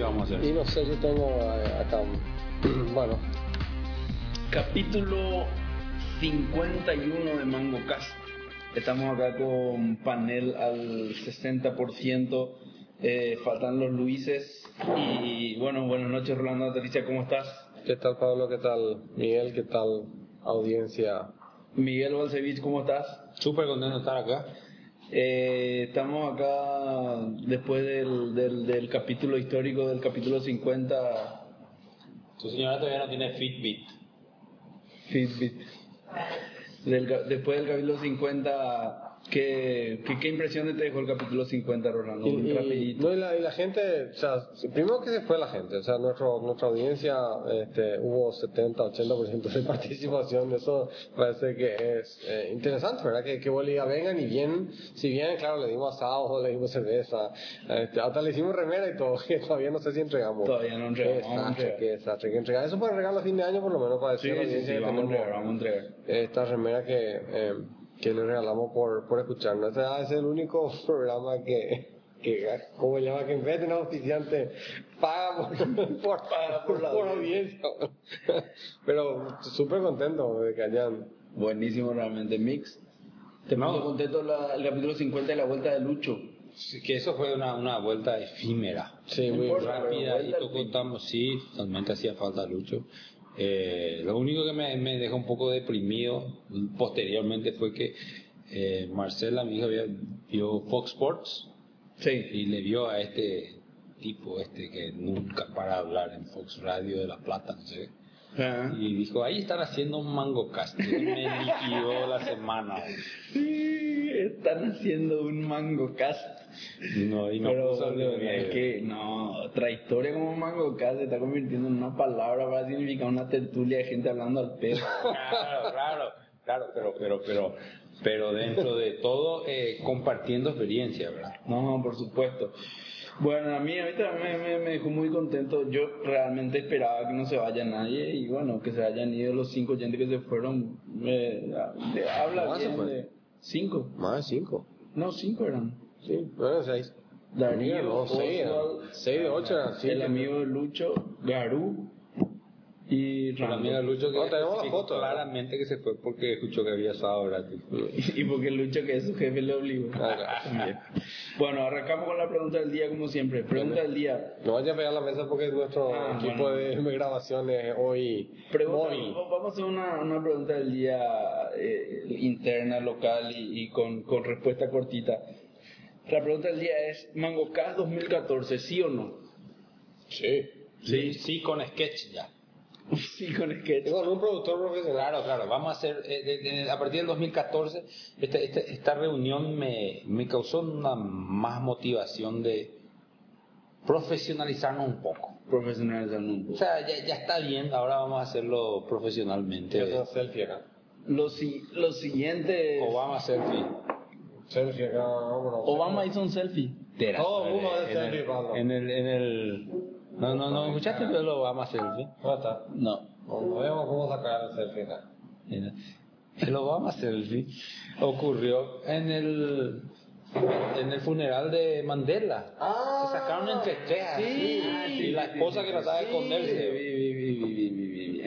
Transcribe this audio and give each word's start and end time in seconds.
vamos 0.00 0.22
a 0.22 0.24
hacer. 0.36 0.44
Y 0.44 0.52
no 0.52 0.64
sé, 0.64 0.86
yo 0.86 0.94
tengo 0.96 1.28
eh, 1.40 1.84
acá. 1.86 2.00
Bueno, 2.94 3.18
Capítulo 4.50 5.46
51 6.20 7.38
de 7.38 7.44
Mango 7.44 7.78
Cast. 7.86 8.10
Estamos 8.74 9.14
acá 9.14 9.36
con 9.36 9.96
panel 9.96 10.54
al 10.56 11.14
60%. 11.14 12.50
Eh, 13.02 13.36
faltan 13.44 13.78
los 13.78 13.90
Luises. 13.90 14.64
Y 15.22 15.56
bueno, 15.58 15.86
buenas 15.86 16.10
noches, 16.10 16.38
Rolando 16.38 16.70
Alicia, 16.70 17.04
¿cómo 17.04 17.22
estás? 17.22 17.46
¿qué 17.84 17.96
tal 17.96 18.16
Pablo? 18.16 18.48
¿Qué 18.48 18.58
tal 18.58 19.02
Miguel? 19.16 19.52
¿Qué 19.52 19.64
tal 19.64 20.06
audiencia? 20.42 21.28
Miguel 21.74 22.14
Balcevich, 22.14 22.60
¿cómo 22.60 22.80
estás? 22.80 23.06
Súper 23.34 23.66
contento 23.66 23.96
de 23.96 24.00
estar 24.00 24.16
acá. 24.16 24.46
Eh, 25.10 25.84
estamos 25.88 26.32
acá 26.32 27.18
después 27.46 27.84
del, 27.84 28.34
del, 28.34 28.66
del 28.66 28.88
capítulo 28.88 29.36
histórico 29.36 29.88
del 29.88 30.00
capítulo 30.00 30.40
50 30.40 31.44
Tu 32.40 32.50
señora 32.50 32.78
todavía 32.78 32.98
no 33.00 33.08
tiene 33.08 33.34
Fitbit. 33.34 33.86
Fitbit. 35.08 35.60
Del 36.84 37.06
después 37.28 37.58
del 37.58 37.68
capítulo 37.68 37.98
50, 37.98 39.03
¿qué, 39.30 40.02
qué, 40.06 40.18
qué 40.20 40.28
impresiones 40.28 40.76
te 40.76 40.84
dejó 40.84 41.00
el 41.00 41.06
capítulo 41.06 41.44
50, 41.44 41.90
Rolando? 41.90 42.26
Y, 42.26 42.30
y- 42.50 42.94
no, 42.94 43.12
y 43.12 43.16
la, 43.16 43.36
y 43.36 43.40
la 43.40 43.50
gente, 43.52 44.10
o 44.10 44.14
sea, 44.14 44.48
primero 44.72 45.00
que 45.00 45.10
se 45.10 45.20
fue 45.22 45.38
la 45.38 45.48
gente, 45.48 45.76
o 45.76 45.82
sea, 45.82 45.98
nuestro, 45.98 46.40
nuestra 46.40 46.68
audiencia 46.68 47.16
este, 47.62 47.98
hubo 48.00 48.32
70, 48.32 48.82
80% 48.84 49.42
de 49.52 49.62
participación, 49.66 50.52
eso 50.54 50.88
parece 51.16 51.56
que 51.56 51.98
es 52.00 52.20
eh, 52.28 52.50
interesante, 52.52 53.02
¿verdad? 53.04 53.24
Que, 53.24 53.40
que 53.40 53.50
Bolivia 53.50 53.84
vengan 53.84 54.18
y 54.20 54.26
bien, 54.26 54.70
si 54.94 55.08
bien, 55.10 55.36
claro, 55.36 55.58
le 55.64 55.68
dimos 55.68 55.94
asado, 55.96 56.42
le 56.42 56.50
dimos 56.50 56.70
cerveza, 56.70 57.30
este, 57.68 58.00
hasta 58.00 58.22
le 58.22 58.30
hicimos 58.30 58.54
remera 58.54 58.88
y 58.88 58.96
todo, 58.96 59.16
que 59.26 59.38
todavía 59.38 59.70
no 59.70 59.78
sé 59.80 59.92
si 59.92 60.00
entregamos. 60.00 60.44
Todavía 60.44 60.78
no 60.78 60.86
entregamos, 60.88 61.22
Qué 61.22 61.28
a 61.28 61.36
desastre, 61.36 61.76
qué 61.78 61.90
desastre, 61.92 62.30
que 62.30 62.38
entregar. 62.38 62.64
Eso 62.66 62.78
para 62.78 62.94
regalo 62.96 63.18
a 63.18 63.22
fin 63.22 63.36
de 63.36 63.42
año, 63.42 63.60
por 63.60 63.72
lo 63.72 63.78
menos, 63.78 63.98
para 64.00 64.18
Sí, 64.18 64.28
decir 64.28 64.40
a 64.40 64.42
la 64.44 64.48
sí, 64.48 64.48
sí, 64.50 64.56
audiencia 64.56 64.74
que 64.74 64.80
vamos 64.84 65.04
a 65.04 65.06
tenemos 65.06 65.12
entregar, 65.14 65.32
vamos 65.32 65.48
a 65.48 65.52
entregar. 65.52 66.24
esta 66.24 66.44
remera 66.44 66.84
que, 66.84 67.20
eh, 67.32 67.52
que 68.04 68.12
le 68.14 68.22
regalamos 68.24 68.70
por, 68.72 69.08
por 69.08 69.18
escucharnos. 69.20 69.70
Este 69.70 70.02
es 70.02 70.10
el 70.10 70.26
único 70.26 70.70
programa 70.86 71.42
que, 71.42 71.94
que 72.22 72.46
¿cómo 72.76 72.98
se 72.98 73.04
llama? 73.04 73.24
Que 73.24 73.32
en 73.32 73.44
vez 73.44 73.60
de 73.60 73.66
un 73.66 73.72
auspiciante 73.72 74.50
paga 75.00 75.48
por, 75.48 75.56
por, 76.02 76.18
Paga 76.28 76.64
por 76.66 76.82
la 76.82 76.92
por 76.92 77.08
audiencia. 77.08 77.60
Pero 78.86 79.26
súper 79.42 79.80
contento 79.80 80.40
de 80.40 80.54
que 80.54 80.62
hayan. 80.62 81.08
Buenísimo 81.34 81.92
realmente, 81.92 82.38
Mix. 82.38 82.78
Te 83.48 83.56
puso 83.56 83.82
contento 83.82 84.22
la- 84.22 84.54
el 84.54 84.62
capítulo 84.64 84.94
50 84.94 85.32
y 85.32 85.36
la 85.36 85.44
vuelta 85.46 85.72
de 85.72 85.80
Lucho. 85.80 86.16
Sí, 86.54 86.80
Que 86.82 86.96
eso 86.96 87.14
fue 87.16 87.34
una, 87.34 87.56
una 87.56 87.78
vuelta 87.80 88.16
efímera. 88.20 89.00
Sí, 89.06 89.30
muy 89.32 89.46
importa. 89.46 89.80
rápida 89.80 90.22
y 90.22 90.32
tú 90.38 90.52
contamos, 90.52 91.02
sí, 91.08 91.36
totalmente 91.50 91.92
hacía 91.94 92.14
falta 92.14 92.46
Lucho. 92.46 92.84
Eh, 93.36 94.02
lo 94.04 94.16
único 94.16 94.44
que 94.44 94.52
me, 94.52 94.76
me 94.76 94.98
dejó 94.98 95.16
un 95.16 95.26
poco 95.26 95.50
deprimido 95.50 96.40
posteriormente 96.78 97.52
fue 97.52 97.72
que 97.72 97.94
eh, 98.50 98.88
Marcela, 98.92 99.44
mi 99.44 99.58
hija, 99.58 99.66
vio 100.30 100.60
Fox 100.68 100.92
Sports 100.92 101.48
Sí. 101.98 102.10
y 102.10 102.46
le 102.46 102.60
vio 102.60 102.88
a 102.88 103.00
este 103.00 103.54
tipo 104.00 104.38
este 104.40 104.70
que 104.70 104.92
nunca 104.92 105.46
para 105.54 105.78
hablar 105.78 106.12
en 106.12 106.26
Fox 106.26 106.58
Radio 106.60 106.98
de 106.98 107.06
La 107.06 107.18
Plata, 107.18 107.54
no 107.54 107.66
sé. 107.66 107.88
Ajá. 108.34 108.72
Y 108.76 108.94
dijo, 108.96 109.22
ahí 109.22 109.38
están 109.38 109.60
haciendo 109.60 109.98
un 109.98 110.14
mango 110.14 110.50
cast. 110.50 110.78
Y 110.78 110.82
me 110.82 111.28
liquidó 111.44 112.06
la 112.06 112.24
semana. 112.24 112.82
Sí, 113.32 114.10
están 114.12 114.72
haciendo 114.72 115.22
un 115.22 115.46
mango 115.46 115.94
cast. 115.94 116.40
No, 116.96 117.32
y 117.32 117.40
no 117.40 117.50
Pero 117.50 117.70
puso 117.70 117.94
verdad 117.94 118.34
es 118.34 118.50
que 118.50 118.80
no, 118.82 119.50
trayectoria 119.54 120.12
como 120.12 120.36
mango 120.36 120.76
cast 120.76 120.98
se 120.98 121.04
está 121.04 121.18
convirtiendo 121.18 121.68
en 121.68 121.74
una 121.74 121.96
palabra 121.96 122.48
para 122.48 122.66
significar 122.68 123.08
una 123.08 123.28
tertulia 123.28 123.78
de 123.78 123.84
gente 123.84 124.08
hablando 124.10 124.40
al 124.40 124.58
pedo. 124.58 124.80
Claro, 125.02 125.72
claro, 125.72 126.12
claro, 126.44 126.66
pero, 126.74 126.94
pero, 126.98 127.20
pero, 127.24 127.54
pero 128.02 128.32
dentro 128.32 128.76
de 128.76 128.92
todo, 128.92 129.44
eh, 129.46 129.78
compartiendo 129.84 130.50
experiencia, 130.50 131.10
¿verdad? 131.10 131.40
No, 131.46 131.80
por 131.82 131.96
supuesto. 131.96 132.52
Bueno, 133.20 133.54
a 133.54 133.60
mí 133.60 133.78
ahorita 133.78 134.12
me, 134.22 134.38
me, 134.38 134.58
me 134.58 134.70
dejó 134.72 134.90
muy 134.90 135.08
contento. 135.08 135.68
Yo 135.70 135.82
realmente 136.04 136.58
esperaba 136.58 137.06
que 137.06 137.14
no 137.14 137.24
se 137.26 137.36
vaya 137.36 137.64
nadie 137.64 138.14
y 138.14 138.26
bueno, 138.28 138.60
que 138.60 138.72
se 138.72 138.82
hayan 138.84 139.14
ido 139.14 139.32
los 139.32 139.52
cinco 139.52 139.74
oyentes 139.74 139.98
que 140.00 140.08
se 140.08 140.18
fueron. 140.20 140.78
eh, 141.04 141.52
de- 141.94 142.08
habla 142.10 142.46
¿Cuántos 142.46 142.58
se 142.62 142.64
bien 142.66 142.76
fueron? 142.76 142.94
de 142.94 143.08
cinco. 143.40 143.90
Más 143.96 144.16
de 144.16 144.22
cinco. 144.36 144.66
No, 144.94 145.12
cinco 145.12 145.46
eran. 145.46 145.74
Sí, 146.00 146.28
nueve, 146.36 146.62
seis. 146.64 146.92
Darío, 147.34 147.82
no, 147.82 148.06
seis, 148.06 148.40
eran. 148.40 148.52
Oswald, 148.52 148.90
seis 148.92 149.20
de 149.20 149.28
ocho 149.28 149.54
eran. 149.60 149.74
sí, 149.80 149.90
el 149.90 149.98
que- 149.98 150.04
amigo 150.04 150.40
de 150.40 150.46
Lucho, 150.46 150.94
Garú 151.22 151.90
y 152.88 153.32
Pero 153.32 153.58
mira, 153.58 153.80
Lucho 153.80 154.10
que 154.10 154.18
No, 154.18 154.24
tenemos 154.26 154.56
la 154.58 154.62
dijo 154.64 154.80
foto, 154.82 154.94
¿verdad? 154.94 155.12
claramente 155.14 155.56
que 155.56 155.64
se 155.64 155.78
fue 155.78 155.96
porque 155.96 156.34
escuchó 156.34 156.62
que 156.64 156.70
había 156.70 156.90
asado 156.90 157.24
gratis. 157.24 157.60
Y 158.16 158.24
porque 158.24 158.50
Lucho, 158.50 158.84
que 158.84 158.96
es 158.96 159.06
su 159.06 159.14
jefe, 159.14 159.40
le 159.40 159.54
obligó. 159.54 159.90
Ah, 159.94 160.40
También. 160.44 160.78
Bueno, 161.36 161.62
arrancamos 161.64 162.06
con 162.06 162.16
la 162.16 162.28
pregunta 162.28 162.60
del 162.60 162.70
día, 162.70 162.88
como 162.88 163.08
siempre. 163.08 163.42
Pregunta 163.42 163.82
del 163.82 163.94
día. 163.94 164.34
No 164.44 164.52
vaya 164.52 164.72
a 164.72 164.76
pegar 164.76 164.92
la 164.92 165.00
mesa 165.00 165.26
porque 165.28 165.48
nuestro 165.48 165.92
Ah, 165.92 166.16
equipo 166.20 166.44
bueno. 166.44 166.56
de 166.88 166.92
grabaciones 166.94 167.74
hoy. 167.76 168.30
Pregunta- 168.52 168.94
vamos 169.30 169.46
a 169.46 169.48
hacer 169.48 169.64
una, 169.64 170.00
una 170.00 170.22
pregunta 170.22 170.52
del 170.54 170.72
día 170.72 171.00
eh, 171.56 172.04
interna, 172.08 172.78
local 172.78 173.32
y, 173.36 173.62
y 173.64 173.68
con, 173.70 174.02
con 174.04 174.22
respuesta 174.22 174.70
cortita. 174.70 175.18
La 176.08 176.22
pregunta 176.22 176.48
del 176.48 176.60
día 176.60 176.88
es, 176.90 177.10
Mango 177.14 177.50
Cast 177.50 177.78
2014, 177.78 178.58
¿sí 178.58 178.80
o 178.82 178.88
no? 178.88 179.14
Sí. 180.08 180.48
Sí, 180.84 181.14
sí, 181.14 181.40
con 181.42 181.60
sketch 181.66 182.12
ya. 182.12 182.28
sí, 183.16 183.32
con 183.34 183.50
sketch. 183.60 183.90
Con 183.90 184.06
un 184.08 184.20
productor 184.20 184.58
profesional. 184.60 184.94
Claro, 184.94 185.24
claro, 185.24 185.48
vamos 185.48 185.68
a 185.68 185.72
hacer, 185.78 186.02
eh, 186.06 186.22
de- 186.24 186.38
de- 186.64 186.70
a 186.70 186.78
partir 186.78 186.98
del 187.00 187.06
2014, 187.08 187.84
esta, 188.20 188.38
esta, 188.38 188.60
esta 188.60 188.94
reunión 188.94 189.56
me, 189.56 190.02
me 190.06 190.26
causó 190.28 190.60
una 190.60 190.94
más 190.94 191.60
motivación 191.62 192.42
de 192.42 192.78
profesionalizarnos 193.86 194.86
un 194.88 195.02
poco. 195.02 195.38
Profesionalizando 195.48 196.32
un 196.32 196.40
O 196.42 196.46
poco. 196.46 196.58
sea, 196.58 196.80
ya, 196.86 197.04
ya 197.06 197.14
está 197.16 197.38
bien, 197.40 197.72
ahora 197.72 197.96
vamos 197.96 198.18
a 198.18 198.22
hacerlo 198.22 198.86
profesionalmente. 198.88 199.82
Es 199.82 199.94
una 199.94 200.06
selfie 200.06 200.44
acá. 200.44 200.62
Lo, 201.06 201.28
si- 201.28 201.62
lo 201.72 201.92
siguiente... 201.92 202.80
Obama 202.82 203.20
selfie. 203.20 203.64
Selfie 204.48 204.86
acá. 204.88 205.06
Obama 205.06 206.06
hizo 206.06 206.22
un 206.22 206.30
selfie. 206.30 206.70
Todo 207.16 207.46
el 207.46 207.52
mundo 207.54 207.70
hace 207.74 207.92
en 207.92 207.98
selfie, 207.98 208.20
el, 208.20 208.24
Pablo. 208.26 208.56
en 208.56 208.70
el, 208.70 208.90
en 208.90 209.06
el, 209.06 209.68
no, 210.18 210.34
no, 210.34 210.50
no, 210.50 210.66
¿escuchaste 210.66 211.04
el 211.04 211.28
Obama 211.28 211.66
selfie? 211.66 212.08
¿Dónde 212.22 212.36
está? 212.36 212.64
No. 212.74 213.00
No 213.26 213.58
veamos 213.58 213.86
cómo 213.86 214.08
sacar 214.08 214.50
el 214.50 214.56
selfie 214.56 214.82
acá. 214.84 215.10
Mira, 215.46 215.72
El 216.38 216.56
Obama 216.56 216.92
selfie 216.92 217.46
ocurrió 218.00 218.84
en 218.86 219.10
el, 219.10 219.82
en 220.78 220.92
el 220.92 221.00
funeral 221.00 221.50
de 221.50 221.82
Mandela. 221.84 222.54
Ah, 222.60 223.08
Se 223.10 223.18
sacaron 223.18 223.48
entre 223.48 223.74
tres 223.86 224.04
así, 224.14 224.62
y 224.92 225.10
la 225.12 225.24
esposa 225.26 225.64
que 225.64 225.70
trataba 225.70 225.98
de 225.98 226.04
esconderse. 226.04 226.70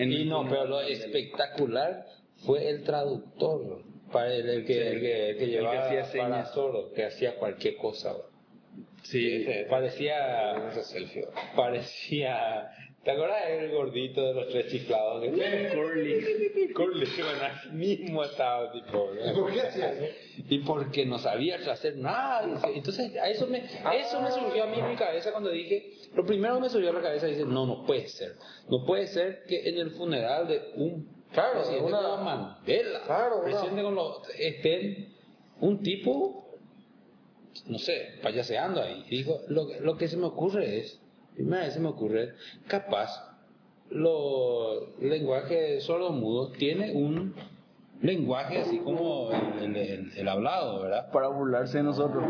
Y 0.04 0.26
no, 0.26 0.48
pero 0.48 0.66
lo 0.66 0.82
espectacular 0.82 2.06
fue 2.46 2.70
el 2.70 2.84
traductor, 2.84 3.82
para 4.12 4.34
el, 4.34 4.48
el 4.48 4.66
que, 4.66 4.74
Sí, 4.74 4.80
el 4.80 4.86
que, 4.88 4.92
el 4.92 5.02
que 5.02 5.30
el 5.32 5.38
que 5.38 5.48
llevaba 5.48 5.80
hacía 5.86 6.02
para 6.04 6.12
señas. 6.44 6.54
sordo, 6.54 6.92
que 6.94 7.06
hacía 7.06 7.36
cualquier 7.38 7.78
cosa. 7.78 8.14
Sí, 9.04 9.46
Parecía, 9.70 10.72
parecía, 11.56 12.70
¿te 13.04 13.12
acuerdas 13.12 13.48
del 13.48 13.72
gordito 13.72 14.22
de 14.28 14.34
los 14.34 14.48
tres 14.50 14.68
chiflados? 14.72 15.24
Curly. 15.26 16.74
Curly, 16.74 17.06
bueno, 17.18 17.44
así 17.46 17.70
mismo 17.70 18.24
estaba 18.24 18.72
tipo. 18.72 19.12
¿no? 19.14 19.34
¿Por 19.34 19.54
qué 19.54 19.62
hacía 19.62 19.94
eso? 19.94 20.06
Y 20.50 20.60
porque 20.60 21.06
no 21.06 21.18
sabía 21.20 21.56
hacer 21.72 21.98
nada. 21.98 22.60
Entonces, 22.74 23.16
a 23.18 23.30
eso 23.30 23.48
me, 23.48 23.60
eso 23.60 24.22
me 24.22 24.32
surgió 24.32 24.64
a 24.64 24.68
mí 24.68 24.80
en 24.80 24.90
mi 24.90 24.96
cabeza 24.96 25.32
cuando 25.32 25.50
dije, 25.52 25.92
lo 26.16 26.26
primero 26.26 26.56
que 26.56 26.62
me 26.62 26.70
surgió 26.70 26.90
a 26.90 26.94
la 26.94 27.02
cabeza 27.02 27.28
dice, 27.28 27.46
no, 27.46 27.66
no 27.66 27.86
puede 27.86 28.08
ser. 28.08 28.36
No 28.70 28.86
puede 28.86 29.08
ser 29.08 29.44
que 29.48 29.70
en 29.70 29.78
el 29.78 29.92
funeral 29.92 30.48
de 30.48 30.62
un 30.76 31.16
Claro, 31.34 31.60
presidente 31.60 31.86
una- 31.94 32.16
Mandela, 32.18 33.02
Claro, 33.06 33.44
presidente 33.44 33.82
con 33.84 33.96
los, 33.96 34.22
estén 34.40 35.14
un 35.60 35.82
tipo, 35.82 36.47
no 37.68 37.80
sé, 37.80 38.20
payaseando 38.22 38.82
ahí. 38.82 39.04
Y 39.10 39.18
digo, 39.18 39.42
lo, 39.48 39.68
lo 39.82 39.98
que 39.98 40.08
se 40.08 40.18
me 40.18 40.26
ocurre 40.26 40.80
es, 40.80 41.00
primera 41.36 41.64
vez 41.64 41.74
se 41.74 41.80
me 41.80 41.88
ocurre, 41.90 42.34
capaz, 42.68 43.10
lo, 43.90 44.98
el 45.00 45.10
lenguaje 45.10 45.80
sordo-mudo 45.82 46.52
tiene 46.52 46.92
un 46.92 47.34
lenguaje 48.02 48.60
así 48.60 48.80
como 48.80 49.32
el, 49.32 49.64
el- 49.64 49.78
el- 49.78 50.12
el 50.18 50.28
hablado, 50.28 50.82
¿verdad? 50.84 51.12
Para 51.12 51.30
burlarse 51.30 51.78
de 51.78 51.84
nosotros. 51.84 52.24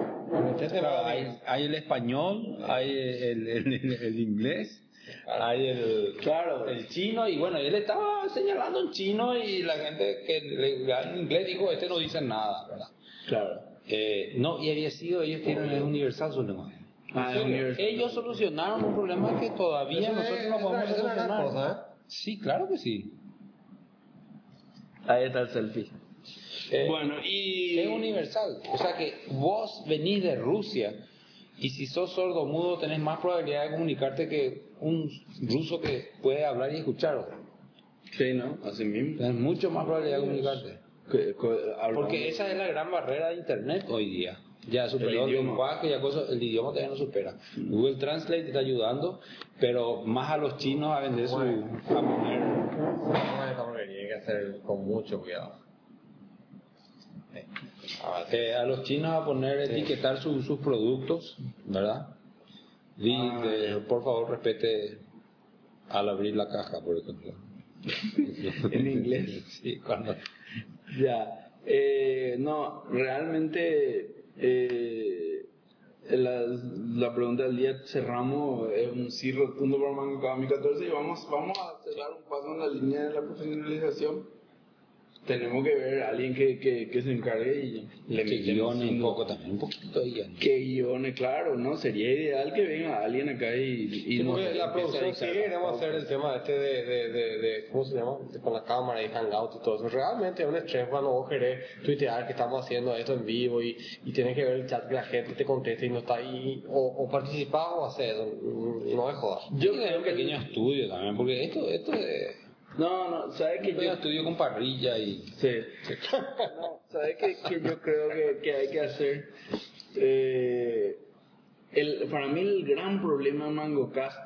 Hay, 1.05 1.39
hay 1.45 1.63
el 1.65 1.75
español, 1.75 2.57
hay 2.67 2.89
el, 2.91 3.47
el- 3.47 3.73
el- 3.73 3.93
el 3.93 4.19
inglés, 4.19 4.81
hay 5.27 5.67
el, 5.67 6.13
Claro. 6.21 6.69
el 6.69 6.87
chino, 6.87 7.27
y 7.27 7.37
bueno, 7.37 7.57
él 7.57 7.73
estaba 7.75 8.29
señalando 8.29 8.79
en 8.81 8.91
chino 8.91 9.35
y 9.37 9.63
la 9.63 9.75
gente 9.77 10.23
que 10.25 10.41
le 10.41 10.93
habla 10.93 11.13
en 11.13 11.19
inglés 11.21 11.47
dijo, 11.47 11.71
este 11.71 11.89
no 11.89 11.97
dice 11.97 12.21
nada, 12.21 12.67
¿verdad? 12.69 12.87
Claro. 13.27 13.61
Eh, 13.89 14.33
no, 14.37 14.61
y 14.61 14.69
había 14.69 14.91
sido, 14.91 15.21
ellos 15.21 15.41
tienen 15.43 15.69
el 15.69 15.83
universal 15.83 16.33
su 16.33 16.43
lenguaje. 16.43 16.75
Ah, 17.13 17.33
es 17.35 17.43
universal. 17.43 17.85
Ellos 17.85 18.11
solucionaron 18.13 18.83
un 18.83 18.93
problema 18.95 19.39
que 19.39 19.49
todavía 19.51 19.99
Eso 19.99 20.13
nosotros 20.13 20.39
es- 20.39 20.49
no 20.49 20.59
podemos 20.59 20.89
es 20.89 20.97
solucionar. 20.97 21.43
cosa, 21.45 21.71
¿eh? 21.71 21.95
Sí, 22.07 22.39
claro 22.39 22.67
que 22.69 22.77
sí. 22.77 23.13
Ahí 25.07 25.25
está 25.25 25.41
el 25.41 25.49
selfie. 25.49 25.89
Eh, 26.71 26.85
bueno, 26.89 27.15
y... 27.23 27.79
Es 27.79 27.87
universal. 27.87 28.57
O 28.73 28.77
sea 28.77 28.97
que 28.97 29.13
vos 29.31 29.83
venís 29.87 30.21
de 30.23 30.35
Rusia 30.35 30.93
y 31.57 31.69
si 31.69 31.87
sos 31.87 32.11
sordo 32.11 32.45
mudo 32.45 32.77
tenés 32.77 32.99
más 32.99 33.19
probabilidad 33.19 33.65
de 33.65 33.71
comunicarte 33.71 34.27
que 34.27 34.63
un 34.81 35.09
ruso 35.43 35.79
que 35.79 36.09
puede 36.21 36.45
hablar 36.45 36.73
y 36.73 36.77
escuchar. 36.79 37.29
Sí, 38.17 38.33
¿no? 38.33 38.57
Así 38.65 38.83
mismo. 38.83 39.17
Tenés 39.17 39.35
mucho 39.35 39.71
más 39.71 39.85
probabilidad 39.85 40.17
de 40.17 40.23
comunicarte. 40.25 40.79
Que- 41.11 41.35
que- 41.39 41.73
hablamos- 41.79 42.03
Porque 42.05 42.27
esa 42.29 42.51
es 42.51 42.57
la 42.57 42.67
gran 42.67 42.91
barrera 42.91 43.29
de 43.29 43.35
Internet 43.37 43.85
hoy 43.89 44.09
día. 44.09 44.39
Ya 44.69 44.89
superó 44.89 45.09
el, 45.25 45.29
idioma. 45.29 45.49
lenguaje, 45.51 45.89
ya 45.89 46.01
cosas, 46.01 46.29
el 46.29 46.43
idioma 46.43 46.69
todavía 46.71 46.89
no 46.89 46.97
supera. 46.97 47.35
Google 47.55 47.95
Translate 47.95 48.41
te 48.41 48.47
está 48.47 48.59
ayudando, 48.59 49.21
pero 49.61 50.01
más 50.05 50.29
a 50.31 50.37
los 50.37 50.57
chinos 50.57 50.91
a 50.93 50.99
vender 50.99 51.29
su... 51.29 51.37
A 51.37 51.39
poner... 52.01 52.41
Hay 53.79 54.07
que 54.07 54.13
hacer 54.13 54.59
con 54.65 54.85
mucho 54.85 55.21
cuidado. 55.21 55.59
Eh, 58.31 58.53
a 58.55 58.65
los 58.65 58.83
chinos 58.83 59.11
a 59.13 59.23
poner, 59.25 59.59
etiquetar 59.61 60.17
su- 60.17 60.41
sus 60.41 60.59
productos, 60.59 61.37
¿verdad? 61.65 62.07
Ah, 62.99 63.41
de- 63.43 63.77
por 63.87 64.03
favor, 64.03 64.29
respete 64.31 64.97
al 65.89 66.09
abrir 66.09 66.35
la 66.35 66.47
caja, 66.49 66.81
por 66.83 66.97
ejemplo. 66.97 67.33
En 68.71 68.87
inglés. 68.87 69.43
Sí, 69.61 69.77
cuando... 69.79 70.13
Ya. 70.95 71.51
Eh, 71.65 72.37
no, 72.39 72.83
realmente 72.89 74.23
eh, 74.37 75.45
la, 76.09 76.43
la 76.45 77.13
pregunta 77.13 77.43
del 77.43 77.57
día 77.57 77.81
cerramos 77.85 78.71
es 78.71 78.91
un 78.91 79.11
sí 79.11 79.33
rotundo 79.33 79.77
para 79.77 79.91
Mango 79.91 80.19
Academy 80.19 80.47
14 80.47 80.85
y 80.85 80.89
vamos, 80.89 81.27
vamos 81.29 81.57
a 81.59 81.83
cerrar 81.83 82.11
un 82.13 82.23
paso 82.23 82.53
en 82.53 82.59
la 82.59 82.67
línea 82.69 83.03
de 83.03 83.13
la 83.15 83.21
profesionalización. 83.21 84.36
Tenemos 85.27 85.63
que 85.63 85.75
ver 85.75 86.03
a 86.03 86.09
alguien 86.09 86.33
que, 86.33 86.57
que, 86.59 86.89
que 86.89 87.01
se 87.01 87.11
encargue 87.11 87.63
y 87.65 87.87
le 88.13 88.23
que 88.23 88.31
metemos 88.39 88.45
guione 88.77 88.89
un 88.91 89.01
poco 89.01 89.25
también, 89.25 89.51
un 89.51 89.59
poquito 89.59 89.99
de. 89.99 90.29
Que 90.39 90.57
guione, 90.59 91.13
claro, 91.13 91.55
¿no? 91.57 91.75
Sería 91.77 92.11
ideal 92.11 92.53
que 92.53 92.61
venga 92.65 93.03
alguien 93.03 93.29
acá 93.29 93.55
y, 93.55 94.05
y 94.07 94.23
nos 94.23 94.39
la 94.55 94.71
producción 94.73 95.13
sí 95.13 95.25
queremos 95.25 95.75
hacer 95.75 95.93
el 95.95 96.07
tema 96.07 96.35
este 96.37 96.57
de, 96.57 96.83
de, 96.85 97.09
de, 97.09 97.37
de- 97.39 97.65
¿cómo 97.71 97.83
se 97.85 97.95
llama? 97.95 98.17
De 98.31 98.39
con 98.39 98.53
la 98.53 98.63
cámara 98.63 99.03
y 99.03 99.09
hangout 99.09 99.55
y 99.55 99.63
todo 99.63 99.75
eso. 99.75 99.89
Realmente 99.89 100.43
es 100.43 100.49
un 100.49 100.55
estrés 100.55 100.87
cuando 100.89 101.11
vos 101.11 101.29
querés 101.29 101.59
tuitear 101.83 102.25
que 102.25 102.31
estamos 102.31 102.63
haciendo 102.63 102.95
esto 102.95 103.13
en 103.13 103.25
vivo 103.25 103.61
y, 103.61 103.77
y 104.05 104.11
tienes 104.13 104.35
que 104.35 104.43
ver 104.45 104.53
el 104.53 104.67
chat 104.67 104.87
que 104.87 104.93
la 104.93 105.03
gente 105.03 105.33
te 105.33 105.43
conteste 105.45 105.85
y 105.85 105.89
no 105.89 105.99
está 105.99 106.15
ahí, 106.15 106.63
o, 106.69 106.79
o 107.03 107.09
participar 107.09 107.67
o 107.75 107.85
hacer 107.85 108.11
eso, 108.15 108.25
no 108.95 109.09
es 109.09 109.15
joda. 109.17 109.39
Yo 109.57 109.73
creo 109.73 109.87
que 109.89 109.97
un 109.97 110.03
pequeño 110.03 110.37
estudio 110.41 110.87
también, 110.89 111.17
porque 111.17 111.43
esto, 111.43 111.69
esto 111.69 111.93
es 111.93 112.35
No, 112.77 113.09
no, 113.09 113.31
¿sabes 113.33 113.61
que 113.61 113.73
yo 113.73 113.93
estudio 113.93 114.23
con 114.23 114.37
parrilla 114.37 114.97
y... 114.97 115.23
Sí. 115.37 115.49
No, 116.57 116.81
¿Sabes 116.89 117.17
qué, 117.17 117.37
qué 117.47 117.61
yo 117.61 117.81
creo 117.81 118.09
que, 118.09 118.39
que 118.41 118.53
hay 118.53 118.69
que 118.69 118.81
hacer? 118.81 119.29
Eh, 119.95 120.97
el, 121.71 122.07
para 122.09 122.27
mí 122.27 122.41
el 122.41 122.65
gran 122.65 123.01
problema 123.01 123.49
MangoCast, 123.49 124.17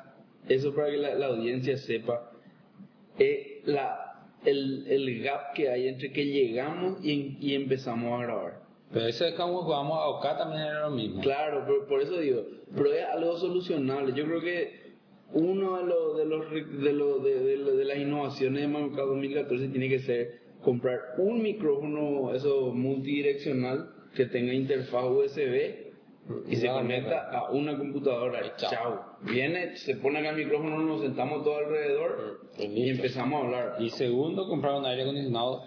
eso 0.48 0.74
para 0.74 0.90
que 0.90 0.98
la, 0.98 1.14
la 1.14 1.26
audiencia 1.26 1.76
sepa, 1.76 2.30
es 3.18 3.66
la, 3.66 4.28
el, 4.44 4.86
el 4.88 5.22
gap 5.22 5.54
que 5.54 5.68
hay 5.70 5.88
entre 5.88 6.12
que 6.12 6.24
llegamos 6.24 7.04
y, 7.04 7.38
y 7.40 7.54
empezamos 7.54 8.20
a 8.20 8.24
grabar. 8.24 8.62
Pero 8.92 9.06
ese 9.06 9.28
es 9.28 9.34
como 9.34 9.62
jugamos 9.62 9.98
a 9.98 10.06
OK 10.08 10.22
también 10.36 10.62
era 10.62 10.80
lo 10.82 10.90
mismo. 10.90 11.22
Claro, 11.22 11.64
pero 11.66 11.86
por 11.86 12.02
eso 12.02 12.18
digo, 12.18 12.42
pero 12.74 12.92
es 12.92 13.04
algo 13.06 13.38
solucionable. 13.38 14.12
Yo 14.14 14.24
creo 14.26 14.40
que 14.40 14.81
uno 15.34 15.78
de 15.78 15.84
los 15.86 16.16
de 16.18 16.24
los 16.26 16.50
de, 16.50 16.92
los- 16.92 17.22
de, 17.24 17.40
de- 17.40 17.76
de 17.76 17.84
las 17.84 17.98
innovaciones 17.98 18.62
de 18.62 18.68
MangoCast 18.68 19.08
2014 19.08 19.68
tiene 19.68 19.88
que 19.88 19.98
ser 20.00 20.40
comprar 20.62 20.98
un 21.18 21.42
micrófono 21.42 22.32
eso 22.34 22.72
multidireccional 22.72 23.90
que 24.14 24.26
tenga 24.26 24.52
interfaz 24.52 25.04
USB 25.04 25.90
y 26.48 26.54
se 26.56 26.68
conecta 26.68 27.30
a 27.30 27.50
una 27.50 27.76
computadora 27.76 28.40
y 28.46 28.50
Chao. 28.56 28.70
chao. 28.70 29.16
Viene, 29.22 29.76
se 29.76 29.96
pone 29.96 30.20
acá 30.20 30.30
el 30.30 30.36
micrófono, 30.36 30.78
nos 30.78 31.00
sentamos 31.02 31.42
todos 31.42 31.58
alrededor 31.64 32.40
Y 32.58 32.64
y 32.84 32.90
empezamos 32.90 33.42
a 33.42 33.44
hablar. 33.46 33.76
Y 33.80 33.90
segundo, 33.90 34.46
comprar 34.46 34.74
un 34.78 34.84
aire 34.86 35.02
acondicionado 35.02 35.62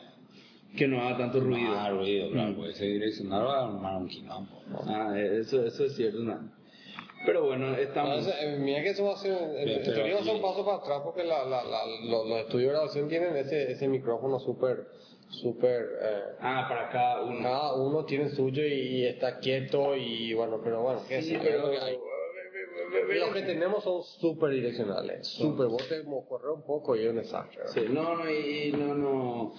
Que 0.78 0.88
no 0.88 1.02
haga 1.02 1.18
tanto 1.18 1.40
ruido. 1.42 1.72
Ah, 1.74 1.90
ruido, 1.90 2.30
claro, 2.32 2.56
pues 2.56 2.76
ese 2.76 2.86
direccionado 2.86 3.48
va 3.48 3.60
a 3.60 3.66
armar 3.68 3.98
un 4.02 4.08
quilombo. 4.08 4.62
Ah, 4.88 5.14
eso, 5.20 5.66
eso 5.66 5.86
es 5.86 5.96
cierto. 5.96 6.20
¿no? 6.20 6.55
Pero 7.26 7.46
bueno, 7.46 7.76
estamos... 7.76 8.20
Entonces, 8.20 8.36
eh, 8.44 8.58
mira 8.60 8.82
que 8.84 8.90
eso 8.90 9.06
va 9.06 9.14
a 9.14 9.18
ser, 9.18 9.32
en 9.34 9.66
Bien, 9.66 9.70
en 9.80 9.84
pero 9.84 9.94
teoría 9.96 10.16
va 10.16 10.22
a 10.22 10.24
ser 10.24 10.36
un 10.36 10.42
paso 10.42 10.66
para 10.66 10.78
atrás 10.78 11.02
porque 11.04 11.24
la, 11.24 11.46
la, 11.46 11.64
la, 11.64 11.80
los, 12.04 12.28
los 12.28 12.40
estudios 12.40 12.68
de 12.70 12.74
grabación 12.74 13.08
tienen 13.10 13.36
ese, 13.38 13.72
ese 13.72 13.88
micrófono 13.88 14.40
súper, 14.40 14.88
súper, 15.30 15.82
eh, 16.02 16.22
Ah, 16.40 16.66
para 16.70 16.90
cada 16.90 17.24
uno. 17.24 17.42
cada 17.42 17.74
uno 17.76 18.06
tiene 18.06 18.30
suyo 18.30 18.64
y 18.64 19.06
está 19.06 19.40
quieto 19.40 19.96
y 19.96 20.34
bueno, 20.34 20.60
pero 20.64 20.82
bueno, 20.82 21.02
que 21.08 21.22
Sí, 21.22 21.36
es 21.36 21.42
pero... 21.44 21.66
lo 21.68 21.72
que 21.72 21.80
hay. 21.80 22.00
Los 23.20 23.34
que 23.34 23.42
tenemos 23.42 23.84
son 23.84 24.04
súper 24.04 24.52
direccionales, 24.52 25.28
súper, 25.28 25.68
vos 25.68 25.88
te 25.90 26.04
correr 26.04 26.50
un 26.52 26.64
poco 26.64 26.96
y 26.96 27.04
es 27.04 27.10
un 27.10 27.16
desastre. 27.18 27.64
Sí, 27.68 27.86
no, 27.90 28.16
no, 28.16 28.30
y 28.30 28.72
no, 28.72 28.94
no. 28.94 29.54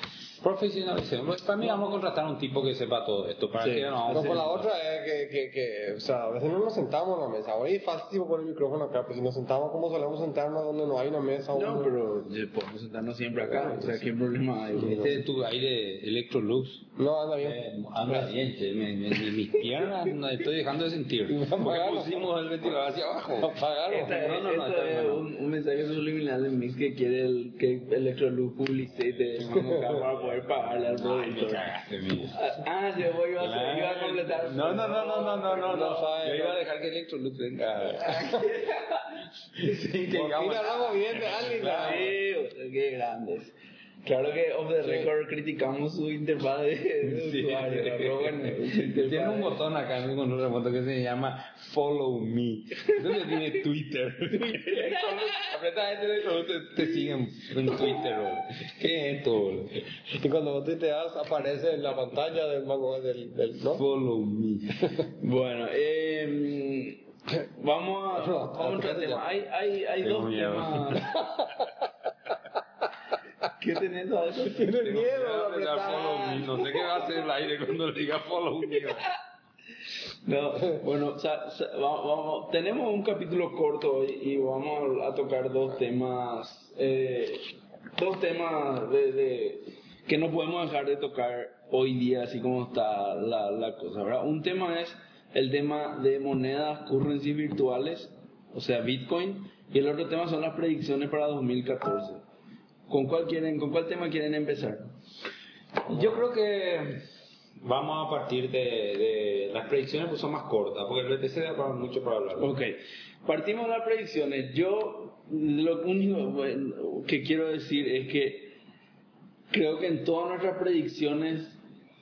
Profesionalicemos. 0.46 1.26
Pues 1.26 1.42
para 1.42 1.56
mí 1.58 1.66
vamos 1.66 1.88
a 1.88 1.92
contratar 1.92 2.24
a 2.24 2.28
un 2.30 2.38
tipo 2.38 2.62
que 2.62 2.74
sepa 2.74 3.04
todo 3.04 3.28
esto. 3.28 3.50
Para 3.50 3.64
Sí. 3.64 3.72
que 3.74 3.82
no 3.82 3.90
vamos 3.92 4.26
por 4.26 4.36
la 4.36 4.44
otra 4.48 4.70
es 4.94 5.10
que, 5.10 5.28
que, 5.28 5.50
que, 5.50 5.92
o 5.96 6.00
sea, 6.00 6.24
a 6.24 6.30
veces 6.30 6.50
no 6.50 6.60
nos 6.60 6.72
sentamos 6.74 7.18
en 7.18 7.24
la 7.32 7.38
mesa. 7.38 7.50
Ahora 7.52 7.68
es 7.70 7.82
fácil 7.84 8.20
poner 8.22 8.46
el 8.46 8.52
micrófono 8.52 8.84
acá, 8.84 9.02
pero 9.02 9.14
si 9.16 9.20
nos 9.22 9.34
sentamos 9.34 9.72
como 9.72 9.90
solemos 9.90 10.20
sentarnos 10.20 10.62
donde 10.64 10.86
no 10.86 10.98
hay 10.98 11.08
una 11.08 11.20
mesa. 11.20 11.52
No, 11.52 11.58
uno- 11.80 11.82
pero 11.82 12.52
podemos 12.54 12.80
sentarnos 12.80 13.16
siempre 13.16 13.42
acá. 13.42 13.74
O 13.76 13.82
sea, 13.82 13.98
¿qué 13.98 14.12
problema 14.12 14.66
hay? 14.66 14.76
Este 14.92 15.14
es 15.20 15.24
tu 15.24 15.44
aire 15.44 16.06
Electrolux. 16.06 16.82
No, 16.96 17.20
anda 17.22 17.36
bien. 17.36 17.52
Eh, 17.52 17.84
anda 17.94 18.26
bien, 18.26 18.56
che, 18.56 18.72
me- 18.72 18.94
me- 18.96 19.10
me- 19.10 19.30
mis 19.32 19.48
piernas 19.50 20.06
no 20.14 20.28
estoy 20.28 20.56
dejando 20.56 20.84
de 20.84 20.90
sentir. 20.92 21.26
Porque 21.50 21.80
pusimos 21.90 22.40
el 22.40 22.48
ventilador 22.50 22.88
hacia 22.90 23.04
abajo. 23.04 23.34
Apagalo. 23.48 23.96
Esta, 23.96 24.28
No, 24.28 24.40
no, 24.40 24.42
no, 24.42 24.50
esto 24.50 24.66
está 24.80 24.90
es 25.00 25.06
no. 25.06 25.14
un, 25.16 25.36
un 25.36 25.50
mensaje 25.50 25.86
subliminal 25.86 26.42
de 26.42 26.48
Mix 26.50 26.76
que 26.76 26.94
quiere 26.94 27.26
el, 27.26 27.54
que 27.58 27.82
Electrolux 27.90 28.56
publicite 28.56 29.38
Mango 29.50 29.80
Car 29.80 29.98
para 30.00 30.20
poder 30.20 30.35
pagarle 30.42 30.88
al 30.88 30.96
productor. 30.96 31.50
cagaste. 31.50 32.00
Ah, 32.66 32.92
yo 32.98 33.12
voy 33.12 33.30
iba 33.30 33.42
a, 33.42 33.44
hacer- 33.44 33.78
iba 33.78 33.90
a 33.90 34.00
completar. 34.00 34.50
No, 34.52 34.72
no, 34.72 34.88
no, 34.88 35.04
no, 35.06 35.22
no, 35.22 35.36
no, 35.36 35.56
no, 35.56 35.76
No 35.76 36.26
Yo 36.28 36.34
iba 36.34 36.52
a 36.52 36.56
dejar 36.56 36.80
que 36.80 36.88
Electrolux 36.88 37.36
venga. 37.38 37.92
Sí, 39.52 40.08
bien 40.92 41.18
de 41.18 41.26
alguien. 41.26 41.62
Qué 42.72 42.90
grandes. 42.92 43.52
Claro 44.06 44.32
que 44.32 44.52
off 44.52 44.68
the 44.68 44.82
record 44.82 45.26
criticamos 45.28 45.96
su 45.96 46.08
interfaz 46.10 46.60
de, 46.62 46.76
de 46.76 47.20
Sí. 47.32 47.44
usuario, 47.44 47.82
Tiene 49.10 49.28
un 49.28 49.40
botón 49.40 49.76
acá 49.76 49.98
en 49.98 50.10
el 50.10 50.16
control 50.16 50.42
remoto 50.42 50.70
que 50.70 50.82
se 50.84 51.02
llama 51.02 51.44
Follow 51.72 52.20
Me. 52.20 52.62
Entonces 52.98 53.26
tiene 53.26 53.50
Twitter. 53.62 54.14
Apretas 55.56 55.92
este 55.94 56.20
te, 56.76 56.86
te 56.86 56.92
siguen 56.92 57.28
en 57.56 57.66
Twitter. 57.66 58.14
bro. 58.16 58.30
¿Qué 58.80 59.10
es 59.10 59.16
esto? 59.18 59.44
bro? 59.44 59.64
Y 60.22 60.28
cuando 60.28 60.52
vos 60.52 60.64
tuiteas 60.64 61.16
aparece 61.16 61.74
en 61.74 61.82
la 61.82 61.96
pantalla 61.96 62.46
del 62.46 62.64
del, 63.02 63.34
del 63.34 63.64
¿no? 63.64 63.74
Follow 63.74 64.24
Me. 64.24 64.58
Bueno, 65.22 65.66
eh, 65.72 67.04
vamos 67.62 68.04
a, 68.04 68.30
vamos 68.30 68.58
a 68.58 68.62
otro 68.68 68.96
tema. 68.96 69.26
Hay, 69.26 69.44
hay, 69.50 69.84
hay 69.84 70.02
dos 70.04 70.30
temas. 70.30 70.94
¿Qué 73.60 73.74
tenés 73.80 74.10
a 74.12 74.26
eso? 74.26 74.42
Tienes 74.56 74.74
Tengo 74.84 75.00
miedo 75.00 75.50
de 75.58 75.64
dar 75.64 75.78
follow 75.78 76.18
me. 76.28 76.46
No 76.46 76.64
sé 76.64 76.72
qué 76.72 76.82
va 76.82 76.94
a 76.94 77.02
hacer 77.02 77.18
el 77.18 77.30
aire 77.30 77.58
cuando 77.64 77.90
le 77.90 78.00
diga 78.00 78.18
follow 78.20 78.58
me. 78.60 78.78
No, 80.26 80.52
bueno, 80.84 81.08
o 81.08 81.18
sea, 81.18 81.44
vamos, 81.80 82.50
tenemos 82.50 82.92
un 82.92 83.02
capítulo 83.02 83.52
corto 83.52 83.98
hoy 83.98 84.18
y 84.22 84.36
vamos 84.38 85.02
a 85.04 85.14
tocar 85.14 85.52
dos 85.52 85.78
temas, 85.78 86.72
eh, 86.78 87.38
dos 87.98 88.18
temas 88.20 88.90
de, 88.90 89.12
de- 89.12 89.64
que 90.08 90.18
no 90.18 90.30
podemos 90.30 90.70
dejar 90.70 90.86
de 90.86 90.96
tocar 90.96 91.48
hoy 91.70 91.94
día, 91.94 92.24
así 92.24 92.40
como 92.40 92.64
está 92.64 93.14
la, 93.14 93.50
la 93.52 93.76
cosa, 93.76 94.02
¿verdad? 94.02 94.24
Un 94.26 94.42
tema 94.42 94.80
es 94.80 94.96
el 95.34 95.50
tema 95.50 95.96
de 96.02 96.18
monedas, 96.18 96.88
currency 96.88 97.32
virtuales, 97.32 98.12
o 98.54 98.60
sea, 98.60 98.80
Bitcoin, 98.80 99.48
y 99.72 99.78
el 99.78 99.88
otro 99.88 100.08
tema 100.08 100.28
son 100.28 100.40
las 100.42 100.54
predicciones 100.54 101.08
para 101.08 101.26
2014. 101.26 102.12
¿Con 102.88 103.06
cuál 103.06 103.26
quieren, 103.26 103.58
con 103.58 103.70
cuál 103.70 103.86
tema 103.86 104.08
quieren 104.08 104.34
empezar? 104.34 104.78
Yo 106.00 106.14
creo 106.14 106.32
que 106.32 107.00
vamos 107.62 108.06
a 108.06 108.10
partir 108.10 108.50
de, 108.50 108.58
de 108.58 109.50
las 109.52 109.68
predicciones, 109.68 110.08
pues 110.08 110.20
son 110.20 110.32
más 110.32 110.44
cortas, 110.44 110.84
porque 110.88 111.06
el 111.06 111.18
BTC 111.18 111.34
da 111.42 111.56
para 111.56 111.74
mucho 111.74 112.02
para 112.02 112.16
hablar. 112.16 112.36
Ok, 112.40 112.60
partimos 113.26 113.66
de 113.66 113.72
las 113.72 113.82
predicciones. 113.82 114.54
Yo 114.54 115.16
lo 115.30 115.82
único 115.82 116.30
bueno, 116.30 116.74
que 117.06 117.22
quiero 117.22 117.48
decir 117.48 117.88
es 117.88 118.08
que 118.08 118.46
creo 119.50 119.78
que 119.78 119.88
en 119.88 120.04
todas 120.04 120.28
nuestras 120.28 120.58
predicciones 120.58 121.52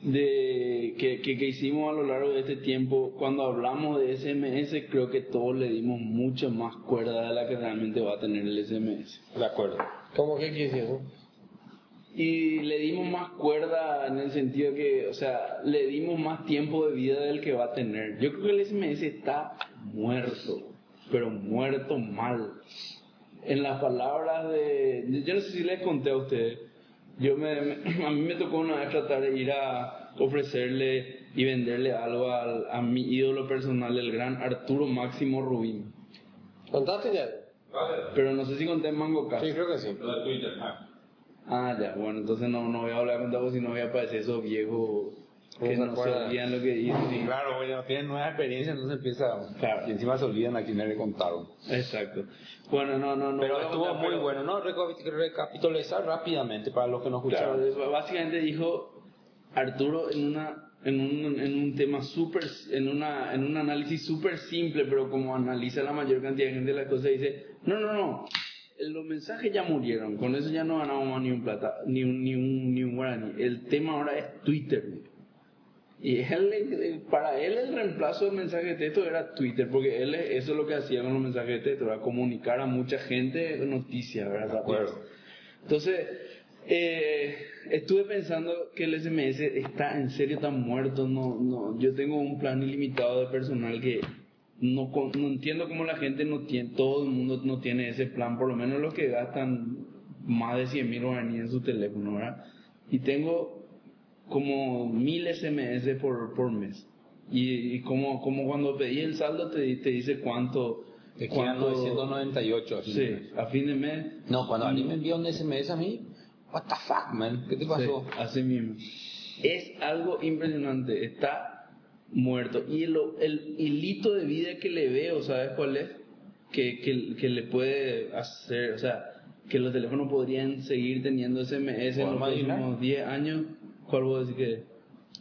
de 0.02 0.94
que, 0.98 1.22
que, 1.22 1.38
que 1.38 1.46
hicimos 1.46 1.88
a 1.88 1.92
lo 1.92 2.04
largo 2.06 2.30
de 2.32 2.40
este 2.40 2.56
tiempo, 2.56 3.14
cuando 3.18 3.44
hablamos 3.44 4.00
de 4.00 4.16
SMS, 4.16 4.90
creo 4.90 5.08
que 5.08 5.22
todos 5.22 5.56
le 5.56 5.70
dimos 5.70 5.98
mucha 5.98 6.48
más 6.50 6.76
cuerda 6.76 7.28
de 7.28 7.34
la 7.34 7.48
que 7.48 7.56
realmente 7.56 8.00
va 8.00 8.14
a 8.14 8.20
tener 8.20 8.42
el 8.42 8.64
SMS. 8.66 9.20
De 9.34 9.46
acuerdo. 9.46 9.78
¿Cómo 10.16 10.36
que 10.36 10.50
quisieras? 10.52 11.00
Y 12.14 12.60
le 12.60 12.78
dimos 12.78 13.08
más 13.10 13.30
cuerda 13.30 14.06
en 14.06 14.18
el 14.18 14.30
sentido 14.30 14.72
que, 14.74 15.08
o 15.08 15.14
sea, 15.14 15.58
le 15.64 15.86
dimos 15.88 16.18
más 16.18 16.44
tiempo 16.46 16.86
de 16.86 16.94
vida 16.94 17.20
del 17.20 17.40
que 17.40 17.52
va 17.52 17.64
a 17.66 17.72
tener. 17.72 18.18
Yo 18.20 18.32
creo 18.32 18.44
que 18.44 18.50
el 18.52 18.66
SMS 18.66 19.02
está 19.02 19.54
muerto, 19.92 20.68
pero 21.10 21.28
muerto 21.30 21.98
mal. 21.98 22.52
En 23.44 23.62
las 23.64 23.80
palabras 23.80 24.48
de... 24.50 25.22
Yo 25.26 25.34
no 25.34 25.40
sé 25.40 25.50
si 25.50 25.64
les 25.64 25.82
conté 25.82 26.10
a 26.10 26.16
ustedes. 26.16 26.60
Yo 27.18 27.36
me, 27.36 27.60
me- 27.60 28.04
a 28.06 28.10
mí 28.10 28.20
me 28.22 28.36
tocó 28.36 28.58
una 28.58 28.76
vez 28.76 28.90
tratar 28.90 29.20
de 29.20 29.36
ir 29.36 29.50
a 29.50 30.12
ofrecerle 30.18 31.24
y 31.34 31.44
venderle 31.44 31.92
algo 31.92 32.30
al- 32.30 32.66
a 32.70 32.80
mi 32.80 33.02
ídolo 33.02 33.48
personal, 33.48 33.98
el 33.98 34.12
gran 34.12 34.36
Arturo 34.40 34.86
Máximo 34.86 35.42
Rubín. 35.42 35.92
¿Contaste 36.70 37.12
ya? 37.12 37.26
Pero 38.14 38.32
no 38.32 38.44
sé 38.44 38.56
si 38.56 38.66
conté 38.66 38.88
en 38.88 38.96
Mango 38.98 39.28
Cast. 39.28 39.44
Sí, 39.44 39.52
creo 39.52 39.66
que 39.66 39.78
sí. 39.78 39.96
Lo 40.00 40.16
de 40.18 40.24
Twitter. 40.24 40.52
Ah, 41.46 41.76
ya, 41.78 41.94
bueno, 41.96 42.20
entonces 42.20 42.48
no, 42.48 42.68
no 42.68 42.82
voy 42.82 42.92
a 42.92 42.96
hablar 42.98 43.18
con 43.20 43.30
vos 43.32 43.52
si 43.52 43.60
no 43.60 43.70
voy 43.70 43.80
a 43.80 43.92
parecer 43.92 44.20
esos 44.20 44.42
viejos 44.42 45.12
que 45.60 45.76
No 45.76 45.94
se 45.94 46.10
no 46.10 46.16
olvidan 46.26 46.50
lo 46.52 46.58
que 46.62 46.68
dicen. 46.70 47.14
y- 47.14 47.26
Claro, 47.26 47.56
bueno, 47.56 47.82
tienen 47.84 48.08
nueva 48.08 48.28
experiencia, 48.28 48.72
entonces 48.72 48.96
empieza. 48.96 49.26
Claro. 49.60 49.86
Y 49.86 49.90
encima 49.92 50.16
se 50.18 50.24
olvidan 50.24 50.56
a 50.56 50.64
quienes 50.64 50.88
le 50.88 50.96
contaron. 50.96 51.46
Exacto. 51.70 52.24
Bueno, 52.70 52.98
no, 52.98 53.14
no, 53.14 53.30
no. 53.32 53.40
Pero 53.40 53.60
estuvo 53.60 53.84
contar, 53.84 54.00
muy 54.00 54.08
pero- 54.10 54.22
bueno, 54.22 54.42
¿no? 54.42 54.62
Recapi- 54.64 55.04
Recapitulizar 55.04 56.04
rápidamente 56.04 56.70
para 56.70 56.86
los 56.88 57.02
que 57.02 57.10
nos 57.10 57.22
Claro, 57.24 57.54
escucharon. 57.62 57.92
básicamente 57.92 58.38
dijo 58.38 58.90
Arturo 59.54 60.10
en 60.10 60.26
una 60.28 60.70
en 60.84 61.00
un, 61.00 61.40
en 61.40 61.54
un 61.54 61.74
tema 61.74 62.02
súper, 62.02 62.44
en 62.70 62.88
una 62.88 63.34
en 63.34 63.44
un 63.44 63.56
análisis 63.56 64.04
súper 64.04 64.38
simple, 64.38 64.84
pero 64.84 65.10
como 65.10 65.34
analiza 65.34 65.82
la 65.82 65.92
mayor 65.92 66.20
cantidad 66.22 66.48
de 66.48 66.54
gente 66.54 66.72
las 66.72 66.88
cosas, 66.88 67.10
dice, 67.10 67.46
no, 67.64 67.80
no, 67.80 67.92
no, 67.92 68.26
los 68.78 69.04
mensajes 69.04 69.52
ya 69.52 69.62
murieron, 69.62 70.16
con 70.16 70.34
eso 70.34 70.50
ya 70.50 70.64
no 70.64 70.78
ganamos 70.78 71.08
más 71.08 71.22
ni 71.22 71.30
un 71.30 71.42
plata, 71.42 71.74
ni 71.86 72.04
un, 72.04 72.22
ni 72.22 72.34
un, 72.34 72.74
ni 72.74 72.84
un 72.84 72.96
guaraní. 72.96 73.42
El 73.42 73.66
tema 73.66 73.92
ahora 73.92 74.18
es 74.18 74.42
Twitter. 74.42 74.84
Y 76.00 76.18
él, 76.18 76.50
eh, 76.52 77.00
para 77.10 77.40
él 77.40 77.56
el 77.56 77.74
reemplazo 77.74 78.26
del 78.26 78.34
mensaje 78.34 78.66
de 78.66 78.74
texto 78.74 79.06
era 79.06 79.32
Twitter, 79.34 79.68
porque 79.70 80.02
él 80.02 80.14
eso 80.14 80.52
es 80.52 80.56
lo 80.56 80.66
que 80.66 80.74
hacía 80.74 81.02
con 81.02 81.14
los 81.14 81.22
mensajes 81.22 81.62
de 81.62 81.70
texto, 81.70 81.86
era 81.86 82.00
comunicar 82.00 82.60
a 82.60 82.66
mucha 82.66 82.98
gente 82.98 83.56
noticias, 83.58 84.28
¿verdad? 84.28 84.52
De 84.52 84.58
acuerdo. 84.58 85.00
Entonces, 85.62 86.06
eh, 86.66 87.36
estuve 87.70 88.04
pensando 88.04 88.52
que 88.74 88.84
el 88.84 89.00
SMS 89.00 89.40
está 89.40 89.98
en 90.00 90.10
serio 90.10 90.38
tan 90.38 90.60
muerto. 90.60 91.08
No, 91.08 91.38
no, 91.40 91.78
yo 91.78 91.94
tengo 91.94 92.16
un 92.18 92.38
plan 92.38 92.62
ilimitado 92.62 93.20
de 93.20 93.26
personal 93.28 93.80
que 93.80 94.00
no, 94.60 94.90
no 95.18 95.26
entiendo 95.28 95.68
cómo 95.68 95.84
la 95.84 95.96
gente 95.96 96.24
no 96.24 96.40
tiene, 96.40 96.70
todo 96.70 97.04
el 97.04 97.10
mundo 97.10 97.40
no 97.44 97.60
tiene 97.60 97.88
ese 97.88 98.06
plan, 98.06 98.38
por 98.38 98.48
lo 98.48 98.56
menos 98.56 98.80
los 98.80 98.94
que 98.94 99.08
gastan 99.08 99.78
más 100.26 100.56
de 100.56 100.66
100 100.68 100.88
mil 100.90 101.02
guaraníes 101.04 101.40
en 101.42 101.50
su 101.50 101.60
teléfono, 101.60 102.14
¿verdad? 102.14 102.44
Y 102.90 103.00
tengo 103.00 103.62
como 104.28 104.88
mil 104.88 105.26
SMS 105.26 106.00
por, 106.00 106.34
por 106.34 106.50
mes. 106.50 106.86
Y, 107.30 107.74
y 107.74 107.80
como, 107.80 108.20
como 108.20 108.46
cuando 108.46 108.76
pedí 108.76 109.00
el 109.00 109.14
saldo 109.16 109.50
te, 109.50 109.76
te 109.76 109.90
dice 109.90 110.20
cuánto... 110.20 110.84
Te 111.18 111.28
quedan 111.28 111.58
cuánto- 111.58 111.70
998. 111.70 112.78
así. 112.78 112.92
Sí, 112.92 113.08
a 113.36 113.46
fin 113.46 113.66
de 113.66 113.74
mes 113.76 114.06
No, 114.28 114.48
cuando 114.48 114.66
alguien 114.66 114.88
me 114.88 114.94
envía 114.94 115.14
un 115.14 115.24
SMS 115.26 115.70
a 115.70 115.76
mí, 115.76 116.00
what 116.54 116.62
the 116.68 116.74
fuck, 116.86 117.12
man, 117.12 117.44
¿qué 117.48 117.56
te 117.56 117.66
pasó? 117.66 118.04
Sí, 118.08 118.16
así 118.18 118.42
mismo. 118.42 118.76
Es 119.42 119.72
algo 119.82 120.22
impresionante, 120.22 121.04
está 121.04 121.68
muerto. 122.12 122.64
Y 122.68 122.86
lo- 122.86 123.18
el 123.18 123.56
hilito 123.58 124.14
de 124.14 124.24
vida 124.24 124.56
que 124.58 124.70
le 124.70 124.88
veo, 124.88 125.22
¿sabes 125.22 125.50
cuál 125.56 125.76
es? 125.76 125.90
Que, 126.52 126.78
que, 126.80 127.16
que 127.16 127.28
le 127.28 127.42
puede 127.42 128.14
hacer, 128.16 128.72
o 128.74 128.78
sea, 128.78 129.10
que 129.48 129.58
los 129.58 129.72
teléfonos 129.72 130.08
podrían 130.08 130.62
seguir 130.62 131.02
teniendo 131.02 131.44
SMS 131.44 131.98
en 131.98 132.06
los 132.06 132.16
próximos 132.46 132.80
10 132.80 133.06
años. 133.06 133.42
¿Cuál 133.90 134.04
vos 134.04 134.28
decís 134.28 134.36
que 134.36 134.52
es? 134.54 134.60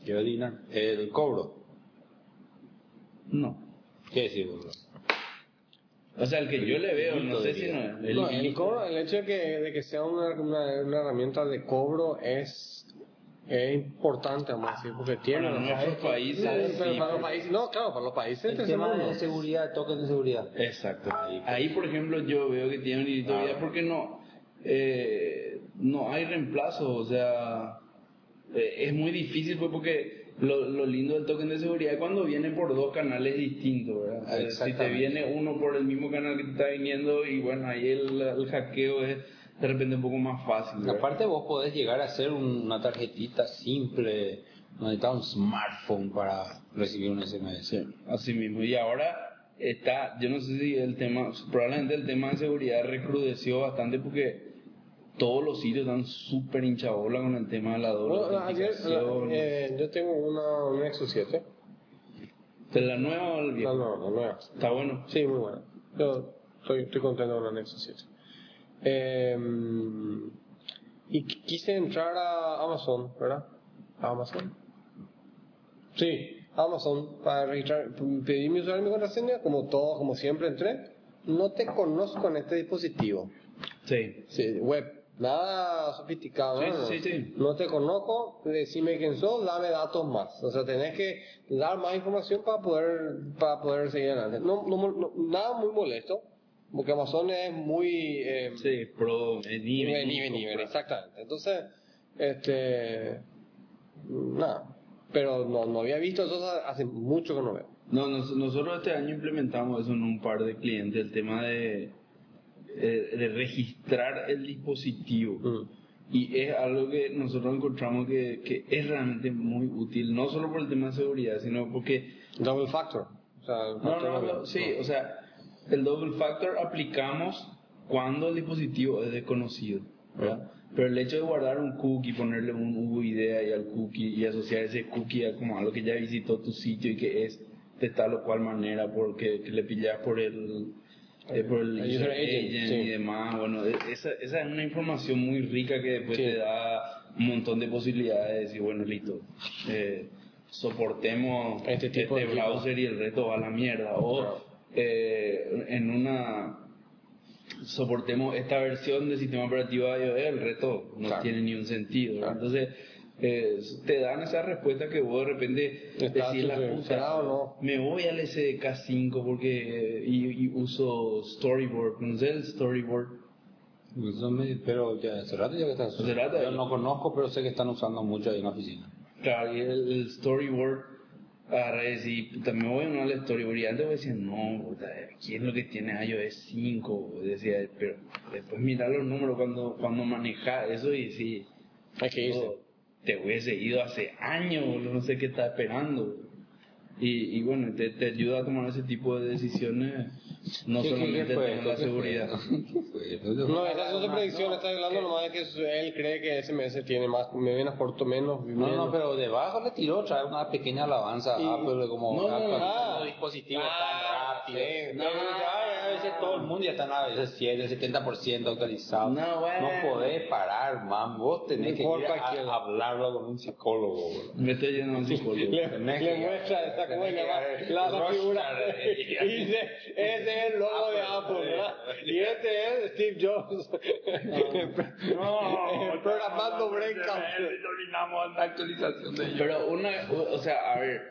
Quiero 0.05 0.19
adivinar. 0.19 0.53
El 0.71 1.09
cobro. 1.09 1.55
No. 3.31 3.57
¿Qué 4.13 4.23
decir, 4.23 4.45
boludo? 4.47 4.69
O 6.17 6.25
sea, 6.25 6.39
el 6.39 6.49
que 6.49 6.63
yo 6.65 6.77
le 6.77 6.93
veo, 6.93 7.15
no 7.15 7.39
sé 7.39 7.53
si 7.55 7.71
no. 7.71 8.07
El 8.07 8.15
No, 8.15 8.29
el, 8.29 8.53
cobro, 8.53 8.85
el 8.85 8.97
hecho 8.97 9.17
de 9.17 9.25
que, 9.25 9.37
de 9.61 9.73
que 9.73 9.81
sea 9.81 10.03
una, 10.03 10.39
una, 10.39 10.81
una 10.83 10.99
herramienta 10.99 11.43
de 11.43 11.65
cobro 11.65 12.19
es, 12.21 12.85
es 13.47 13.73
importante, 13.73 14.51
vamos 14.51 14.69
a 14.69 14.73
decir, 14.75 14.91
porque 14.95 15.17
tiene... 15.17 15.49
Para 15.49 15.59
nuestros 15.59 15.95
países, 15.97 16.71
Sí, 16.73 16.99
para 16.99 17.13
los 17.13 17.21
países, 17.21 17.51
no, 17.51 17.69
claro, 17.69 17.93
para 17.93 18.05
los 18.05 18.13
países 18.13 18.59
El 18.59 18.67
tema 18.67 18.89
mundo. 18.89 19.07
de 19.07 19.15
seguridad, 19.15 19.73
token 19.73 20.01
de 20.01 20.07
seguridad. 20.07 20.47
Exacto. 20.55 21.09
Ahí, 21.45 21.69
por 21.69 21.83
ejemplo, 21.85 22.19
yo 22.21 22.47
veo 22.49 22.69
que 22.69 22.77
tiene 22.79 23.01
un 23.01 23.07
hilito 23.07 23.35
de 23.35 23.45
vida 23.45 23.57
porque 23.59 23.81
no, 23.81 24.19
eh, 24.63 25.61
no 25.75 26.11
hay 26.13 26.25
reemplazo, 26.25 26.95
o 26.95 27.05
sea, 27.05 27.79
eh, 28.53 28.75
es 28.85 28.93
muy 28.93 29.09
difícil 29.09 29.57
pues 29.57 29.71
porque 29.71 30.22
lo, 30.41 30.67
lo 30.69 30.85
lindo 30.85 31.13
del 31.15 31.25
token 31.25 31.49
de 31.49 31.59
seguridad 31.59 31.93
es 31.93 31.99
cuando 31.99 32.23
viene 32.25 32.51
por 32.51 32.75
dos 32.75 32.93
canales 32.93 33.37
distintos, 33.37 34.01
¿verdad? 34.03 34.23
O 34.23 34.51
sea, 34.51 34.65
si 34.67 34.73
te 34.73 34.89
viene 34.89 35.25
uno 35.33 35.59
por 35.59 35.75
el 35.75 35.83
mismo 35.85 36.09
canal 36.11 36.37
que 36.37 36.43
te 36.43 36.51
está 36.51 36.67
viniendo 36.69 37.25
y 37.25 37.39
bueno, 37.41 37.67
ahí 37.67 37.87
el, 37.87 38.21
el 38.21 38.45
hackeo 38.49 39.03
es 39.05 39.17
de 39.61 39.67
repente 39.67 39.95
un 39.95 40.01
poco 40.01 40.17
más 40.17 40.45
fácil. 40.45 40.79
¿verdad? 40.79 40.95
Aparte 40.97 41.25
vos 41.25 41.45
podés 41.47 41.73
llegar 41.73 42.01
a 42.01 42.05
hacer 42.05 42.31
un- 42.31 42.63
una 42.65 42.81
tarjetita 42.81 43.45
simple, 43.47 44.39
no 44.79 44.87
necesitas 44.87 45.13
un 45.15 45.23
smartphone 45.23 46.09
para 46.11 46.61
recibir 46.75 47.11
un 47.11 47.21
SMS. 47.21 47.67
Sí, 47.67 47.83
así 48.07 48.33
mismo. 48.33 48.63
Y 48.63 48.75
ahora 48.75 49.15
está, 49.59 50.19
yo 50.19 50.29
no 50.29 50.39
sé 50.39 50.57
si 50.57 50.75
el 50.75 50.95
tema, 50.97 51.31
probablemente 51.51 51.93
el 51.93 52.05
tema 52.07 52.31
de 52.31 52.37
seguridad 52.37 52.83
recrudeció 52.85 53.59
bastante 53.61 53.99
porque 53.99 54.52
todos 55.17 55.43
los 55.43 55.61
sitios 55.61 55.85
están 55.87 56.05
súper 56.05 56.63
hinchabola 56.63 57.19
con 57.21 57.35
el 57.35 57.47
tema 57.47 57.73
de 57.73 57.79
la 57.79 57.89
doble 57.89 58.19
Bueno, 58.19 59.27
eh, 59.31 59.75
yo 59.79 59.89
tengo 59.89 60.11
una, 60.13 60.63
un 60.65 60.79
Nexus 60.79 61.11
7. 61.11 61.43
¿De 62.73 62.81
la 62.81 62.97
nueva 62.97 63.33
o 63.35 63.39
el 63.41 63.47
No, 63.49 63.53
viejo? 63.55 63.73
no, 63.75 63.97
la 63.97 64.09
nueva. 64.09 64.39
Está 64.53 64.71
bueno. 64.71 65.03
Sí, 65.07 65.25
muy 65.27 65.37
buena. 65.39 65.61
Yo 65.97 66.33
estoy, 66.61 66.83
estoy 66.83 67.01
contento 67.01 67.35
con 67.35 67.43
la 67.45 67.51
Nexus 67.51 67.83
7. 67.83 67.99
Eh, 68.85 69.37
y 71.09 71.23
qu- 71.25 71.43
quise 71.45 71.75
entrar 71.75 72.15
a 72.17 72.63
Amazon, 72.63 73.11
¿verdad? 73.19 73.45
¿A 74.01 74.09
Amazon? 74.09 74.53
Sí, 75.95 76.37
Amazon, 76.55 77.17
para 77.23 77.45
registrar, 77.45 77.89
pedí 78.25 78.49
mi 78.49 78.61
usuario 78.61 78.81
y 78.81 78.85
mi 78.85 78.91
contraseña, 78.91 79.39
como 79.41 79.67
todo, 79.67 79.97
como 79.97 80.15
siempre 80.15 80.47
entré. 80.47 80.93
No 81.25 81.51
te 81.51 81.65
conozco 81.67 82.27
en 82.29 82.37
este 82.37 82.55
dispositivo. 82.55 83.29
Sí. 83.85 84.25
Sí, 84.29 84.59
web. 84.59 85.02
Nada 85.19 85.93
sofisticado, 85.93 86.59
Sí, 86.61 86.67
¿no? 86.69 86.77
No, 86.79 86.85
sí, 86.87 86.99
sí. 86.99 87.33
No 87.37 87.55
te 87.55 87.67
conozco, 87.67 88.41
decime 88.45 88.97
quién 88.97 89.17
sos, 89.17 89.45
dame 89.45 89.69
datos 89.69 90.05
más. 90.07 90.43
O 90.43 90.49
sea, 90.51 90.65
tenés 90.65 90.97
que 90.97 91.21
dar 91.49 91.77
más 91.77 91.95
información 91.95 92.41
para 92.43 92.61
poder, 92.61 93.19
para 93.39 93.61
poder 93.61 93.91
seguir 93.91 94.09
adelante. 94.11 94.39
No, 94.39 94.63
no, 94.67 94.91
no- 94.91 95.11
nada 95.15 95.53
muy 95.59 95.71
molesto, 95.71 96.21
porque 96.71 96.91
Amazon 96.93 97.29
es 97.29 97.53
muy... 97.53 98.21
Eh, 98.25 98.53
Sí, 98.57 98.85
pro, 98.97 99.39
vení, 99.41 99.85
vení, 99.85 100.45
compra. 100.45 100.63
exactamente. 100.63 101.21
Entonces, 101.21 101.65
este... 102.17 103.21
Nada. 104.09 104.75
Pero 105.11 105.45
no, 105.45 105.65
no 105.65 105.81
había 105.81 105.97
visto 105.97 106.23
eso 106.23 106.43
hace 106.65 106.85
mucho 106.85 107.35
que 107.35 107.41
no 107.43 107.53
veo. 107.53 107.67
No, 107.91 108.07
nos- 108.07 108.35
nosotros 108.35 108.77
este 108.77 108.91
año 108.93 109.13
implementamos 109.13 109.81
eso 109.81 109.91
en 109.91 110.01
un 110.01 110.19
par 110.21 110.43
de 110.43 110.55
clientes, 110.55 111.05
el 111.05 111.11
tema 111.11 111.43
de, 111.43 111.91
eh, 112.75 113.15
de 113.17 113.27
registrar 113.29 114.29
el 114.29 114.45
dispositivo. 114.45 115.39
Mm. 115.39 115.69
Y 116.11 116.37
es 116.37 116.55
algo 116.55 116.89
que 116.89 117.09
nosotros 117.09 117.55
encontramos 117.55 118.07
que, 118.07 118.41
que 118.45 118.65
es 118.69 118.87
realmente 118.87 119.31
muy 119.31 119.65
útil, 119.67 120.13
no 120.13 120.29
solo 120.29 120.51
por 120.51 120.61
el 120.61 120.69
tema 120.69 120.87
de 120.87 120.93
seguridad, 120.93 121.39
sino 121.39 121.71
porque... 121.71 122.09
Double 122.39 122.67
factor. 122.67 123.07
O 123.41 123.45
sea, 123.45 123.69
el 123.69 123.77
No, 123.77 123.81
factor 123.81 124.03
no, 124.03 124.19
doble. 124.19 124.33
no, 124.33 124.45
sí, 124.45 124.61
o 124.79 124.83
sea, 124.83 125.15
el 125.71 125.83
double 125.83 126.11
factor 126.17 126.57
aplicamos 126.59 127.49
cuando 127.87 128.29
el 128.29 128.35
dispositivo 128.35 129.03
es 129.03 129.11
desconocido, 129.11 129.81
¿verdad? 130.15 130.51
Pero 130.75 130.87
el 130.87 130.97
hecho 130.97 131.17
de 131.17 131.21
guardar 131.21 131.59
un 131.59 131.77
cookie, 131.77 132.13
ponerle 132.13 132.51
un 132.51 132.75
UID 132.75 133.35
ahí 133.37 133.51
al 133.51 133.65
cookie 133.65 134.09
y 134.15 134.25
asociar 134.25 134.63
ese 134.63 134.85
cookie 134.87 135.25
a 135.25 135.35
como 135.35 135.57
algo 135.57 135.71
que 135.71 135.83
ya 135.83 135.93
visitó 135.95 136.39
tu 136.39 136.51
sitio 136.51 136.91
y 136.91 136.95
que 136.97 137.25
es 137.25 137.39
de 137.79 137.89
tal 137.89 138.13
o 138.15 138.23
cual 138.23 138.39
manera 138.39 138.91
porque 138.91 139.41
que 139.41 139.51
le 139.51 139.63
pillas 139.63 139.99
por 139.99 140.19
el 140.19 140.73
eh, 141.29 141.43
por 141.43 141.61
el, 141.61 141.79
El 141.79 141.89
user 141.95 142.11
agent, 142.11 142.49
agent 142.49 142.67
sí. 142.69 142.73
y 142.75 142.87
demás, 142.89 143.37
bueno, 143.39 143.65
e- 143.65 143.75
esa, 143.91 144.11
esa 144.21 144.41
es 144.41 144.45
una 144.45 144.63
información 144.63 145.19
muy 145.19 145.41
rica 145.41 145.81
que 145.81 145.91
después 145.99 146.17
Sí. 146.17 146.23
te 146.23 146.35
da 146.37 147.03
un 147.17 147.27
montón 147.27 147.59
de 147.59 147.67
posibilidades 147.67 148.33
de 148.35 148.39
decir, 148.41 148.61
bueno, 148.61 148.83
listo, 148.83 149.21
eh, 149.69 150.07
soportemos 150.49 151.63
Este 151.67 151.89
tipo 151.89 152.15
de 152.17 152.23
equipo. 152.23 152.35
browser 152.41 152.77
y 152.77 152.85
el 152.85 152.99
resto 152.99 153.27
va 153.27 153.35
a 153.35 153.39
la 153.39 153.49
mierda. 153.49 153.93
O 153.95 154.19
Claro. 154.21 154.45
eh, 154.75 155.65
en 155.69 155.89
una 155.91 156.57
soportemos 157.63 158.35
esta 158.35 158.57
versión 158.59 159.09
del 159.09 159.19
sistema 159.19 159.45
operativo 159.45 159.87
de 159.87 160.05
iOS, 160.07 160.19
el 160.19 160.39
resto 160.39 160.91
no 160.97 161.07
Claro. 161.07 161.23
tiene 161.23 161.41
ni 161.41 161.53
un 161.55 161.65
sentido. 161.65 162.27
Entonces, 162.29 162.69
eh, 163.25 163.59
te 163.85 163.99
dan 164.01 164.21
esa 164.21 164.41
respuesta 164.41 164.89
que 164.89 164.99
vos 165.01 165.25
de 165.25 165.33
repente 165.33 165.91
decís 165.97 166.43
la 166.43 166.55
puta, 166.75 167.55
me 167.61 167.79
voy 167.79 168.03
al 168.03 168.19
SDK5 168.19 169.23
porque 169.23 169.99
eh, 169.99 170.03
y, 170.05 170.45
y 170.45 170.47
uso 170.53 171.23
storyboard, 171.23 171.95
¿conoces 171.95 172.29
el 172.29 172.43
storyboard? 172.43 173.07
Me- 173.95 174.55
pero 174.65 174.99
ya 174.99 175.19
hace 175.21 175.37
rato 175.37 175.55
ya 175.57 175.65
que 175.65 175.71
están 175.71 176.15
rato 176.15 176.41
Yo 176.41 176.51
no 176.51 176.67
conozco, 176.67 177.13
pero 177.15 177.29
sé 177.29 177.41
que 177.41 177.49
están 177.49 177.69
usando 177.69 178.03
mucho 178.03 178.29
ahí 178.31 178.37
en 178.39 178.43
la 178.43 178.49
oficina. 178.49 178.91
Claro, 179.21 179.55
y 179.55 179.61
el, 179.61 179.91
el 179.91 180.09
storyboard, 180.09 180.81
agarré 181.47 181.93
y 182.05 182.41
me 182.53 182.67
voy 182.67 182.85
a 182.85 182.87
unir 182.89 183.01
al 183.03 183.21
storyboard. 183.23 183.57
Y 183.57 183.65
antes 183.67 183.87
decía, 183.89 184.13
no, 184.15 184.63
puta, 184.63 184.87
¿quién 185.23 185.43
es 185.43 185.47
lo 185.47 185.53
que 185.53 185.63
tiene 185.63 186.05
iOS 186.05 186.33
5? 186.49 187.19
Decía, 187.23 187.69
pero 187.79 187.95
después 188.33 188.59
mirar 188.61 188.89
los 188.89 189.05
números 189.05 189.37
cuando, 189.37 189.77
cuando 189.79 190.03
manejas 190.03 190.69
eso 190.71 190.93
y 190.93 191.09
decís, 191.09 191.47
Hay 192.01 192.09
que 192.09 192.21
irse. 192.27 192.62
"Oh, 193.03 193.05
te 193.05 193.17
hubiese 193.17 193.53
ido 193.53 193.83
hace 193.83 194.13
años, 194.19 194.81
no 194.81 195.01
sé 195.01 195.17
qué 195.17 195.25
está 195.27 195.47
esperando. 195.47 196.15
Y, 196.99 197.37
y 197.37 197.43
bueno, 197.43 197.73
te, 197.75 197.89
te 197.89 198.05
ayuda 198.05 198.39
a 198.39 198.45
tomar 198.45 198.69
ese 198.69 198.83
tipo 198.83 199.19
de 199.19 199.29
decisiones, 199.31 200.11
no 200.67 200.81
¿Qué- 200.83 200.89
solamente 200.91 201.27
qué 201.27 201.33
fue? 201.33 201.55
de 201.55 201.61
la 201.63 201.75
seguridad. 201.75 202.29
¿Qué 202.49 203.17
fue? 203.17 203.33
No, 203.47 203.65
esa 203.65 203.87
es 203.89 203.93
otra 203.95 204.13
predicción, 204.13 204.53
está 204.53 204.69
hablando 204.69 205.01
nomás 205.01 205.23
de 205.23 205.31
que 205.31 205.79
él 205.81 205.93
cree 205.95 206.21
que 206.21 206.43
SMS 206.43 206.85
tiene 206.85 207.07
más, 207.07 207.33
menos 207.33 207.73
corto, 207.75 208.05
menos. 208.05 208.45
No, 208.45 208.55
no, 208.55 208.67
menos. 208.67 208.89
pero 208.91 209.15
debajo 209.15 209.59
le 209.61 209.71
tiró, 209.71 210.03
trae 210.05 210.23
una 210.23 210.49
pequeña 210.49 210.83
alabanza 210.83 211.35
Y- 211.41 211.43
a 211.45 211.55
Apple 211.55 211.87
como 211.89 212.13
No, 212.15 212.21
no, 212.21 212.27
no, 212.29 212.35
actualizando 212.35 212.99
ah. 213.01 213.05
dispositivos 213.05 213.63
Ah, 213.67 213.79
tan 214.45 214.53
rápido. 214.55 214.59
sí. 214.59 214.97
No, 214.97 215.03
no, 215.03 215.09
ya, 215.39 215.83
a 215.83 215.87
veces 215.87 216.11
todo 216.19 216.35
el 216.35 216.41
mundo 216.43 216.63
ya 216.63 216.71
está 216.71 216.83
a 217.03 217.07
veces 217.07 217.33
7, 217.37 217.67
70% 217.67 218.47
actualizado. 218.51 219.09
No, 219.09 219.39
bueno. 219.41 219.67
podés 219.81 220.27
parar, 220.29 220.85
man. 220.85 221.17
Vos 221.17 221.47
tenés 221.47 221.75
que 221.75 221.83
ir 221.83 221.87
a, 222.07 222.51
a 222.51 222.55
hablarlo 222.55 223.13
con 223.13 223.25
un 223.31 223.39
psicólogo, 223.39 223.95
boludo. 224.09 224.33
Me 224.35 224.53
estoy 224.53 224.73
yendo 224.73 224.95
a 224.95 224.97
un 224.99 225.05
psicólogo. 225.05 225.51
Le, 225.51 225.99
le 225.99 226.15
muestra 226.17 226.65
esta 226.67 226.82
se 226.87 226.93
que 226.93 227.11
llama 227.15 227.39
ver 227.39 227.71
la, 227.71 228.11
figura. 228.11 228.43
y 228.97 229.25
dice 229.45 229.59
ese 229.95 230.47
es 230.47 230.53
el 230.53 230.59
logo 230.59 230.91
de 230.91 231.01
Apple 231.01 231.49
¿verdad? 231.49 231.75
y 232.05 232.19
este 232.19 232.85
es 232.85 232.91
Steve 232.93 233.17
Jobs. 233.21 233.69
Programando 236.03 236.69
breakout 236.69 237.23
Terminamos 237.37 238.35
la 238.35 238.43
actualización 238.43 239.15
de 239.15 239.25
Pero 239.37 239.67
una, 239.67 239.89
o 240.11 240.37
sea, 240.39 240.73
a 240.73 240.79
ver, 240.79 241.01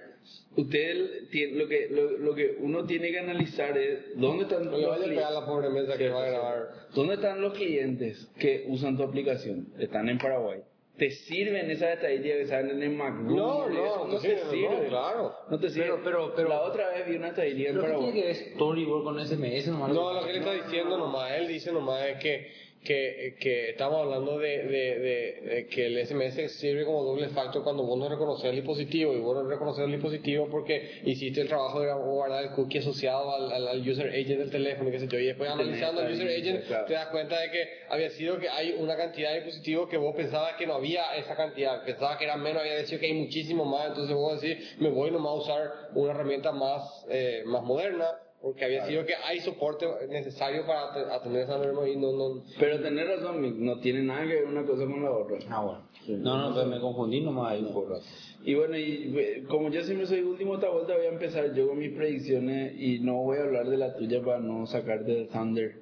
usted 0.57 1.29
tiene, 1.31 1.59
lo 1.59 1.69
que 1.69 1.89
lo, 1.91 2.11
lo 2.19 2.35
que 2.35 2.57
uno 2.61 2.85
tiene 2.85 3.11
que 3.11 3.19
analizar 3.19 3.77
es 3.79 4.19
dónde 4.19 4.45
están 4.45 4.65
no 4.67 4.73
le 4.77 4.83
los 4.83 4.91
vaya 4.91 5.05
a 5.05 5.07
cli- 5.07 5.15
pegar 5.15 5.33
a 5.33 5.41
la 5.41 5.47
pobre 5.47 5.71
mesa 5.71 5.97
que 5.97 6.09
va 6.09 6.25
a 6.25 6.29
grabar. 6.29 6.69
Dónde 6.95 7.15
están 7.15 7.41
los 7.41 7.55
clientes 7.55 8.29
que 8.39 8.65
usan 8.69 8.97
tu 8.97 9.03
aplicación. 9.05 9.69
Están 9.79 10.09
en 10.09 10.19
Paraguay. 10.19 10.61
¿Te 10.99 11.11
sirven 11.11 11.71
esas 11.71 11.95
estadísticas 11.95 12.39
que 12.39 12.47
salen 12.47 12.83
en 12.83 12.97
MacRoom? 12.97 13.35
no 13.37 13.71
y 13.71 13.73
eso? 13.73 13.97
no 13.97 14.07
no 14.09 14.19
te 14.19 14.37
sirve. 14.39 14.69
no, 14.83 14.89
claro 14.89 15.35
No 15.51 15.59
te 15.59 15.71
sirve. 15.71 15.87
Pero- 15.87 16.01
pero- 16.05 16.35
pero- 16.37 16.49
la 16.51 16.61
otra 16.61 16.91
vez 16.91 17.09
vi 17.09 17.17
una 17.17 17.29
estadística 17.29 17.71
en 17.71 17.75
¿Pero 17.77 17.87
qué 17.87 17.93
Paraguay. 17.93 18.13
tiene 18.13 18.21
que 18.21 18.41
ver 18.43 18.55
Storyboard 18.55 19.05
con 19.05 19.19
SMS? 19.21 19.67
Nomás 19.71 19.91
No, 19.93 20.13
lo 20.13 20.25
que 20.25 20.31
él 20.31 20.37
está 20.37 20.53
diciendo 20.53 20.99
nomás, 20.99 21.33
él 21.33 21.49
dice 21.49 21.73
nomás 21.73 22.05
es 22.07 22.19
que, 22.19 22.53
que, 22.85 23.37
que 23.39 23.71
estamos 23.71 24.03
hablando 24.03 24.39
de, 24.39 24.65
de, 24.65 24.99
de, 24.99 25.41
de 25.55 25.67
que 25.69 25.87
el 25.87 26.05
SMS 26.05 26.51
sirve 26.53 26.85
como 26.85 27.05
doble 27.05 27.29
factor 27.29 27.63
cuando 27.63 27.85
vos 27.85 27.97
no 27.97 28.09
reconoces 28.09 28.47
el 28.47 28.57
dispositivo 28.57 29.15
y 29.15 29.21
vos 29.21 29.37
no 29.37 29.49
reconoces 29.49 29.85
el 29.85 29.93
dispositivo 29.93 30.49
porque 30.51 31.01
hiciste 31.05 31.43
el 31.43 31.49
trabajo 31.49 31.81
de 31.81 31.93
guardar 31.93 32.45
el 32.45 32.51
cookie 32.51 32.79
asociado 32.79 33.33
al, 33.33 33.53
al, 33.53 33.69
al 33.69 33.89
user 33.89 34.09
agent 34.09 34.39
del 34.41 34.51
teléfono 34.51 34.89
y 34.89 34.93
qué 34.93 35.01
sé 35.01 35.09
yo 35.09 35.19
y 35.19 35.27
después 35.27 35.49
analizando 35.49 36.03
el 36.03 36.13
user 36.13 36.29
agent 36.29 36.67
claro. 36.67 36.87
te 36.87 36.95
das 36.95 37.07
cuenta 37.09 37.41
de 37.41 37.51
que 37.51 37.69
había 37.89 38.11
sido 38.11 38.39
que 38.39 38.49
hay 38.49 38.75
una 38.79 38.97
cantidad 38.97 39.31
de 39.31 39.43
dispositivos 39.43 39.89
que 39.89 39.97
vos 39.97 40.17
pensabas 40.17 40.55
que 40.55 40.67
no 40.67 40.75
había 40.75 41.15
esa 41.17 41.37
cantidad, 41.37 41.85
pensabas 41.85 42.19
que 42.19 42.25
eran 42.25 42.43
menos, 42.43 42.63
había 42.63 42.75
decidido 42.75 43.01
que 43.01 43.07
hay 43.07 43.15
muchísimo 43.15 43.65
más, 43.65 43.89
entonces 43.89 44.15
vos 44.15 44.41
decís, 44.41 44.77
me 44.81 44.89
voy 44.91 45.11
nomás 45.11 45.31
a 45.31 45.35
usar 45.35 45.71
una 45.95 46.11
herramienta 46.13 46.51
más, 46.51 47.07
eh, 47.11 47.43
más 47.47 47.63
moderna 47.63 48.07
porque 48.43 48.65
había 48.65 48.87
sido 48.87 49.07
que 49.07 49.15
hay 49.15 49.39
soporte 49.41 49.87
necesario 50.09 50.67
para 50.67 50.93
te- 50.93 51.15
atender 51.15 51.43
esa 51.43 51.59
norma 51.59 51.89
y 51.89 51.97
no, 51.97 52.13
no 52.13 52.43
Pero 52.59 52.81
tener 52.81 53.07
razón, 53.07 53.65
no 53.65 53.79
tiene 53.81 54.03
nada 54.03 54.23
que 54.27 54.35
ver 54.35 54.45
una 54.47 54.65
cosa 54.65 54.85
con 54.85 55.03
la 55.03 55.11
otra. 55.13 55.39
Ah, 55.49 55.63
bueno. 55.65 55.83
No, 56.23 56.37
no, 56.51 56.55
pero 56.55 56.67
me 56.67 56.81
confundí 56.81 57.21
nomás 57.21 57.53
ahí 57.53 57.61
un 57.63 57.73
poco. 57.73 58.01
Y 58.45 58.55
bueno, 58.55 58.77
y 58.77 59.15
eh, 59.17 59.45
como 59.49 59.71
yo 59.71 59.83
siempre 59.85 60.07
soy 60.07 60.21
último 60.21 60.55
esta 60.57 60.69
vuelta, 60.69 60.97
voy 60.97 61.07
a 61.07 61.11
empezar 61.11 61.55
yo 61.55 61.69
con 61.69 61.79
mis 61.79 61.93
predicciones 61.93 62.75
y 62.77 62.99
no 62.99 63.23
voy 63.23 63.39
a 63.39 63.43
hablar 63.43 63.69
de 63.69 63.77
la 63.77 63.95
tuya 63.97 64.21
para 64.21 64.41
no 64.41 64.67
sacarte 64.67 65.13
del 65.13 65.29
Thunder 65.29 65.81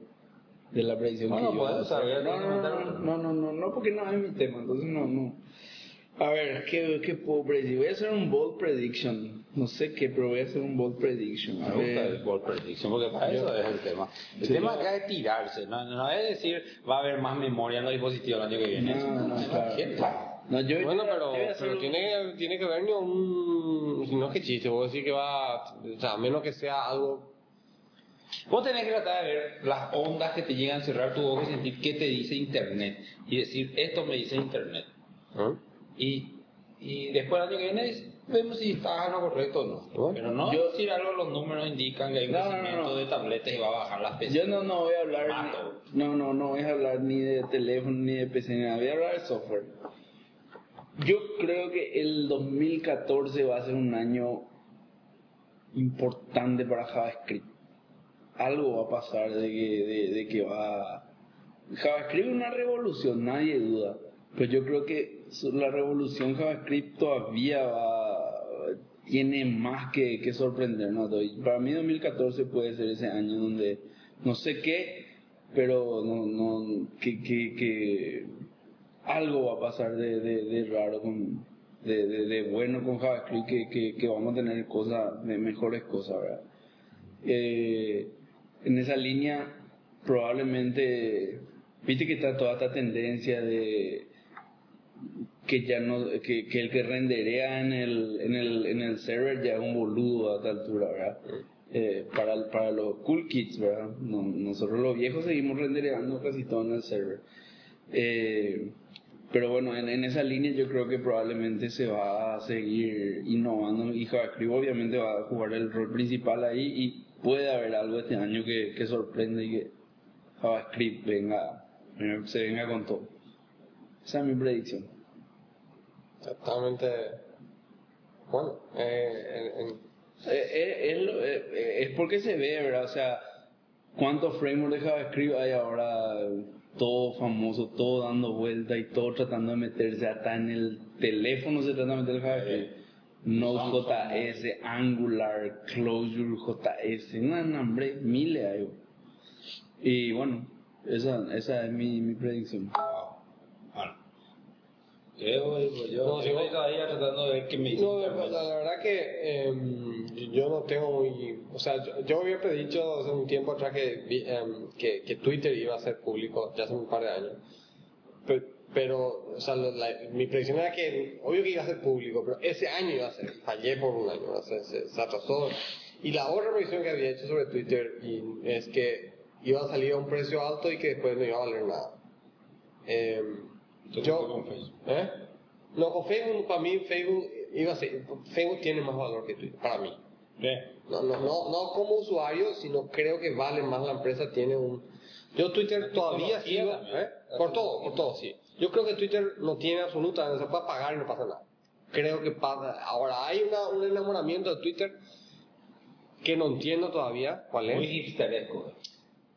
de 0.71 0.83
la 0.83 0.99
predicción 0.99 1.31
que 1.35 1.43
yo 1.57 1.85
saber, 1.85 2.23
no, 2.23 2.39
no, 2.39 2.61
no, 2.61 2.99
no, 2.99 3.17
no, 3.19 3.33
no, 3.33 3.53
no, 3.53 3.75
porque 3.75 3.91
no 3.91 4.09
es 4.13 4.19
mi 4.19 4.31
tema, 4.37 4.59
entonces 4.61 4.87
no, 4.87 5.07
no. 5.07 5.35
A 6.19 6.29
ver, 6.31 6.65
¿qué, 6.71 7.01
qué 7.03 7.15
puedo 7.15 7.43
predecir? 7.45 7.79
Voy 7.79 7.87
a 7.87 7.93
hacer 7.93 8.11
un 8.11 8.31
bold 8.31 8.59
prediction. 8.59 9.40
No 9.55 9.67
sé 9.67 9.93
qué, 9.95 10.09
pero 10.11 10.29
voy 10.29 10.41
a 10.41 10.45
hacer 10.45 10.63
un 10.63 10.77
bold 10.77 10.99
prediction. 10.99 11.63
A 11.65 11.69
Me 11.71 11.75
gusta 11.75 12.07
el 12.07 12.23
ball 12.23 12.41
prediction, 12.43 12.93
porque 12.93 13.09
para 13.11 13.33
eso 13.33 13.53
es 13.57 13.67
el 13.67 13.79
tema. 13.81 14.09
El 14.41 14.49
tema 14.49 14.75
acá 14.75 14.95
es 14.97 15.07
tirarse, 15.07 15.67
no, 15.67 15.85
no 15.85 16.09
es 16.11 16.29
decir 16.31 16.63
va 16.89 16.99
a 16.99 17.01
haber 17.01 17.19
más 17.21 17.37
memoria 17.37 17.79
en 17.79 17.85
los 17.85 17.93
dispositivos 17.93 18.41
el 18.43 18.49
año 18.49 18.59
que 18.59 18.71
viene. 18.71 18.95
No, 18.95 19.35
claro. 19.49 19.77
gente. 19.77 20.03
No, 20.49 20.61
yo, 20.63 20.83
bueno 20.85 21.05
pero, 21.05 21.33
yo 21.37 21.53
pero 21.59 21.73
un- 21.73 21.79
tiene, 21.81 22.33
tiene 22.37 22.59
que 22.59 22.65
ver 22.65 22.83
ni 22.83 22.93
un 22.93 24.07
si 24.09 24.15
no 24.17 24.27
es 24.29 24.33
que 24.33 24.43
chiste 24.43 24.69
vos 24.69 24.91
decís 24.91 25.05
que 25.05 25.13
va 25.13 25.63
o 25.65 26.01
sea 26.01 26.13
a 26.13 26.17
menos 26.17 26.43
que 26.43 26.53
sea 26.53 26.87
algo 26.89 27.31
Vos 28.49 28.65
tenés 28.65 28.85
que 28.85 28.91
tratar 28.91 29.25
de 29.25 29.33
ver 29.35 29.65
las 29.65 29.93
ondas 29.95 30.33
que 30.33 30.43
te 30.43 30.55
llegan 30.55 30.81
a 30.81 30.85
cerrar 30.85 31.15
tu 31.15 31.23
ojo 31.27 31.43
y 31.43 31.47
sentir 31.47 31.81
qué 31.81 31.95
te 31.95 32.05
dice 32.05 32.35
Internet. 32.37 32.99
Y 33.29 33.39
decir, 33.39 33.73
esto 33.77 34.07
me 34.07 34.15
dice 34.15 34.37
Internet. 34.37 34.85
¿eh? 35.37 35.55
Y, 35.99 36.35
y 36.81 37.13
después 37.13 37.43
el 37.43 37.49
año 37.49 37.59
que 37.59 37.65
viene 37.65 37.93
vemos 38.31 38.59
si 38.59 38.73
estás 38.73 39.07
en 39.07 39.13
lo 39.13 39.21
correcto 39.29 39.61
o 39.61 39.67
no. 39.67 39.81
Bueno, 39.95 40.15
Pero 40.15 40.31
no 40.33 40.53
yo- 40.53 40.71
decir 40.71 40.91
algo, 40.91 41.13
los 41.13 41.31
números 41.33 41.67
indican 41.69 42.13
que 42.13 42.19
hay 42.21 42.27
un 42.27 42.33
No, 42.33 42.49
crecimiento 42.49 42.83
no. 42.83 42.95
de 42.97 43.07
tabletas 43.07 43.53
y 43.53 43.59
va 43.59 43.67
a 43.67 43.71
bajar 43.71 44.01
las 44.01 44.19
PC. 44.19 44.39
Yo 44.39 44.47
no, 44.47 44.63
no 44.63 44.81
voy 44.81 44.95
a 44.95 45.01
hablar. 45.01 45.29
Mato. 45.29 45.75
No, 45.93 46.17
no, 46.17 46.33
no 46.35 46.49
voy 46.49 46.61
a 46.61 46.71
hablar 46.71 47.01
ni 47.01 47.19
de 47.21 47.43
teléfono 47.45 47.97
ni 47.99 48.15
de 48.15 48.27
PC 48.27 48.55
ni 48.55 48.63
nada. 48.63 48.77
Voy 48.77 48.89
a 48.89 48.93
hablar 48.93 49.13
de 49.15 49.21
software. 49.27 49.65
Yo 51.07 51.17
creo 51.39 51.71
que 51.71 52.01
el 52.01 52.29
2014 52.29 53.45
va 53.45 53.57
a 53.59 53.65
ser 53.65 53.75
un 53.75 53.95
año 53.95 54.43
importante 55.75 56.65
para 56.65 56.85
JavaScript. 56.87 57.47
Algo 58.37 58.77
va 58.77 58.83
a 58.97 59.01
pasar 59.01 59.31
de 59.31 59.49
que, 59.49 59.85
de, 59.87 60.15
de 60.15 60.29
que 60.29 60.43
va. 60.43 61.05
JavaScript 61.75 62.27
es 62.29 62.33
una 62.35 62.51
revolución, 62.51 63.25
nadie 63.25 63.59
duda. 63.59 63.97
Pero 64.37 64.45
yo 64.53 64.65
creo 64.65 64.85
que 64.85 65.25
la 65.53 65.71
revolución 65.71 66.35
JavaScript 66.37 66.99
todavía 66.99 67.63
va, 67.67 68.10
tiene 69.11 69.45
más 69.45 69.93
que, 69.93 70.21
que 70.21 70.33
sorprendernos. 70.33 71.11
Para 71.43 71.59
mí 71.59 71.73
2014 71.73 72.45
puede 72.47 72.77
ser 72.77 72.89
ese 72.89 73.09
año 73.09 73.35
donde 73.35 73.79
no 74.25 74.35
sé 74.35 74.61
qué, 74.63 75.07
pero 75.55 76.03
no, 76.05 76.27
no, 76.27 76.89
que, 77.01 77.21
que, 77.23 78.27
algo 79.05 79.47
va 79.47 79.55
a 79.55 79.71
pasar 79.71 79.97
de, 79.97 80.21
de, 80.21 80.65
raro 80.67 81.01
con, 81.01 81.45
de, 81.85 82.07
de, 82.07 82.43
bueno 82.45 82.85
con 82.85 82.99
JavaScript 82.99 83.49
que, 83.49 83.69
que, 83.69 83.95
que 83.97 84.09
vamos 84.09 84.33
a 84.33 84.37
tener 84.37 84.67
cosas, 84.67 85.27
de 85.27 85.39
mejores 85.39 85.83
cosas, 85.85 86.21
¿verdad? 86.21 86.41
Eh, 87.25 88.09
en 88.65 88.79
esa 88.79 88.97
línea 88.97 89.55
probablemente, 90.05 91.41
viste 91.87 92.07
que 92.07 92.15
está 92.15 92.37
toda 92.37 92.53
esta 92.53 92.73
tendencia 92.73 93.41
de 93.41 94.07
que 95.51 95.63
ya 95.67 95.81
no, 95.81 96.09
que, 96.23 96.47
que 96.47 96.61
el 96.61 96.71
que 96.71 96.83
renderea 96.85 97.61
en 97.61 97.73
el, 97.73 98.21
en 98.21 98.35
el, 98.37 98.67
en 98.67 98.81
el 98.83 98.99
server 98.99 99.43
ya 99.43 99.55
es 99.55 99.61
un 99.61 99.75
boludo 99.75 100.33
a 100.33 100.37
esta 100.37 100.51
altura, 100.51 100.87
¿verdad? 100.93 101.19
Eh, 101.73 102.07
para, 102.17 102.51
para 102.51 102.71
los 102.71 102.97
cool 102.99 103.27
kids, 103.29 103.59
¿verdad? 103.59 103.91
No- 104.01 104.23
nosotros 104.23 104.79
los 104.81 104.97
viejos 104.97 105.25
seguimos 105.25 105.59
rendereando 105.59 106.23
casi 106.23 106.45
todo 106.45 106.63
en 106.67 106.75
el 106.75 106.83
server. 106.83 107.19
Eh, 107.93 108.71
pero 109.33 109.51
bueno, 109.51 109.77
en, 109.77 109.89
en 109.89 110.05
esa 110.05 110.23
línea 110.23 110.53
yo 110.53 110.69
creo 110.69 110.87
que 110.89 110.99
probablemente 110.99 111.71
se 111.71 111.87
va 111.87 112.37
a 112.37 112.41
seguir 112.41 113.23
innovando 113.27 113.93
y 113.95 114.07
JavaScript 114.07 114.53
obviamente 114.53 114.97
va 114.99 115.21
a 115.21 115.25
jugar 115.25 115.53
el 115.53 115.73
rol 115.73 115.93
principal 115.93 116.45
ahí 116.45 116.73
y 116.77 117.05
puede 117.23 117.51
haber 117.51 117.75
algo 117.75 117.99
este 118.01 118.17
año 118.17 118.45
que, 118.45 118.75
que 118.77 118.87
sorprende 118.87 119.45
y 119.45 119.51
que 119.51 119.67
JavaScript 120.41 121.07
venga, 121.07 121.65
se 122.27 122.43
venga 122.45 122.67
con 122.69 122.87
todo. 122.87 123.09
Esa 124.05 124.21
es 124.21 124.27
mi 124.27 124.35
predicción. 124.35 125.00
Exactamente. 126.21 126.87
Bueno, 128.31 128.55
eh, 128.77 129.53
en- 129.57 129.69
en- 129.69 129.91
Eh, 130.27 130.33
eh, 130.33 130.93
es, 130.93 131.09
eh, 131.09 131.83
es 131.85 131.91
porque 131.97 132.21
se 132.21 132.37
ve, 132.37 132.63
¿verdad? 132.63 132.85
O 132.85 132.89
sea, 132.89 133.19
¿cuántos 133.97 134.37
frameworks 134.39 134.83
de 134.83 134.87
JavaScript 134.91 135.35
hay 135.35 135.53
ahora? 135.53 136.15
Todo 136.77 137.15
famoso, 137.15 137.69
todo 137.75 138.05
dando 138.05 138.35
vuelta 138.35 138.77
y 138.77 138.85
todo 138.91 139.15
tratando 139.15 139.53
de 139.53 139.57
meterse 139.57 140.07
hasta 140.07 140.37
en 140.37 140.51
el 140.51 140.79
teléfono 141.01 141.63
se 141.63 141.73
trata 141.73 141.93
de 141.93 141.97
meter 142.03 142.15
el 142.17 142.21
JavaScript. 142.21 142.77
Node.js, 143.25 144.45
Angular, 144.63 145.63
Clojure 145.73 146.37
JS, 146.37 147.15
no, 147.23 147.43
no, 147.43 147.61
hombre, 147.61 147.95
miles 148.03 148.45
hay. 148.45 148.69
Y 149.83 150.13
bueno, 150.13 150.47
esa, 150.87 151.35
esa 151.35 151.65
es 151.65 151.73
mi, 151.73 152.01
mi 152.03 152.15
predicción. 152.15 152.71
Creo, 155.21 155.59
digo 155.59 155.87
yo. 155.87 156.05
No, 156.07 156.13
vos- 156.15 156.25
todavía 156.51 156.89
tratando 156.89 157.27
de 157.27 157.33
ver 157.41 157.49
qué 157.49 157.59
me 157.59 157.75
No, 157.75 157.99
dicen. 158.01 158.33
la, 158.33 158.43
verdad 158.57 158.83
que 158.83 159.45
em, 159.45 160.07
yo 160.33 160.49
no 160.49 160.63
tengo 160.63 160.91
muy... 161.01 161.41
O 161.53 161.59
sea, 161.59 161.85
yo, 161.85 162.01
yo 162.07 162.21
había 162.23 162.41
predicho 162.41 163.01
hace 163.01 163.11
un 163.11 163.27
tiempo 163.27 163.53
atrás 163.53 163.73
que, 163.75 164.05
em, 164.09 164.71
que, 164.79 165.03
que 165.03 165.17
Twitter 165.17 165.57
iba 165.57 165.75
a 165.77 165.81
ser 165.81 166.01
público, 166.01 166.53
ya 166.57 166.65
hace 166.65 166.75
un 166.75 166.89
par 166.89 167.03
de 167.03 167.09
años. 167.11 167.33
Pero, 168.27 168.45
pero 168.75 169.33
o 169.37 169.41
sea, 169.41 169.57
la- 169.57 170.09
mi 170.13 170.27
predicción 170.27 170.59
era 170.59 170.73
que, 170.73 171.21
obvio 171.23 171.43
que 171.43 171.51
iba 171.51 171.63
a 171.63 171.67
ser 171.67 171.81
público, 171.81 172.23
pero 172.25 172.39
ese 172.41 172.67
año 172.69 172.91
iba 172.97 173.09
a 173.09 173.13
ser. 173.13 173.31
Fallé 173.45 173.77
por 173.77 173.95
un 173.95 174.09
año, 174.11 174.33
o 174.33 174.43
sea, 174.43 174.63
se, 174.65 174.89
se 174.89 175.01
atrasó. 175.03 175.49
Y 176.03 176.13
la 176.13 176.31
otra 176.31 176.51
predicción 176.51 176.83
que 176.83 176.91
había 176.91 177.11
hecho 177.11 177.27
sobre 177.27 177.45
Twitter 177.47 177.99
y 178.03 178.23
es 178.45 178.69
que 178.69 179.13
iba 179.43 179.61
a 179.61 179.69
salir 179.69 179.93
a 179.93 179.97
un 179.99 180.07
precio 180.09 180.41
alto 180.41 180.71
y 180.73 180.79
que 180.79 180.95
después 180.95 181.17
no 181.17 181.25
iba 181.25 181.37
a 181.37 181.41
valer 181.41 181.65
nada. 181.65 181.95
Em, 182.87 183.50
Yo, 183.91 184.29
con 184.29 184.47
Facebook. 184.47 184.75
¿Eh? 184.87 185.11
No, 185.77 185.93
con 185.93 186.05
Facebook, 186.07 186.47
para 186.47 186.61
mí, 186.61 186.79
Facebook, 186.81 187.31
iba 187.55 187.73
a 187.73 187.77
ser, 187.77 188.05
Facebook 188.33 188.61
tiene 188.61 188.81
más 188.81 188.97
valor 188.97 189.27
que 189.27 189.35
Twitter, 189.35 189.59
para 189.61 189.79
mí. 189.79 189.97
¿Eh? 190.43 190.77
No, 190.89 191.03
no, 191.03 191.21
no, 191.21 191.51
no 191.51 191.73
como 191.75 191.97
usuario, 191.97 192.55
sino 192.55 192.89
creo 192.89 193.21
que 193.21 193.35
vale 193.35 193.63
más 193.63 193.83
la 193.83 193.93
empresa, 193.93 194.33
tiene 194.33 194.57
un... 194.57 194.83
Yo 195.37 195.53
Twitter 195.53 195.93
todavía 195.93 196.41
sigo... 196.41 196.73
¿eh? 196.73 197.09
Por 197.39 197.53
todo, 197.53 197.83
por 197.83 197.95
todo, 197.95 198.15
sí. 198.17 198.35
Yo 198.59 198.71
creo 198.73 198.85
que 198.85 198.95
Twitter 198.95 199.35
no 199.39 199.57
tiene 199.57 199.83
absoluta, 199.83 200.37
se 200.39 200.47
puede 200.47 200.67
pagar 200.67 200.95
y 200.95 200.99
no 200.99 201.07
pasa 201.07 201.25
nada. 201.25 201.43
Creo 201.93 202.21
que 202.23 202.33
pasa... 202.33 202.83
Ahora, 202.85 203.27
hay 203.27 203.43
una, 203.43 203.69
un 203.69 203.85
enamoramiento 203.85 204.55
de 204.57 204.63
Twitter 204.63 204.93
que 206.25 206.37
no 206.37 206.47
entiendo 206.47 206.91
todavía 206.91 207.47
cuál 207.51 207.67
Muy 207.75 207.85
es. 207.85 208.09
hipsteresco. 208.09 208.73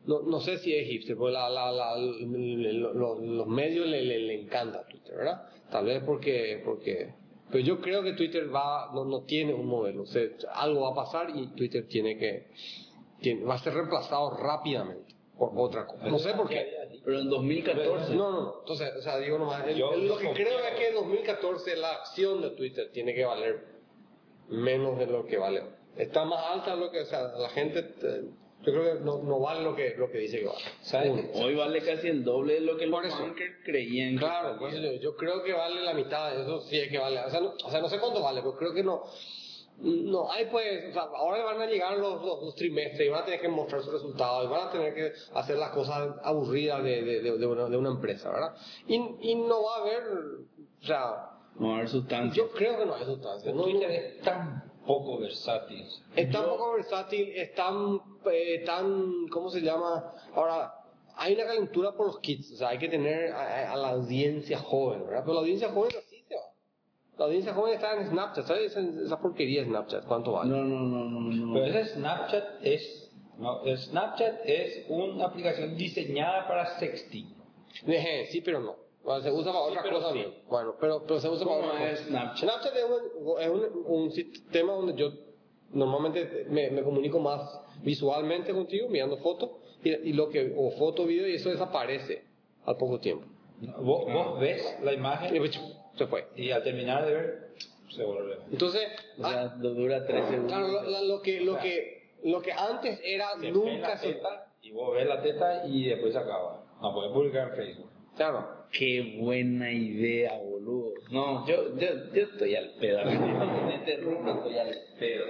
No, 0.06 0.20
no 0.22 0.40
sé 0.40 0.58
si 0.58 0.74
es 0.74 0.86
hipster, 0.88 1.16
porque 1.16 1.32
la, 1.32 1.48
la, 1.48 1.72
la- 1.72 1.96
lo- 1.96 2.92
lo- 2.94 3.18
los 3.20 3.46
medios 3.46 3.86
le, 3.86 4.02
le, 4.02 4.18
le 4.18 4.42
encanta 4.42 4.86
Twitter, 4.86 5.16
¿verdad? 5.16 5.48
Tal 5.70 5.86
vez 5.86 6.02
porque, 6.04 6.60
porque... 6.64 7.14
Pero 7.50 7.64
yo 7.64 7.80
creo 7.80 8.02
que 8.02 8.12
Twitter 8.14 8.54
va, 8.54 8.90
no, 8.94 9.04
no 9.04 9.22
tiene 9.22 9.54
un 9.54 9.66
modelo. 9.66 10.02
O 10.02 10.06
sea, 10.06 10.22
algo 10.52 10.82
va 10.82 10.90
a 10.90 10.94
pasar 10.94 11.30
y 11.34 11.46
Twitter 11.54 11.86
tiene 11.88 12.18
que... 12.18 12.48
tiene- 13.20 13.44
va 13.44 13.54
a 13.54 13.58
ser 13.58 13.72
reemplazado 13.74 14.36
rápidamente 14.36 15.14
por 15.38 15.52
otra 15.56 15.86
cosa. 15.86 16.06
No 16.06 16.18
sé 16.18 16.32
por 16.34 16.48
qué. 16.48 17.00
Pero 17.04 17.20
en 17.20 17.28
2014. 17.30 18.14
No, 18.14 18.30
no, 18.30 18.40
no. 18.42 18.54
Entonces, 18.60 18.92
o 18.98 19.02
sea, 19.02 19.18
digo 19.18 19.38
nomás, 19.38 19.66
el- 19.66 19.76
Yo- 19.76 19.92
el- 19.94 20.06
lo 20.06 20.16
que 20.18 20.32
creo 20.32 20.58
es 20.58 20.74
que 20.78 20.88
en 20.88 20.94
2014 20.94 21.76
la 21.76 21.90
acción 21.92 22.40
de 22.42 22.50
Twitter 22.50 22.90
tiene 22.92 23.14
que 23.14 23.24
valer 23.24 23.64
menos 24.48 24.98
de 24.98 25.06
lo 25.06 25.24
que 25.26 25.36
vale. 25.38 25.62
Está 25.96 26.24
más 26.24 26.44
alta 26.52 26.74
lo 26.76 26.90
que, 26.90 27.00
o 27.00 27.06
sea, 27.06 27.22
la 27.38 27.48
gente, 27.50 27.78
eh, 28.02 28.24
yo 28.62 28.72
creo 28.72 28.94
que 28.98 29.04
no, 29.04 29.22
no 29.22 29.40
vale 29.40 29.62
lo 29.62 29.74
que, 29.76 29.94
lo 29.96 30.10
que 30.10 30.18
dice 30.18 30.40
que 30.40 30.46
vale. 30.46 30.64
¿Sabes? 30.82 31.10
Uno. 31.10 31.22
Hoy 31.34 31.54
vale 31.54 31.80
casi 31.82 32.08
el 32.08 32.24
doble 32.24 32.54
de 32.54 32.60
lo 32.60 32.76
que 32.76 32.86
Por 32.88 33.04
los 33.04 33.12
eso. 33.12 33.22
bankers 33.22 33.56
creían. 33.64 34.12
que 34.14 34.18
Claro, 34.20 34.58
valía. 34.60 34.78
eso 34.78 34.92
yo, 34.94 35.00
yo 35.00 35.16
creo 35.16 35.42
que 35.42 35.52
vale 35.52 35.82
la 35.82 35.92
mitad, 35.94 36.40
eso 36.40 36.60
sí 36.62 36.78
es 36.78 36.88
que 36.88 36.98
vale. 36.98 37.20
O 37.20 37.30
sea, 37.30 37.40
no, 37.40 37.52
o 37.64 37.70
sea, 37.70 37.80
no 37.80 37.88
sé 37.88 37.98
cuánto 37.98 38.22
vale, 38.22 38.40
pero 38.40 38.56
creo 38.56 38.72
que 38.72 38.82
no. 38.82 39.02
No, 39.76 40.30
hay 40.30 40.44
pues, 40.46 40.90
o 40.90 40.92
sea, 40.92 41.02
ahora 41.02 41.44
van 41.44 41.60
a 41.60 41.66
llegar 41.66 41.98
los, 41.98 42.22
los, 42.24 42.42
los 42.44 42.54
trimestres 42.54 43.08
y 43.08 43.10
van 43.10 43.22
a 43.22 43.24
tener 43.24 43.40
que 43.40 43.48
mostrar 43.48 43.82
sus 43.82 43.92
resultados 43.92 44.46
y 44.46 44.48
van 44.48 44.68
a 44.68 44.70
tener 44.70 44.94
que 44.94 45.12
hacer 45.34 45.58
las 45.58 45.70
cosas 45.70 46.14
aburridas 46.22 46.82
de, 46.84 47.02
de, 47.02 47.20
de, 47.22 47.38
de 47.38 47.46
una, 47.46 47.68
de 47.68 47.76
una 47.76 47.90
empresa, 47.90 48.30
¿verdad? 48.30 48.54
Y, 48.86 48.94
y 49.20 49.34
no 49.34 49.64
va 49.64 49.74
a 49.76 49.80
haber, 49.80 50.02
o 50.80 50.86
sea, 50.86 51.30
No 51.58 51.66
va 51.68 51.72
a 51.72 51.76
haber 51.78 51.88
sustancia. 51.88 52.40
yo 52.40 52.50
creo 52.52 52.78
que 52.78 52.86
no 52.86 52.94
hay 52.94 53.04
sustancia. 53.04 53.52
No, 53.52 53.64
Twitter 53.64 53.88
no- 53.88 53.94
es 53.94 54.20
tan 54.22 54.72
poco 54.86 55.18
versátil. 55.18 55.86
es 56.16 56.30
tan 56.30 56.44
poco 56.44 56.74
versátil, 56.74 57.32
es 57.34 57.54
tan, 57.54 58.00
eh, 58.30 58.62
tan, 58.64 59.26
¿cómo 59.28 59.50
se 59.50 59.60
llama? 59.60 60.12
Ahora, 60.34 60.72
hay 61.16 61.34
una 61.34 61.44
calentura 61.44 61.92
por 61.92 62.06
los 62.06 62.18
kids, 62.20 62.52
o 62.52 62.56
sea, 62.56 62.68
hay 62.70 62.78
que 62.78 62.88
tener 62.88 63.32
a, 63.32 63.72
a 63.72 63.76
la 63.76 63.90
audiencia 63.90 64.58
joven, 64.58 65.06
¿verdad? 65.06 65.22
Pero 65.22 65.34
la 65.34 65.40
audiencia 65.40 65.70
joven 65.70 65.90
así 65.96 66.24
se 66.28 66.34
va. 66.34 66.42
La 67.18 67.24
audiencia 67.26 67.54
joven 67.54 67.74
está 67.74 67.94
en 67.94 68.08
Snapchat, 68.08 68.46
¿sabes? 68.46 68.76
Esa, 68.76 68.80
esa 68.80 69.20
porquería 69.20 69.62
de 69.62 69.68
Snapchat, 69.68 70.04
¿cuánto 70.06 70.32
vale? 70.32 70.50
No, 70.50 70.64
no, 70.64 70.80
no, 70.80 71.04
no, 71.04 71.20
no. 71.20 71.54
Pero 71.54 71.66
ese 71.66 71.94
Snapchat 71.94 72.44
es. 72.62 73.12
No, 73.38 73.64
el 73.64 73.78
Snapchat 73.78 74.40
es 74.44 74.86
una 74.88 75.26
aplicación 75.26 75.76
diseñada 75.76 76.46
para 76.46 76.78
sexting. 76.78 77.34
Ejé, 77.86 78.26
sí, 78.26 78.40
pero 78.40 78.60
no. 78.60 78.83
Bueno, 79.04 79.22
se 79.22 79.30
usa 79.30 79.52
para 79.52 79.64
Sí, 79.64 79.70
otras 79.70 79.84
pero 79.84 79.96
cosas. 79.96 80.12
sí. 80.14 80.22
¿no? 80.26 80.48
Bueno, 80.50 80.74
pero, 80.80 81.02
pero 81.06 81.20
se 81.20 81.28
usa 81.28 81.46
para 81.46 81.60
¿Cómo 81.60 81.68
otras 81.72 81.82
es 81.84 81.90
cosas. 82.00 82.08
Snapchat? 82.08 82.38
Snapchat 82.50 82.76
es, 82.76 82.84
un, 82.84 83.40
es 83.42 83.48
un, 83.48 83.84
un 83.86 84.10
sistema 84.12 84.72
donde 84.72 84.94
yo 84.94 85.12
normalmente 85.72 86.46
me, 86.48 86.70
me 86.70 86.82
comunico 86.82 87.18
más 87.18 87.60
visualmente 87.82 88.52
contigo, 88.52 88.88
mirando 88.88 89.16
fotos, 89.18 89.50
y, 89.82 89.90
y 89.90 90.12
lo 90.12 90.28
que, 90.30 90.54
o 90.56 90.70
foto, 90.72 91.04
video, 91.04 91.28
y 91.28 91.34
eso 91.34 91.50
desaparece 91.50 92.24
al 92.64 92.76
poco 92.76 92.98
tiempo. 93.00 93.26
Vos, 93.80 94.04
vos 94.12 94.40
ves 94.40 94.78
la 94.82 94.92
Y 94.92 94.96
imagen 94.96 95.36
pues, 95.38 95.60
se 95.96 96.06
fue. 96.06 96.26
y 96.36 96.50
al 96.50 96.62
terminar 96.62 97.04
de 97.06 97.12
ver, 97.14 97.48
se 97.94 98.04
vuelve. 98.04 98.38
Entonces, 98.50 98.82
O 99.18 99.28
sea, 99.28 99.42
ah, 99.42 99.56
lo 99.58 99.70
dura 99.70 100.06
13 100.06 100.28
segundos. 100.28 100.52
claro, 100.52 100.68
lo, 100.68 100.82
la- 100.90 101.02
lo 101.02 101.20
que, 101.22 101.40
lo, 101.40 101.58
que, 101.58 102.10
lo 102.24 102.40
que 102.42 102.52
antes 102.52 103.00
era 103.04 103.32
Se 103.34 103.40
ve 103.40 103.52
nunca 103.52 103.88
la 103.90 103.96
se... 103.98 104.12
teta 104.14 104.46
y 104.62 104.70
vos 104.72 104.94
ves 104.94 105.06
la 105.06 105.20
teta 105.22 105.66
y 105.66 105.84
después 105.88 106.12
se 106.12 106.18
acaba. 106.18 106.64
No 106.80 106.94
puedes 106.94 107.12
publicar 107.12 107.50
en 107.50 107.56
Facebook. 107.56 107.90
Claro. 108.16 108.53
Qué 108.72 109.16
buena 109.20 109.70
idea, 109.70 110.32
boludo. 110.38 110.94
No, 111.10 111.46
yo, 111.46 111.76
yo, 111.76 111.88
yo 112.12 112.22
estoy 112.22 112.56
al 112.56 112.70
pedo. 112.80 113.02
Cuando 113.04 113.62
me 113.66 113.74
interrumpo, 113.76 114.30
estoy 114.30 114.58
al 114.58 114.78
pedo. 114.98 115.26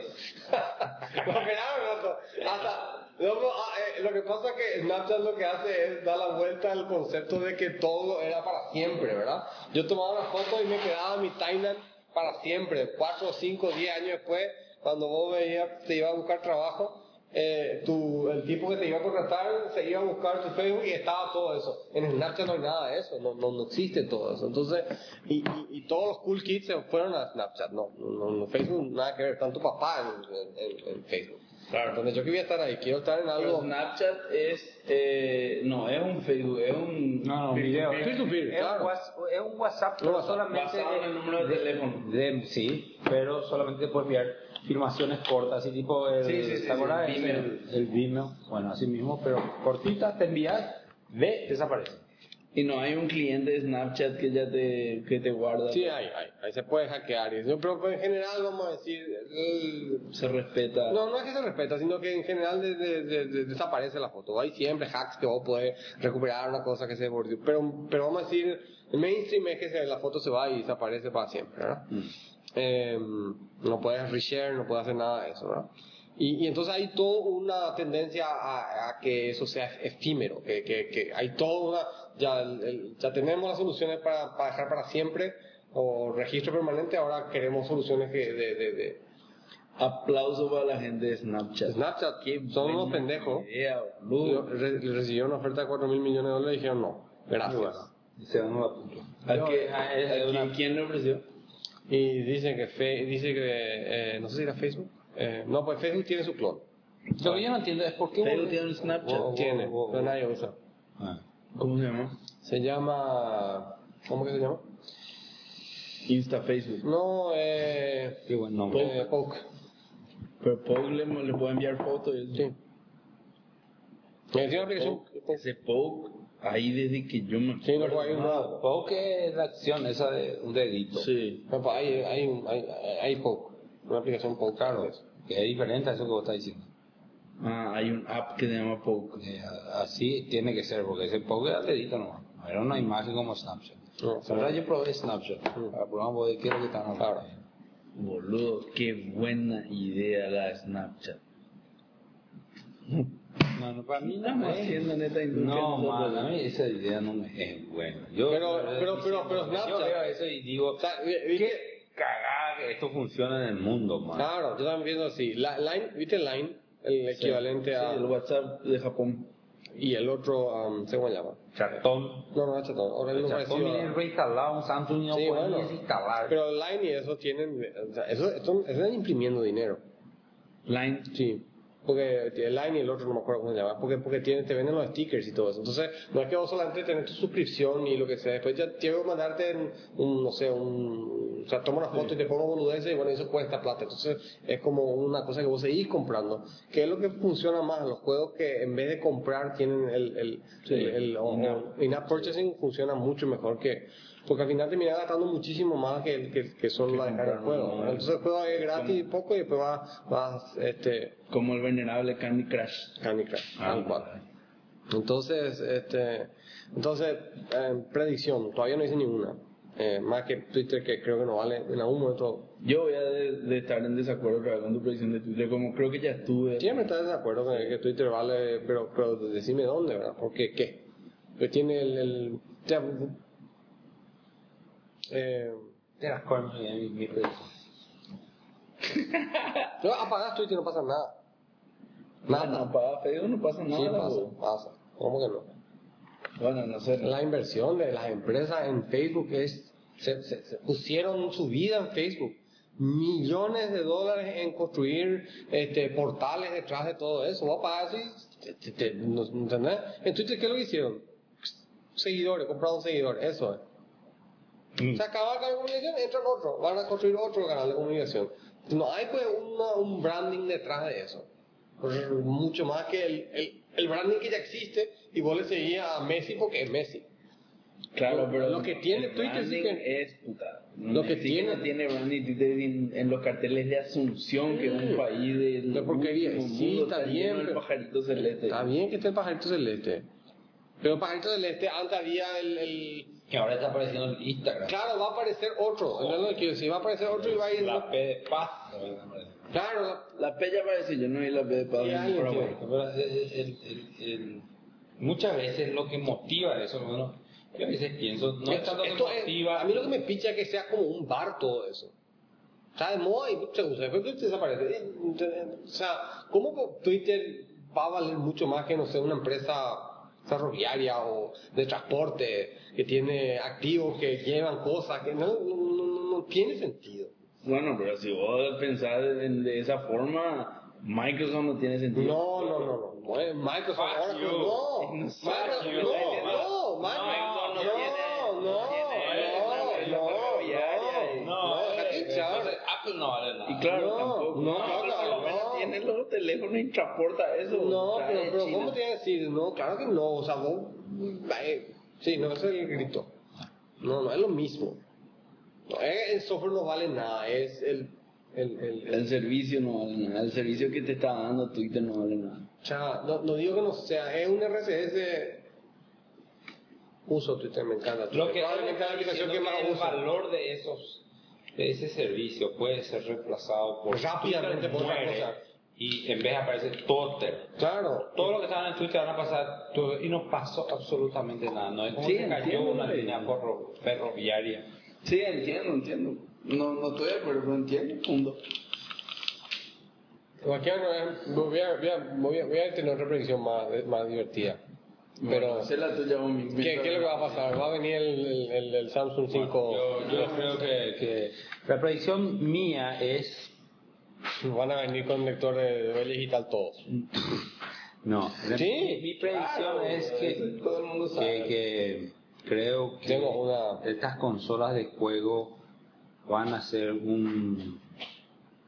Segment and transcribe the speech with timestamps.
[2.46, 6.36] Hasta, ah, eh, lo que pasa es que Snapchat lo que hace es dar la
[6.36, 9.44] vuelta al concepto de que todo era para siempre, ¿verdad?
[9.72, 11.76] Yo tomaba una foto y me quedaba mi timeline
[12.12, 12.90] para siempre.
[12.96, 17.03] Cuatro, cinco, diez años después, cuando vos veías, te iba a buscar trabajo,
[17.34, 20.84] eh, tu, el tipo que te iba a contratar se iba a buscar tu Facebook
[20.86, 21.88] y estaba todo eso.
[21.92, 24.46] En Snapchat no hay nada de eso, no, no, no existe todo eso.
[24.46, 24.84] Entonces,
[25.26, 28.92] y, y, y todos los cool kids se fueron a Snapchat, no, no, no, Facebook
[28.92, 31.40] nada que ver, tanto papá en, en, en Facebook.
[31.70, 31.90] Claro.
[31.90, 33.62] Entonces yo quería estar ahí, quiero estar en Pero algo...
[33.62, 34.82] Snapchat es.
[34.86, 37.22] Eh, no, es un Facebook, es un.
[37.22, 37.90] No, no, video.
[37.90, 38.80] Peer to peer, es, claro.
[38.80, 42.10] un WhatsApp, es un WhatsApp, Un pero WhatsApp solamente basado en el número de teléfono.
[42.12, 44.26] de- sí, pero solamente puedes enviar
[44.66, 47.06] filmaciones cortas, así tipo el, Sí, sí, sí, ¿te acuerdas?
[47.06, 47.36] sí, Ese, Vimeo.
[47.44, 50.74] el, el Vimeo, bueno, así mismo, pero cortitas, te envías,
[51.10, 51.92] ve, desaparece.
[52.56, 55.72] Y no hay un cliente de Snapchat que ya te, que te guarda.
[55.72, 57.34] Sí, hay, hay, ahí se puede hackear.
[57.34, 60.92] y eso, Pero en general, vamos a decir, el- Se respeta.
[60.92, 63.98] No, no es que se respeta, sino que en general de- de- de- de- desaparece
[63.98, 64.38] la foto.
[64.38, 67.38] Hay siempre hacks que vos podés recuperar una cosa que se bordeó.
[67.44, 68.60] Pero, pero vamos a decir,
[68.92, 71.82] el mainstream es que se- la foto se va y desaparece para siempre, ¿verdad?
[71.90, 72.02] Mm.
[72.56, 72.98] Eh,
[73.62, 75.64] no puedes reshare, no puedes hacer nada de eso, ¿verdad?
[76.16, 80.88] Y, y entonces hay toda una tendencia a, a que eso sea efímero, que, que,
[80.88, 81.80] que hay toda una,
[82.18, 85.32] ya, el- ya tenemos las soluciones para, para dejar para siempre
[85.72, 89.00] o registro permanente, ahora queremos soluciones que de, de, de,
[89.76, 91.72] Aplauso para la gente de Snapchat.
[91.72, 93.44] Snapchat, Qué son unos pendejos.
[93.48, 93.82] idea,
[94.46, 97.90] re- recibieron una oferta de 4 mil millones de dólares y dijeron no, gracias.
[98.22, 99.00] Se dan una punto.
[99.26, 99.88] ¿A qué- eh, a
[100.26, 101.20] quién- una- ¿Quién le ofreció?
[101.88, 104.88] Y dicen que, fe, dice que eh, no sé si era Facebook.
[105.16, 106.58] Eh, no, pues Facebook tiene su clon.
[107.22, 108.24] Lo que yo no entiendo es por qué...
[108.24, 109.18] Facebook tiene un Snapchat.
[109.18, 109.34] Wow.
[109.34, 110.54] Tiene, wow, pero nadie usa.
[110.98, 111.20] Ah.
[111.58, 112.18] ¿Cómo se llama?
[112.40, 113.76] Se llama...
[114.08, 114.60] ¿Cómo que se llama?
[116.08, 116.84] Insta Facebook.
[116.84, 118.16] No, eh...
[118.26, 119.00] Qué buen nombre.
[119.00, 119.36] eh, Poke.
[120.42, 122.14] Pero Poke le, le puede enviar fotos.
[122.34, 122.50] Sí.
[124.32, 124.98] Tiene una aplicación...
[125.00, 126.12] Poke, ese Poke.
[126.44, 128.60] Ahí desde que yo me Sí, no, un nuevo.
[128.60, 130.98] Poke es la acción esa de un dedito.
[131.00, 131.44] Sí.
[131.50, 132.64] No, pues hay, hay, un- hay,
[133.02, 133.54] hay Poke,
[133.84, 134.56] una aplicación Poke.
[134.56, 134.90] Claro,
[135.26, 136.64] que es diferente a eso que vos estás diciendo.
[137.42, 139.20] Ah, hay un app que se llama Poke.
[139.24, 139.42] Eh,
[139.74, 142.22] así tiene que ser, porque ese Poke es al dedito nomás.
[142.48, 143.76] Era una imagen como Snapchat.
[144.02, 145.38] No, La verdad yo probé Snapchat.
[145.42, 147.22] Para probar un poco de qué es lo que están hablando.
[147.96, 151.18] Boludo, qué buena idea la de Snapchat.
[153.60, 157.26] No, no, para mí no haciendo esta industria No, a mí esa idea no me
[157.42, 158.08] es buena.
[158.14, 161.12] Yo, Pero- yo- pero- pero- pero yo Snapchat- veo eso y digo, O sea, vi-
[161.12, 161.50] qué ¿viste?
[161.94, 164.16] cagada que esto funciona en el mundo, man.
[164.18, 165.34] Claro, yo también pienso así.
[165.34, 166.56] La, Line, ¿Viste Line?
[166.82, 167.94] El equivalente Sí, a...
[167.94, 169.26] el WhatsApp de Japón.
[169.76, 171.30] Y el otro, um, ¿cómo se llama?
[171.56, 172.26] Chatón.
[172.36, 172.92] No, no, chatón.
[172.92, 175.58] Ahora es El chatón viene reinstalado, un Samsung y no Sí, puede bueno.
[175.58, 176.26] desinstalar.
[176.28, 177.60] Pero Line y eso tienen...
[177.90, 179.78] O sea, eso, esto, están imprimiendo dinero.
[180.66, 181.02] Line.
[181.14, 181.44] Sí.
[181.86, 183.78] Porque el Line y el otro no me acuerdo cómo se llama.
[183.78, 185.58] Porque, porque tiene, te venden los stickers y todo eso.
[185.58, 188.32] Entonces, no es que vos solamente tenés tu suscripción y lo que sea.
[188.32, 189.54] Después ya tengo que mandarte
[189.98, 191.42] un, no sé, un.
[191.44, 193.82] O sea, toma una foto y te pongo boludeces y bueno, eso cuesta plata.
[193.82, 194.16] Entonces,
[194.46, 196.44] es como una cosa que vos seguís comprando.
[196.72, 197.82] Que es lo que funciona más.
[197.86, 200.16] Los juegos que en vez de comprar tienen el.
[200.16, 203.88] el, Sí, el, el- in-app purchasing funciona mucho mejor que.
[204.26, 207.40] Porque al final terminas gastando muchísimo más que, que, que son Que la descarga del
[207.40, 207.80] juego.
[207.82, 212.44] Entonces el juego es gratis poco y después vas, vas este, Como el venerable Candy
[212.44, 213.00] Crush.
[213.02, 214.22] Candy Crush, Ah, tal cual.
[214.92, 216.26] Entonces, este,
[216.74, 217.16] entonces,
[217.54, 219.34] eh, predicción, todavía no hice ninguna.
[219.76, 222.54] Eh, más que Twitter que creo que no vale en algún momento.
[222.62, 225.90] Yo voy a de, de estar en desacuerdo con tu predicción de Twitter, como creo
[225.90, 226.60] que ya estuve.
[226.60, 230.14] Siempre estás de acuerdo con que Twitter vale, pero, pero decime dónde, ¿verdad?
[230.18, 230.84] Porque qué.
[231.38, 232.38] Que tiene el,
[235.10, 235.52] eh,
[235.98, 237.08] Te las comes en mi,
[239.82, 241.14] no, apagas Twitter y no pasa nada.
[242.26, 242.64] Nada, Nada.
[242.66, 243.82] no, para feo no pasa nada.
[243.82, 244.70] Sí pasa, pasa.
[244.98, 245.44] ¿Cómo que no?
[246.40, 246.98] Bueno, no sé.
[246.98, 251.88] La inversión de las empresas en Facebook es, se, se- se pusieron su vida en
[251.90, 252.32] Facebook.
[252.78, 257.46] Millones de dólares en construir este, portales detrás de todo eso.
[257.46, 257.98] Va a pagar así,
[258.42, 259.78] te- te- te- ¿no- ¿entendés?
[260.02, 261.02] En Twitter, ¿qué es lo que hicieron?
[261.94, 263.60] Seguidores, compraron seguidores, eso es.
[264.76, 268.28] Se acaba el de comunicación, entran otro, van a construir otro canal de comunicación.
[268.70, 271.24] No hay pues una- un branding detrás de eso.
[272.22, 276.00] Mucho más que el, el, el branding que ya existe y vos le seguías a
[276.04, 277.02] Messi porque es Messi.
[277.94, 280.60] Claro, pero lo que tiene el Twitter sí que- es puta.
[280.76, 284.66] Lo que sí tiene- no tiene branding Twitter en, en los carteles de Asunción, que
[284.66, 284.96] es un Mm.
[284.96, 286.32] país de De porquería.
[286.40, 288.46] Sí, está bien, pero- pajarito celeste.
[288.46, 290.02] Está bien que esté el pajarito celeste.
[290.82, 294.68] Pero el pajarito celeste, antes había el, el- Que ahora está apareciendo en Instagram.
[294.68, 296.00] Claro, va a aparecer otro.
[296.02, 296.70] ¿entendés lo que quiero decir?
[296.70, 297.62] Va a aparecer otro y va a ir...
[297.62, 298.50] La P de paz.
[298.70, 299.30] también aparece.
[299.52, 302.56] Claro, la- La Pella parece, yo no vi la P de alguien pero bueno.
[302.60, 304.42] Pero el- el- el- el-
[304.98, 307.14] muchas veces lo que motiva eso, bueno,
[307.58, 309.60] yo a veces pienso, no es tanto que Esto es- motiva.
[309.60, 311.90] a mí lo que me picha es que sea como un bar todo eso.
[312.72, 314.76] Está de moda y se usa, después desaparece.
[314.76, 314.92] Eh,
[315.64, 315.96] O sea,
[316.30, 317.44] ¿cómo Twitter
[317.76, 319.54] va a valer mucho más que, no sé, una empresa
[320.26, 326.10] ferroviaria o de transporte que tiene activos que llevan cosas que no, no, no- no-
[326.18, 327.08] no tiene sentido?
[327.44, 332.06] Bueno, pero si vos pensás de, de esa forma, Microsoft no tiene sentido.
[332.14, 332.94] No, no, no, no.
[333.06, 334.28] no es Microsoft Fuck ahora you.
[334.28, 334.38] no.
[334.38, 335.82] No, Microsoft, fuck you.
[335.82, 341.64] no, no, Microsoft Microsoft no tiene- no, no tiene no, la ferroviaria y- no, eh,
[341.76, 342.36] déjate hinchar.
[342.38, 343.50] entonces Apple no vale nada.
[343.50, 344.40] Y claro, No, tampoco.
[344.40, 344.82] no, Apple por lo no.
[344.82, 344.83] menos
[346.14, 347.56] teléfonos y transporta eso.
[347.56, 348.44] No, pero, pero.
[348.44, 349.28] ¿cómo te iba a decir?
[349.30, 350.62] No, claro que no, o sea, vos,
[351.42, 353.06] eh, sí, no, es el grito.
[353.80, 354.76] No, no es lo mismo.
[355.68, 357.88] No, eh, el software no vale nada, es el,
[358.34, 360.22] el, el, el- El servicio no vale nada.
[360.22, 362.38] El servicio que te está dando Twitter no vale nada.
[362.62, 365.42] o sea, no, no digo que no sea, es un RCS,
[367.06, 368.06] uso Twitter, me encanta.
[368.12, 369.80] Lo que Probablemente la aplicación que más el uso.
[369.80, 371.00] valor de esos
[371.56, 375.34] de ese servicio puede ser reemplazado por Rápidamente Twitter por otra cosa.
[375.76, 379.72] Y en vez aparece Twitter Claro, todo lo que estaban en Twitter van a pasar
[379.74, 383.20] todo, y no pasó absolutamente nada no es como Sí, que cayó entiendo, una línea
[383.20, 384.66] ferro- ferroviaria
[385.02, 386.20] Sí, entiendo, entiendo.
[386.44, 388.02] No, no estoy de acuerdo, pero entiendo.
[388.06, 388.36] Punto.
[390.42, 390.96] cualquier voy
[391.60, 394.58] a, voy, a, voy, a, voy a tener otra predicción más, más divertida.
[395.26, 397.58] Pero, la tuya, mi- mi- ¿qué, ¿qué es lo que va a pasar?
[397.58, 399.72] ¿Va a venir el, el, el- el Samsung 5?
[399.72, 401.30] yo, yo creo que, que
[401.68, 403.53] la predicción mía es
[404.44, 406.76] Van a venir con lector de, digital todos.
[408.04, 411.44] no Sí, mi, predicción claro, es que, todo el mundo sabe.
[411.44, 412.12] que, que
[412.48, 415.56] creo que Tengo una- estas consolas de juego
[416.28, 417.80] van a ser un,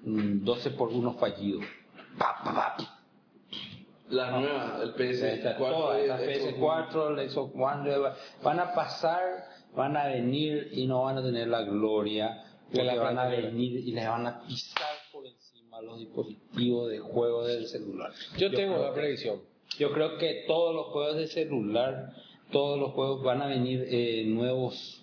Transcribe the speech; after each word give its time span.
un 0.05 0.45
12 0.45 0.71
por 0.71 0.89
1 0.89 1.12
fallido 1.15 1.61
Pa, 2.19 2.41
pa, 2.43 2.55
pa. 2.55 2.77
La 4.09 4.31
nueva, 4.31 4.79
el 4.83 4.95
PS4. 4.95 5.57
Todas, 5.59 6.07
la 6.07 6.23
el 6.23 6.41
Xbox 6.55 6.95
PS4, 6.95 7.19
el 7.21 7.31
Xbox 7.31 7.53
One, 7.57 7.91
van 8.43 8.61
a 8.61 8.73
pasar, 8.73 9.21
van 9.75 9.97
a 9.97 10.07
venir 10.07 10.69
y 10.73 10.87
no 10.87 11.03
van 11.03 11.19
a 11.19 11.23
tener 11.23 11.49
la 11.49 11.62
gloria, 11.62 12.45
la 12.71 12.83
porque 12.85 12.99
van 12.99 13.19
a 13.19 13.27
venir 13.27 13.73
y 13.87 13.93
les 13.93 14.09
van 14.09 14.27
a 14.29 14.41
pisar 14.43 14.87
encima 15.77 15.83
los 15.83 15.99
dispositivos 15.99 16.91
de 16.91 16.99
juego 16.99 17.47
del 17.47 17.67
celular. 17.67 18.12
Yo 18.39 18.51
tengo 18.51 18.77
una 18.79 18.89
que- 18.95 19.01
predicción. 19.01 19.41
Yo 19.79 19.93
creo 19.93 20.17
que 20.19 20.45
todos 20.47 20.75
los 20.75 20.87
juegos 20.87 21.17
de 21.17 21.27
celular, 21.27 22.12
todos 22.51 22.79
los 22.79 22.93
juegos 22.93 23.23
van 23.23 23.43
a 23.43 23.47
venir 23.47 23.85
eh, 23.89 24.25
nuevos 24.27 25.03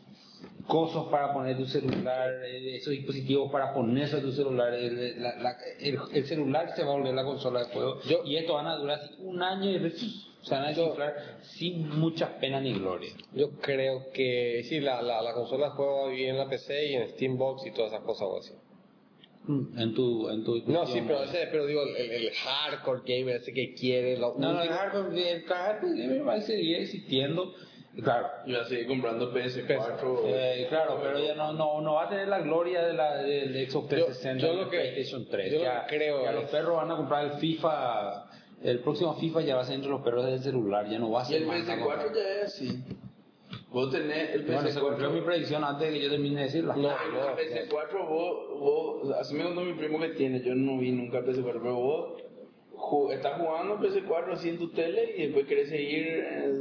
cosas 0.68 1.04
para 1.12 1.34
poner 1.34 1.58
tu 1.58 1.66
celular, 1.66 2.30
eh, 2.46 2.78
esos 2.78 2.92
dispositivos 2.92 3.52
para 3.52 3.74
ponerse 3.74 4.18
a 4.18 4.22
tu 4.22 4.32
celular. 4.32 4.74
El, 4.74 5.22
la- 5.22 5.36
la- 5.38 5.58
el- 5.80 6.00
el 6.14 6.26
celular 6.26 6.74
se 6.76 6.84
va 6.84 6.94
a 6.94 6.98
volver 6.98 7.14
la 7.14 7.24
consola 7.24 7.60
de 7.60 7.66
juego 7.74 8.00
Yo- 8.04 8.24
y 8.26 8.38
esto 8.38 8.54
van 8.54 8.68
a 8.68 8.78
durar 8.78 9.00
así 9.00 9.16
un 9.20 9.42
año 9.44 9.70
y 9.70 9.74
después 9.80 10.28
se 10.42 10.56
van 10.56 10.66
a 10.66 10.68
desinflar 10.70 11.14
sin 11.42 11.88
mucha 12.00 12.38
pena 12.40 12.60
ni 12.60 12.74
gloria. 12.74 13.14
Yo 13.34 13.52
creo 13.62 14.10
que 14.14 14.64
sí, 14.68 14.80
la, 14.80 15.02
la, 15.02 15.22
la 15.22 15.34
consola 15.34 15.72
juega 15.72 16.08
bien 16.08 16.32
en 16.32 16.38
la 16.38 16.50
PC 16.50 16.88
y 16.88 16.94
en 16.96 17.10
Steambox 17.10 17.66
y 17.68 17.72
todas 17.72 17.92
esas 17.94 18.04
cosas 18.06 18.28
o 18.30 18.38
así. 18.40 18.54
En 19.48 19.94
tu, 19.94 20.30
en 20.30 20.44
tu 20.44 20.64
No, 20.68 20.86
sí, 20.86 21.02
pero, 21.06 21.24
ese, 21.24 21.48
pero 21.52 21.66
digo, 21.66 21.82
el, 21.84 21.96
el 22.12 22.32
hardcore 22.34 23.02
gamer, 23.06 23.36
ese 23.38 23.52
que 23.52 23.74
quiere, 23.74 24.18
lo 24.18 24.36
No, 24.38 24.54
no, 24.54 24.62
el 24.62 24.70
hardcore, 24.70 25.32
el 25.32 25.44
hardcore 25.44 25.94
gamer 26.02 26.28
va 26.28 26.34
a 26.36 26.42
seguir 26.42 26.78
existiendo. 26.78 27.54
Claro, 28.02 28.28
Yo 28.48 28.54
voy 28.56 28.62
a 28.62 28.68
seguir 28.70 28.88
comprando 28.88 29.32
PS4. 29.34 30.22
Eh, 30.26 30.66
claro, 30.70 31.00
pero 31.04 31.20
ya 31.20 31.36
no, 31.36 31.54
no, 31.54 31.80
no 31.82 31.94
va 31.96 32.06
a 32.06 32.10
tener 32.10 32.28
la 32.28 32.40
gloria 32.40 32.84
de 32.86 32.94
la, 32.94 33.18
del 33.18 33.70
Xbox 33.70 33.90
360 33.90 34.48
yo 34.48 34.54
y 34.54 34.56
lo 34.56 34.64
el 34.64 34.70
que- 34.70 34.78
PlayStation 34.80 35.28
3. 35.30 35.52
yo 35.52 35.58
lo 35.60 35.64
ya, 35.66 35.86
que 35.86 35.96
creo 35.98 36.24
ya 36.24 36.30
es- 36.30 36.36
los 36.36 36.50
perros 36.50 36.76
van 36.78 36.90
a 36.92 36.96
comprar 36.98 37.26
el 37.26 37.32
FIFA, 37.34 38.26
el 38.64 38.80
próximo 38.80 39.14
FIFA 39.16 39.42
ya 39.42 39.56
va 39.58 39.62
a 39.62 39.66
ser 39.66 39.76
entre 39.76 39.92
los 39.92 40.02
perros 40.02 40.26
del 40.26 40.40
celular, 40.40 40.90
ya 40.90 40.98
no 40.98 41.12
va 41.12 41.22
a 41.22 41.24
Y 41.26 41.34
ser 41.34 41.42
el 41.44 41.48
más 41.48 41.58
PS4 41.68 42.16
ya 42.16 42.42
es 42.42 42.44
así. 42.46 42.84
Vos 43.74 43.90
tenés 43.92 44.30
el 44.36 44.44
Bueno, 44.44 44.68
se 44.70 44.80
mi 44.80 44.86
PS4. 44.88 45.26
predicción 45.26 45.64
antes 45.64 45.88
de 45.92 45.94
que 45.98 46.04
yo 46.06 46.10
termine 46.12 46.36
de 46.42 46.44
decirla. 46.46 46.76
No, 46.76 46.90
Ah, 46.90 46.98
no, 47.12 47.30
el 47.40 47.50
PS4, 47.70 48.08
vos, 48.08 48.60
vos, 48.60 49.12
así 49.20 49.34
me 49.36 49.44
contó 49.44 49.62
mi 49.62 49.74
primo 49.74 50.00
que 50.00 50.10
tiene, 50.10 50.42
yo 50.42 50.54
no 50.54 50.78
vi 50.78 50.92
nunca 50.92 51.18
el 51.20 51.26
PS4, 51.26 51.60
pero 51.62 51.76
vos 51.76 52.22
estás 53.14 53.40
jugando 53.40 53.80
PS4 53.80 54.34
así 54.34 54.50
en 54.50 54.58
tu 54.60 54.70
tele 54.72 55.14
y 55.18 55.22
después 55.24 55.46
querés 55.48 55.70
seguir, 55.70 56.06
eh, 56.08 56.52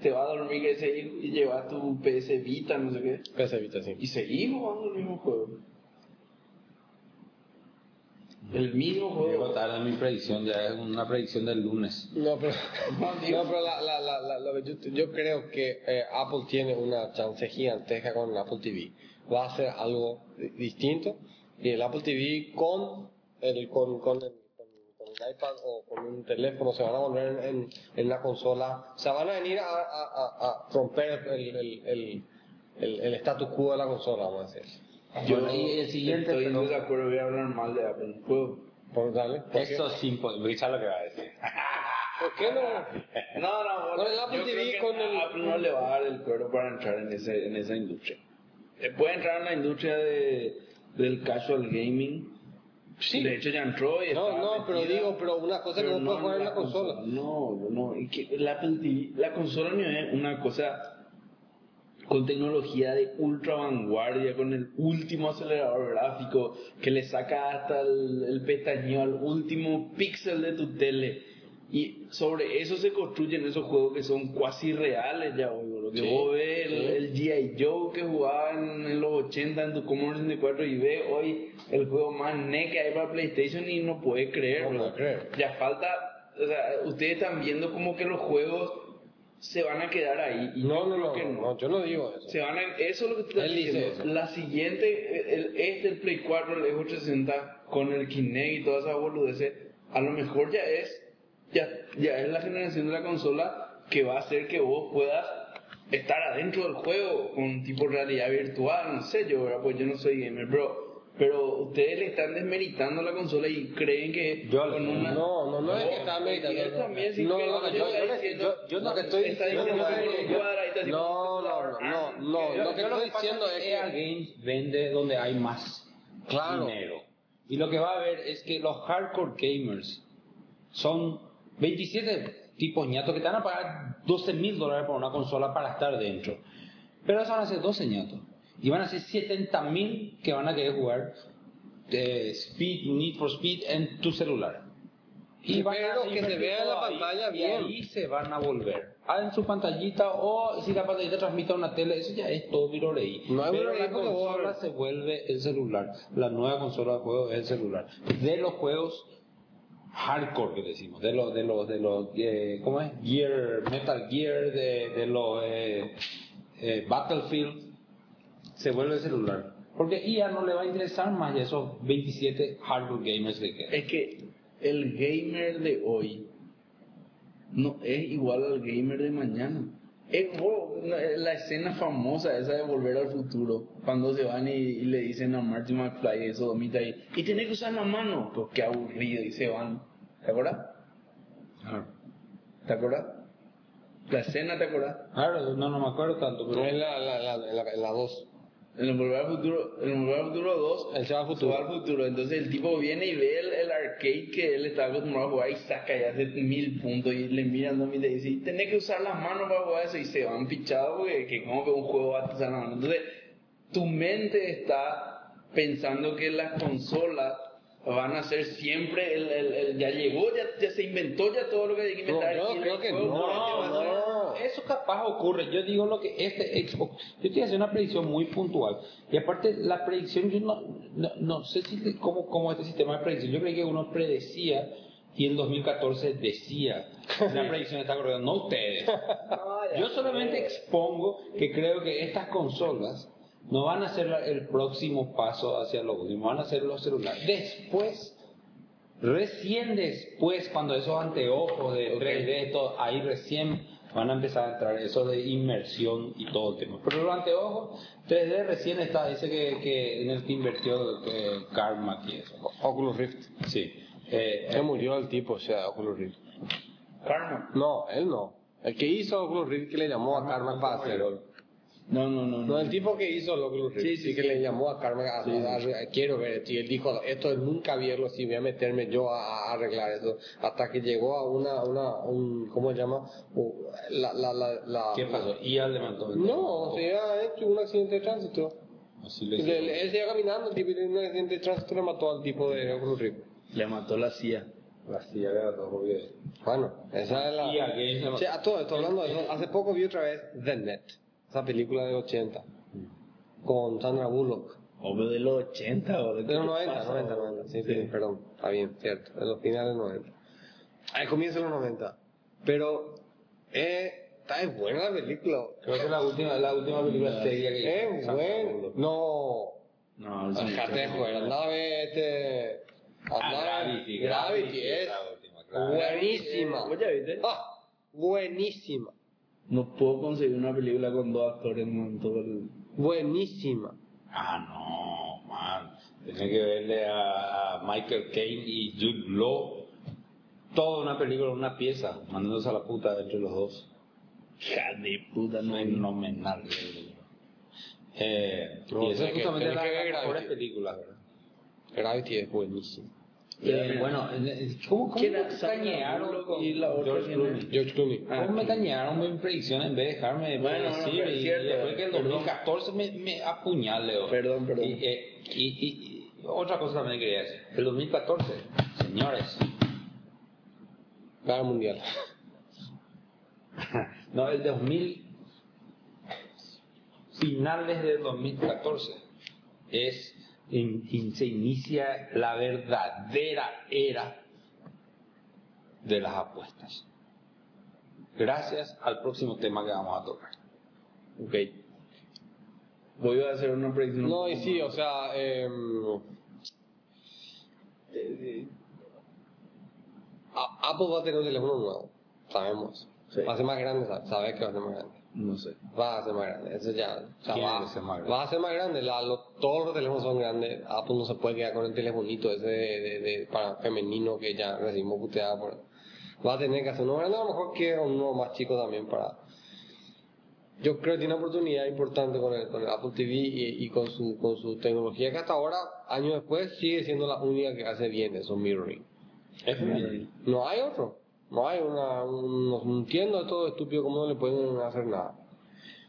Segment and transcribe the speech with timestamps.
[0.00, 3.58] te vas a dormir, querés seguir y llevas tu PS Vita, no sé qué, PC
[3.60, 3.94] Vita, sí.
[3.98, 5.48] y seguís jugando el mismo juego.
[8.52, 9.50] El mismo Llego juego.
[9.52, 12.10] tarde en mi predicción, ya es una predicción del lunes.
[12.14, 12.52] No, pero,
[13.00, 16.76] No, pero la, la, la, la- lo que yo, yo creo que eh, Apple tiene
[16.76, 18.92] una chance gigantesca con Apple TV.
[19.32, 21.16] Va a hacer algo di- distinto
[21.58, 26.06] y el Apple TV con el, con, con el, con, con el iPad o con
[26.06, 28.92] un teléfono se van a volver en, en, en la consola.
[28.94, 32.24] O sea, van a venir a, a, a, a romper el, el, el,
[32.78, 34.85] el, el status quo de la consola, vamos a decir.
[35.26, 38.20] Yo y el siguiente, estoy pero- desacuerdo, voy a hablar mal de Apple.
[38.26, 38.58] ¿Puedo?
[38.94, 39.40] Por darle.
[39.52, 39.60] ¿Por?
[39.62, 41.30] Eso es imposible, escucha lo que va a decir.
[42.20, 43.40] ¿Por qué no?
[43.40, 46.22] No, no, Con el Apple TV, con el- Apple no le va a dar el
[46.22, 48.16] cuero para entrar en, ese, en esa industria.
[48.80, 50.54] Eh, Puede entrar en la industria de,
[50.96, 52.34] del casual gaming.
[52.98, 53.22] Sí.
[53.22, 55.98] De hecho ya entró y No, está no, pero digo, pero una cosa que pero
[55.98, 57.02] vos puedes jugar en la consola.
[57.04, 60.95] No, no, y que el Apple TV, la consola no es una cosa
[62.08, 68.24] con tecnología de ultra vanguardia, con el último acelerador gráfico que le saca hasta el,
[68.28, 71.22] el pestañeo al último píxel de tu tele.
[71.72, 75.66] Y sobre eso se construyen esos juegos que son cuasi reales ya hoy.
[75.82, 76.86] Lo que Sí, vos ves, el, sí.
[76.86, 77.64] el G.I.
[77.64, 81.86] Joe que jugaba en, en los 80 en tu Commodore 64 y ve hoy el
[81.86, 84.62] juego más ne que hay para PlayStation y no puede creer.
[84.62, 84.78] No bro.
[84.78, 85.28] puede creer.
[85.38, 85.88] Ya falta,
[86.40, 88.72] o sea, ustedes están viendo como que los juegos
[89.40, 90.52] se van a quedar ahí.
[90.56, 92.28] Y No, no, no, que no, yo no digo eso.
[92.28, 94.04] se van a, eso es lo que te estoy dice diciendo.
[94.06, 98.84] La siguiente, el, este, el Play 4, el Xbox 360, con el Kinect y todas
[98.84, 99.52] esas boludeces,
[99.92, 101.02] a lo mejor ya es,
[101.52, 101.68] ya,
[101.98, 105.24] ya es la generación de la consola que va a hacer que vos puedas
[105.90, 109.60] estar adentro del juego con tipo realidad virtual, no sé yo, ¿verdad?
[109.62, 110.85] pues yo no soy gamer, pero,
[111.18, 115.12] pero ustedes le están desmeritando la consola y creen que Yo- con una...
[115.12, 116.60] No, no, no es que está y meditando.
[116.62, 119.46] él también sí No, que- no, yo yo- diciendo- yo- yo lo que estoy está
[119.46, 119.96] diciendo es
[120.74, 124.00] que No, no, no, no, no, lo que estoy diciendo que es EA que...
[124.14, 125.82] Games vende donde hay más
[126.28, 126.66] Claro.
[126.66, 127.02] dinero.
[127.48, 130.02] Y lo que va a haber es que los hardcore gamers
[130.72, 131.20] son
[131.58, 135.72] 27 tipos ñatos que te van a pagar 12 mil dólares por una consola para
[135.72, 136.36] estar dentro.
[137.06, 138.18] Pero esos van a ser 12 ñatos.
[138.60, 141.14] Y van a ser 70 mil que van a querer jugar
[141.90, 144.62] eh, Speed, Need for Speed en tu celular.
[145.42, 147.64] Y van a pero que se vea la todo ahí, pantalla y bien.
[147.64, 148.96] ahí se van a volver.
[149.06, 152.50] Ah, en su pantallita o si la pantallita transmite a una tele, eso ya es
[152.50, 153.22] todo virolei.
[153.28, 155.92] No hay Pero la consola se vuelve el celular.
[156.16, 157.86] La nueva consola de juego es el celular.
[158.20, 159.06] De los juegos
[159.92, 162.92] hardcore que decimos, de los, de los, de los, eh, ¿cómo es?
[163.02, 165.94] Gear, Metal Gear, de, de los eh,
[166.60, 167.65] eh, Battlefield,
[168.56, 169.54] se vuelve el celular.
[169.76, 173.74] Porque IA no le va a interesar más de esos 27 hardcore gamers que quedan.
[173.74, 174.18] Es que
[174.60, 176.26] el gamer de hoy
[177.52, 179.64] no es igual al gamer de mañana.
[180.08, 180.28] Es
[180.84, 185.34] la escena famosa esa de Volver al Futuro, cuando se van y, y le dicen
[185.34, 189.24] a Marty McFly eso, domita ahí, y tenés que usar la mano, pues qué aburrido,
[189.24, 189.82] y se van.
[190.24, 190.64] ¿Te acuerdas?
[192.68, 193.04] ¿Te acuerdas?
[194.08, 194.96] La escena, ¿te acuerdas?
[195.12, 196.64] Claro, no, no me acuerdo tanto, pero...
[196.64, 198.28] Es la, la, la, en la, en la 2.
[198.78, 201.26] En el Volver al Futuro, en el Volver al Futuro 2, El se va al
[201.26, 201.52] futuro.
[201.56, 202.06] Se va al futuro.
[202.06, 205.50] Entonces el tipo viene y ve el, el arcade que él está acostumbrado a jugar
[205.50, 208.68] y saca y hace mil puntos y le mira al zombie y le dice, tenés
[208.68, 211.70] que usar las manos para jugar eso y se van pichados porque que como que
[211.70, 212.74] un juego va a las manos.
[212.74, 213.00] Entonces
[213.72, 217.34] tu mente está pensando que las consolas
[217.86, 221.68] van a ser siempre el, el, el- ya llegó, ya, ya se inventó ya todo
[221.68, 222.36] lo que hay que inventar.
[222.36, 224.15] No, yo creo que a no.
[224.44, 225.50] Eso capaz ocurre.
[225.52, 226.92] Yo digo lo que este Xbox.
[227.20, 228.78] Yo estoy haciendo una predicción muy puntual.
[229.10, 230.62] Y aparte, la predicción, yo no,
[230.94, 233.32] no, no sé si te- cómo, cómo este sistema de predicción.
[233.32, 234.68] Yo creí que uno predecía
[235.14, 236.88] y en 2014 decía.
[237.34, 238.86] La predicción está correcta, no ustedes.
[239.78, 243.10] Yo solamente expongo que creo que estas consolas
[243.50, 247.26] no van a ser el próximo paso hacia lo último, van a ser los celulares.
[247.26, 248.16] Después,
[249.00, 253.66] recién después, cuando esos anteojos de 3D, todo, ahí recién
[253.96, 256.78] van a empezar a entrar eso de inmersión y todo el tema.
[256.84, 262.02] Pero los anteojos 3D recién está, dice que, que en el que invirtió eh, Karma
[262.06, 262.36] y eso.
[262.62, 263.18] Oculus Rift.
[263.46, 263.72] Sí.
[264.08, 266.18] Eh, Se murió el tipo, o sea, Oculus Rift.
[267.06, 267.50] Karma.
[267.54, 268.34] No, él no.
[268.62, 271.22] El que hizo Oculus Rift que le llamó a Karma para hacerlo.
[271.88, 272.38] No, no, no.
[272.38, 273.86] No, el tipo que hizo el Oculus Rift.
[273.86, 274.26] Sí, sí, que sí.
[274.28, 276.52] le llamó a Karma a, a- a- quiero ver esto.
[276.52, 279.92] Y él dijo, esto es nunca verlo así, voy a meterme yo a, a arreglar
[279.92, 280.18] eso.
[280.40, 283.08] Hasta que llegó a una, una, un, ¿cómo se llama?
[283.36, 285.36] U- La, la, la, la- ¿Qué pasó?
[285.40, 288.52] Y ya levantó el No, se había hecho un accidente de tránsito.
[289.04, 291.82] Así le Le- él se iba caminando, el tipo y un accidente de tránsito le
[291.82, 293.18] mató al tipo de Oculus Rift.
[293.54, 294.44] Le mató la CIA.
[294.98, 296.10] Así ya levantó porque...
[296.44, 297.52] Bueno, esa es la...
[297.54, 300.00] Y a Games le- Sí, a todo esto, hablando de eso, hace poco vi otra
[300.02, 300.80] vez The Net,
[301.28, 302.42] esa película de 80,
[303.44, 304.56] con Sandra Bullock.
[304.80, 308.50] Obvio de los 80 o de De los 90, 90, 90, sí, sí, perdón, está
[308.50, 310.12] bien, cierto, de los finales de los 90.
[310.92, 311.98] Al comienzo de los 90.
[312.44, 312.94] Pero,
[313.52, 315.46] eh, está es buena la película.
[315.62, 318.52] Creo que es la última, la última película seria que Es Sandra buena.
[318.52, 318.74] Bullock.
[318.76, 319.52] No,
[319.96, 322.60] No, no Dejate de joder, andaba a ver este.
[323.10, 325.70] Ah, andaba- Gravity, Gravity es la última, claro.
[325.74, 326.68] buenísima.
[326.68, 327.20] ¿Vos ya viste?
[327.24, 327.60] Ah,
[327.94, 328.90] buenísima.
[329.48, 332.48] No puedo conseguir una película con dos actores en todo el...
[332.76, 333.74] Buenísima.
[334.10, 335.76] Ah, no, man.
[336.04, 339.66] Tiene que verle a, Michael Caine y Jude Law.
[340.54, 343.70] Toda una película, una pieza, mandándose a la puta entre los dos.
[344.40, 346.42] Hija de puta, no Fenomenal.
[347.94, 350.28] Eh, No, y sé es que- justamente tenés la que Gravity.
[350.28, 350.96] películas, ¿verdad?
[351.74, 352.88] Gravity es buenísima.
[353.42, 357.48] Eh, bueno, eh, ¿cómo, cómo ¿Quién me cañearon con y la otra George Clooney?
[357.50, 358.04] George Clooney.
[358.08, 358.48] Ah, ¿Cómo me sí.
[358.48, 361.04] cañaron mi predicción en vez de dejarme Bueno, decir?
[361.06, 362.10] y, cierto, y después que el perdón.
[362.12, 363.98] 2014 me, me apuñale.
[363.98, 364.08] oh.
[364.08, 364.64] Perdón, perdón.
[364.64, 367.40] Y, eh, y, y- y otra cosa también quería decir.
[367.56, 368.32] El 2014,
[368.82, 369.38] señores.
[371.24, 371.78] Guerra mundial.
[374.12, 375.04] No, el 2000.
[377.20, 378.92] Finales del 2014
[379.70, 380.14] es.
[380.50, 384.16] In- in- se inicia la verdadera era
[385.84, 386.84] de las apuestas.
[388.16, 390.30] Gracias al próximo tema que vamos a tocar.
[391.22, 391.34] Ok.
[392.98, 394.08] Voy a hacer una predicción.
[394.08, 395.48] No, y sí, o sea, eh,
[397.92, 398.48] eh,
[400.34, 401.90] a- Apple va a tener un teléfono nuevo,
[402.30, 402.88] sabemos.
[403.10, 403.20] Sí.
[403.22, 404.95] Va a ser más grande, sa- sabes que va a ser más grande.
[405.16, 405.54] No sé.
[405.78, 406.98] Va a ser más grande, eso ya.
[407.20, 408.10] o sea, Tiene va, que ser más grande.
[408.12, 408.82] va a ser más grande.
[408.82, 410.62] La- lo- todos los teléfonos son grandes.
[410.68, 414.34] Apple no se puede quedar con el telefonito ese de, de- de- para femenino que
[414.34, 415.56] ya recibimos puteada por.
[416.26, 418.86] Va a tener que hacer uno grande, a lo mejor que uno más chico también
[418.88, 419.16] para.
[420.62, 423.68] Yo creo que tiene una oportunidad importante con el, con el Apple TV y, y
[423.70, 425.56] con su con su tecnología que hasta ahora,
[425.88, 428.84] años después, sigue siendo la única que hace bien eso, mirroring.
[429.46, 430.08] Es femenino.
[430.24, 430.96] No hay otro.
[431.30, 432.04] No hay una.
[432.04, 435.14] Un, no entiendo de todo estúpido cómo no le pueden hacer nada.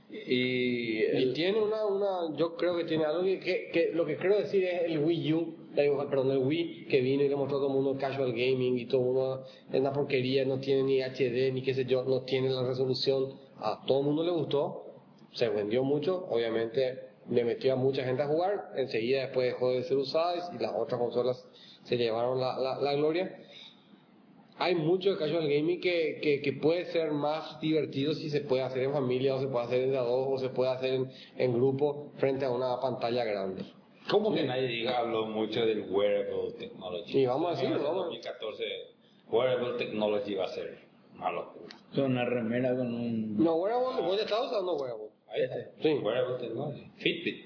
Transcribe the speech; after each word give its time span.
Y 0.09 1.33
tiene 1.33 1.61
una, 1.61 1.85
una, 1.85 2.35
yo 2.37 2.55
creo 2.55 2.77
que 2.77 2.85
tiene 2.85 3.03
algo 3.03 3.23
que, 3.23 3.39
que, 3.39 3.69
que 3.73 3.91
lo 3.93 4.05
que 4.05 4.15
creo 4.15 4.37
decir 4.37 4.63
es 4.63 4.83
el 4.83 4.99
Wii 4.99 5.33
U, 5.33 5.55
perdón, 5.75 6.31
el 6.31 6.37
Wii 6.37 6.87
que 6.87 7.01
vino 7.01 7.23
y 7.23 7.29
le 7.29 7.35
mostró 7.35 7.57
a 7.57 7.59
todo 7.59 7.67
el 7.67 7.73
mundo 7.73 7.99
casual 7.99 8.31
gaming 8.31 8.77
y 8.77 8.85
todo 8.85 9.01
el 9.01 9.07
mundo 9.07 9.43
es 9.69 9.79
una 9.79 9.91
porquería, 9.91 10.45
no 10.45 10.59
tiene 10.59 10.83
ni 10.83 11.01
HD 11.01 11.51
ni 11.53 11.61
qué 11.61 11.73
sé 11.73 11.83
yo, 11.83 12.03
no 12.05 12.21
tiene 12.21 12.49
la 12.49 12.65
resolución, 12.65 13.33
a 13.57 13.83
todo 13.85 13.99
el 13.99 14.05
mundo 14.05 14.23
le 14.23 14.31
gustó, 14.31 14.85
se 15.33 15.49
vendió 15.49 15.83
mucho, 15.83 16.25
obviamente 16.29 17.07
le 17.29 17.43
metió 17.43 17.73
a 17.73 17.75
mucha 17.75 18.05
gente 18.05 18.23
a 18.23 18.27
jugar, 18.27 18.71
enseguida 18.77 19.23
después 19.23 19.53
dejó 19.53 19.71
de 19.71 19.83
ser 19.83 19.97
usada 19.97 20.35
y 20.55 20.57
las 20.57 20.73
otras 20.73 21.01
consolas 21.01 21.45
se 21.83 21.97
llevaron 21.97 22.39
la, 22.39 22.57
la, 22.57 22.79
la 22.79 22.93
gloria. 22.93 23.43
Hay 24.59 24.75
mucho 24.75 25.11
de 25.11 25.17
casual 25.17 25.47
gaming 25.47 25.79
que, 25.79 26.19
que, 26.21 26.41
que 26.41 26.53
puede 26.53 26.85
ser 26.85 27.11
más 27.11 27.59
divertido 27.61 28.13
si 28.13 28.29
se 28.29 28.41
puede 28.41 28.63
hacer 28.63 28.83
en 28.83 28.91
familia 28.93 29.35
o 29.35 29.39
se 29.39 29.47
puede 29.47 29.65
hacer 29.65 29.89
de 29.89 29.97
a 29.97 30.01
dos 30.01 30.27
o 30.29 30.37
se 30.39 30.49
puede 30.49 30.71
hacer 30.71 30.93
en, 30.95 31.11
en 31.37 31.53
grupo 31.53 32.11
frente 32.17 32.45
a 32.45 32.49
una 32.51 32.79
pantalla 32.79 33.23
grande. 33.23 33.63
¿Cómo 34.09 34.33
que 34.33 34.43
nadie 34.43 34.67
diga, 34.67 34.97
habló 34.99 35.25
mucho 35.27 35.65
del 35.65 35.81
wearable 35.91 36.53
technology? 36.57 37.11
Sí, 37.11 37.25
vamos 37.25 37.47
a 37.49 37.51
decirlo, 37.55 37.75
En 37.77 37.83
vamos 37.83 38.01
a- 38.01 38.05
2014, 38.05 38.63
wearable 39.29 39.77
technology 39.77 40.35
va 40.35 40.45
a 40.45 40.47
ser 40.47 40.77
una 41.15 41.31
locura. 41.31 41.75
con 41.93 42.05
una 42.05 42.25
remera 42.25 42.75
con 42.75 42.93
un 42.93 43.37
No, 43.43 43.55
wearable, 43.55 44.01
¿vos 44.01 44.17
ya 44.17 44.23
estás 44.23 44.45
usando 44.47 44.75
wearable? 44.75 45.07
Ahí 45.27 45.41
está. 45.43 45.55
Sí. 45.83 45.89
Wearable 46.01 46.37
technology. 46.39 46.91
Fitbit. 46.97 47.45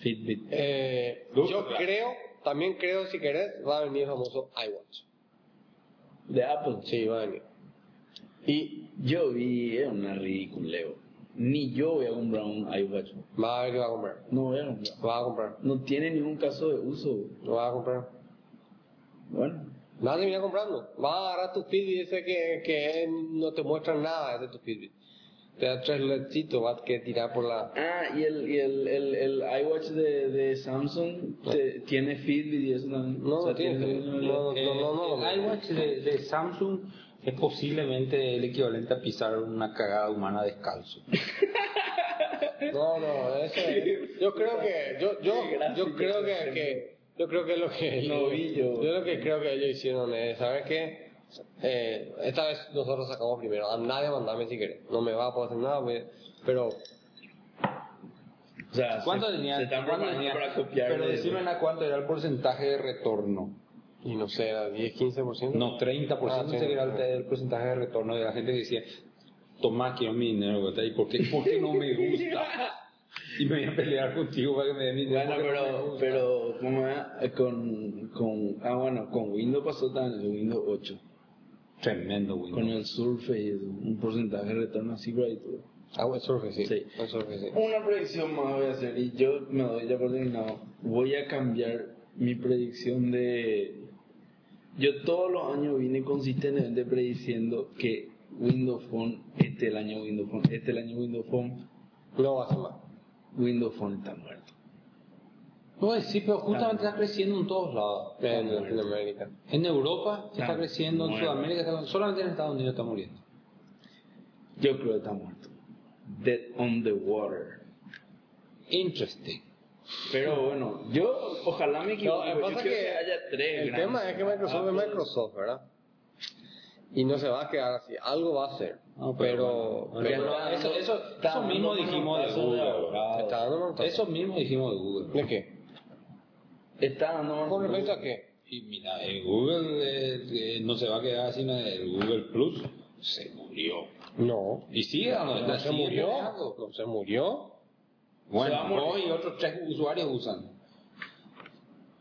Fitbit. 0.00 0.46
Eh, 0.50 1.26
yo 1.34 1.66
creo, 1.76 2.08
también 2.44 2.74
creo, 2.74 3.06
si 3.06 3.18
querés, 3.18 3.52
va 3.66 3.78
a 3.78 3.84
venir 3.84 4.02
el 4.02 4.08
famoso 4.08 4.50
iWatch. 4.54 4.98
De 6.28 6.44
Apple. 6.44 6.78
Sí, 6.84 7.06
va 7.06 7.22
a 7.22 7.26
venir. 7.26 7.42
Y 8.46 8.88
Yo 9.02 9.30
vi, 9.30 9.78
una 9.82 10.14
ridiculeo. 10.14 10.96
Ni 11.34 11.72
yo 11.72 11.94
voy 11.94 12.06
a 12.06 12.10
comprar 12.10 12.44
un 12.44 12.72
iWatch. 12.72 13.12
va 13.42 13.60
a 13.60 13.62
ver 13.64 13.72
que 13.72 13.78
va 13.78 13.86
a 13.86 13.90
comprar. 13.90 14.22
No 14.30 14.42
voy 14.42 14.60
a 14.60 14.66
comprar. 14.66 15.04
Va 15.04 15.18
a 15.18 15.24
comprar. 15.24 15.58
No 15.62 15.80
tiene 15.82 16.10
ningún 16.10 16.36
caso 16.36 16.68
de 16.68 16.78
uso. 16.78 17.24
Lo 17.42 17.54
va 17.54 17.68
a 17.68 17.72
comprar. 17.72 18.10
Bueno, 19.30 19.72
Va 20.04 20.14
a 20.14 20.16
terminar 20.16 20.40
comprando. 20.40 20.88
Va 21.02 21.14
a 21.14 21.32
agarrar 21.32 21.52
tu 21.52 21.62
Fitbit 21.64 22.08
ese 22.08 22.24
que, 22.24 22.62
que 22.64 23.08
no 23.08 23.52
te 23.52 23.62
muestra 23.62 23.94
nada 23.94 24.38
de 24.38 24.48
tu 24.48 24.58
Fitbit. 24.58 24.92
Te 25.58 25.66
da 25.66 25.80
tres 25.82 26.00
ledcitos, 26.00 26.62
vas 26.62 26.80
que 26.82 26.98
tirar 27.00 27.32
por 27.32 27.44
la... 27.44 27.72
Ah, 27.76 28.16
y 28.16 28.22
el, 28.24 28.50
y 28.50 28.58
el, 28.58 28.88
el, 28.88 29.14
el 29.14 29.42
iWatch 29.62 29.84
de, 29.90 30.28
de 30.28 30.56
Samsung 30.56 31.36
te- 31.50 31.80
tiene 31.80 32.16
Fitbit 32.16 32.60
y 32.64 32.72
eso 32.72 32.88
también. 32.88 33.22
No, 33.22 33.36
O 33.36 33.42
sea, 33.42 33.50
no 33.52 33.56
tiene 33.56 33.78
tiene- 33.84 34.00
Fitbit. 34.02 34.22
No, 34.22 34.56
Eh, 34.56 34.64
no, 34.64 34.74
no, 34.74 35.16
no. 35.18 35.28
el 35.30 35.40
iWatch 35.40 35.64
de, 35.68 36.00
de 36.00 36.18
Samsung 36.20 36.80
es 37.24 37.34
posiblemente 37.34 38.34
el 38.36 38.42
equivalente 38.44 38.94
a 38.94 39.00
pisar 39.00 39.38
una 39.38 39.72
cagada 39.74 40.10
humana 40.10 40.42
descalzo. 40.42 41.00
No, 42.72 42.98
no, 42.98 43.36
eso 43.38 43.60
es- 43.60 44.18
Yo 44.20 44.34
creo 44.34 44.58
que... 44.60 44.96
Yo, 45.00 45.20
yo, 45.20 45.34
yo 45.76 45.94
creo 45.96 46.22
que. 46.24 46.92
Yo 47.18 47.28
creo 47.28 47.44
que 47.44 47.56
lo 47.56 47.68
que... 47.70 48.02
No 48.08 48.28
vi 48.28 48.54
yo. 48.54 48.82
Yo 48.82 48.92
lo 48.92 49.04
que 49.04 49.20
creo 49.20 49.40
que 49.40 49.52
ellos 49.52 49.76
hicieron 49.76 50.14
es, 50.14 50.38
¿sabes 50.38 50.64
qué? 50.66 51.11
Eh, 51.62 52.12
esta 52.24 52.46
vez 52.46 52.58
nosotros 52.74 53.08
sacamos 53.08 53.38
primero. 53.38 53.70
A 53.70 53.78
nadie 53.78 54.10
mandame 54.10 54.46
si 54.48 54.58
querés. 54.58 54.80
No 54.90 55.00
me 55.00 55.12
va 55.12 55.28
a 55.28 55.34
poder 55.34 55.50
hacer 55.50 55.62
nada, 55.62 55.80
me- 55.80 56.04
pero... 56.44 56.68
O 56.68 56.74
sea, 58.74 59.02
¿Cuánto 59.04 59.26
se, 59.26 59.32
tenía? 59.36 59.58
se 59.58 59.64
están 59.64 59.86
cuánto 59.86 60.06
tenía? 60.10 60.32
para 60.32 60.54
copiar. 60.54 60.88
Pero 60.88 61.06
de- 61.06 61.12
decime 61.12 61.40
a 61.40 61.58
cuánto 61.58 61.84
era 61.84 61.96
el 61.96 62.04
porcentaje 62.04 62.64
de 62.64 62.78
retorno. 62.78 63.50
Y 64.04 64.16
no 64.16 64.28
sé, 64.28 64.48
era 64.48 64.68
10, 64.70 64.96
15%. 64.98 65.52
No, 65.54 65.78
30% 65.78 66.18
Ah, 66.30 66.44
sería 66.58 66.82
el, 66.82 67.00
el 67.00 67.24
porcentaje 67.26 67.66
de 67.68 67.74
retorno 67.76 68.16
de 68.16 68.24
la 68.24 68.32
gente 68.32 68.50
que 68.52 68.58
decía, 68.58 68.82
toma, 69.60 69.94
quiero 69.94 70.14
mi 70.14 70.32
dinero, 70.32 70.64
¿verdad? 70.64 70.82
¿y 70.84 70.90
por 70.92 71.08
qué, 71.08 71.20
por 71.30 71.44
qué 71.44 71.60
no 71.60 71.72
me 71.72 71.94
gusta? 71.94 72.46
Y 73.38 73.44
me 73.44 73.56
voy 73.60 73.64
a 73.72 73.76
pelear 73.76 74.14
contigo 74.14 74.56
para 74.56 74.68
que 74.68 74.74
me 74.74 74.84
den 74.84 74.96
mi 74.96 75.04
dinero. 75.04 75.26
Bueno, 75.26 75.42
pero, 75.44 75.96
pero, 76.00 76.56
¿cómo 76.60 76.88
es? 76.88 76.96
Eh, 77.20 77.30
Con, 77.32 78.08
con, 78.08 78.56
ah, 78.62 78.74
bueno, 78.74 79.10
con 79.10 79.30
Windows 79.32 79.64
pasó 79.64 79.92
también 79.92 80.30
Windows 80.30 80.64
8. 80.66 80.98
Tremendo, 81.82 82.36
güey. 82.36 82.52
Con 82.52 82.68
el 82.68 82.84
Surface, 82.84 83.42
y 83.42 83.48
eso, 83.48 83.64
un 83.64 83.98
porcentaje 84.00 84.46
de 84.46 84.54
retorno 84.54 84.92
así 84.94 85.12
todo. 85.12 85.64
Ah, 85.96 86.06
el 86.14 86.20
Surface, 86.20 86.52
sí. 86.52 86.66
Sí. 86.66 86.86
El 86.98 87.08
Surface, 87.08 87.38
sí. 87.40 87.46
Una 87.54 87.84
predicción 87.84 88.34
más 88.36 88.54
voy 88.54 88.66
a 88.66 88.70
hacer 88.70 88.96
y 88.96 89.10
yo 89.12 89.40
me 89.50 89.64
doy 89.64 89.88
ya 89.88 89.98
por 89.98 90.12
terminado. 90.12 90.60
Voy 90.82 91.16
a 91.16 91.26
cambiar 91.26 91.96
mi 92.16 92.36
predicción 92.36 93.10
de... 93.10 93.80
Yo 94.78 95.02
todos 95.02 95.30
los 95.30 95.54
años 95.54 95.78
vine 95.78 96.02
consistentemente 96.02 96.84
prediciendo 96.84 97.70
que 97.76 98.08
Windows 98.38 98.84
Phone, 98.84 99.20
este 99.36 99.68
el 99.68 99.76
año 99.76 100.02
Windows 100.02 100.30
Phone, 100.30 100.42
este 100.50 100.70
el 100.70 100.78
año 100.78 100.98
Windows 100.98 101.26
Phone, 101.26 101.68
No 102.16 102.36
va 102.36 102.44
a 102.44 102.48
ser 102.48 102.58
más. 102.58 102.74
Windows 103.36 103.74
Phone 103.74 103.94
está 103.94 104.14
muerto. 104.14 104.52
Pues 105.80 106.06
sí, 106.06 106.20
pero 106.20 106.38
justamente 106.40 106.84
está 106.84 106.96
creciendo 106.96 107.40
en 107.40 107.46
todos 107.46 107.74
lados. 107.74 108.12
En 108.20 108.54
Latinoamérica. 108.54 109.28
En 109.50 109.66
Europa 109.66 110.26
Está 110.30 110.42
está 110.44 110.56
creciendo, 110.56 111.06
en. 111.08 111.18
Sudamérica 111.18 111.60
está 111.62 111.84
solamente 111.86 112.22
en 112.22 112.28
Estados 112.28 112.54
Unidos 112.54 112.70
está 112.72 112.82
muriendo. 112.84 113.20
Yo 114.60 114.78
creo 114.78 114.92
que 114.92 114.96
está 114.98 115.12
muerto. 115.12 115.48
Dead 116.22 116.40
on 116.56 116.84
the 116.84 116.92
water. 116.92 117.62
Interesting. 118.68 119.42
Pero 120.12 120.46
bueno, 120.46 120.82
yo 120.92 121.10
ojalá 121.44 121.80
me 121.80 121.86
No, 121.88 121.92
equivoque. 121.94 122.28
que 122.28 122.34
yo 122.34 122.40
pasa 122.40 122.56
es 122.58 122.62
que 122.62 122.90
haya 122.90 123.14
tres. 123.30 123.62
el 123.68 123.74
tema 123.74 124.08
es 124.08 124.16
que 124.16 124.24
Microsoft 124.24 124.66
es 124.68 124.72
Microsoft, 124.72 125.34
¿verdad? 125.34 125.60
Y 126.94 127.04
no 127.04 127.18
se 127.18 127.28
va 127.28 127.42
a 127.44 127.48
quedar 127.50 127.74
así. 127.74 127.94
Algo 128.00 128.34
va 128.34 128.44
a 128.46 128.54
hacer. 128.54 128.78
No, 128.96 129.16
pero, 129.16 129.86
bueno, 129.92 130.08
pero- 130.08 130.26
no, 130.26 130.48
eso, 130.50 130.72
eso, 130.74 131.00
eso 131.22 131.42
mismo 131.42 131.74
dijimos 131.74 132.18
de 132.26 132.32
Google. 132.40 133.86
Eso 133.86 134.06
mismo 134.06 134.36
dijimos 134.36 134.72
de 134.72 134.78
Google. 134.78 135.08
¿De 135.22 135.26
qué? 135.26 135.61
Está 136.82 137.12
dando 137.12 137.48
¿Con 137.48 137.62
respecto 137.62 137.92
a 137.92 138.00
qué? 138.00 138.32
Y 138.46 138.62
mira, 138.62 139.02
el 139.02 139.22
Google 139.22 139.78
eh, 139.82 140.56
eh, 140.56 140.60
no 140.62 140.74
se 140.74 140.88
va 140.88 140.96
a 140.96 141.00
quedar 141.00 141.28
así, 141.28 141.44
no, 141.44 141.56
el 141.56 141.90
Google 141.90 142.22
Plus 142.32 142.62
se 143.00 143.30
murió. 143.30 143.86
No. 144.18 144.64
Y 144.72 144.82
sigue 144.82 145.10
dando, 145.10 145.46
No 145.46 145.58
se 145.58 145.70
murió. 145.70 146.08
No 146.58 146.72
se 146.72 146.84
murió. 146.84 147.52
Bueno, 148.28 148.56
a 148.56 148.64
morir. 148.64 148.84
vos 148.84 149.00
y 149.06 149.10
otros 149.10 149.38
tres 149.38 149.60
usuarios 149.68 150.08
usan. 150.10 150.50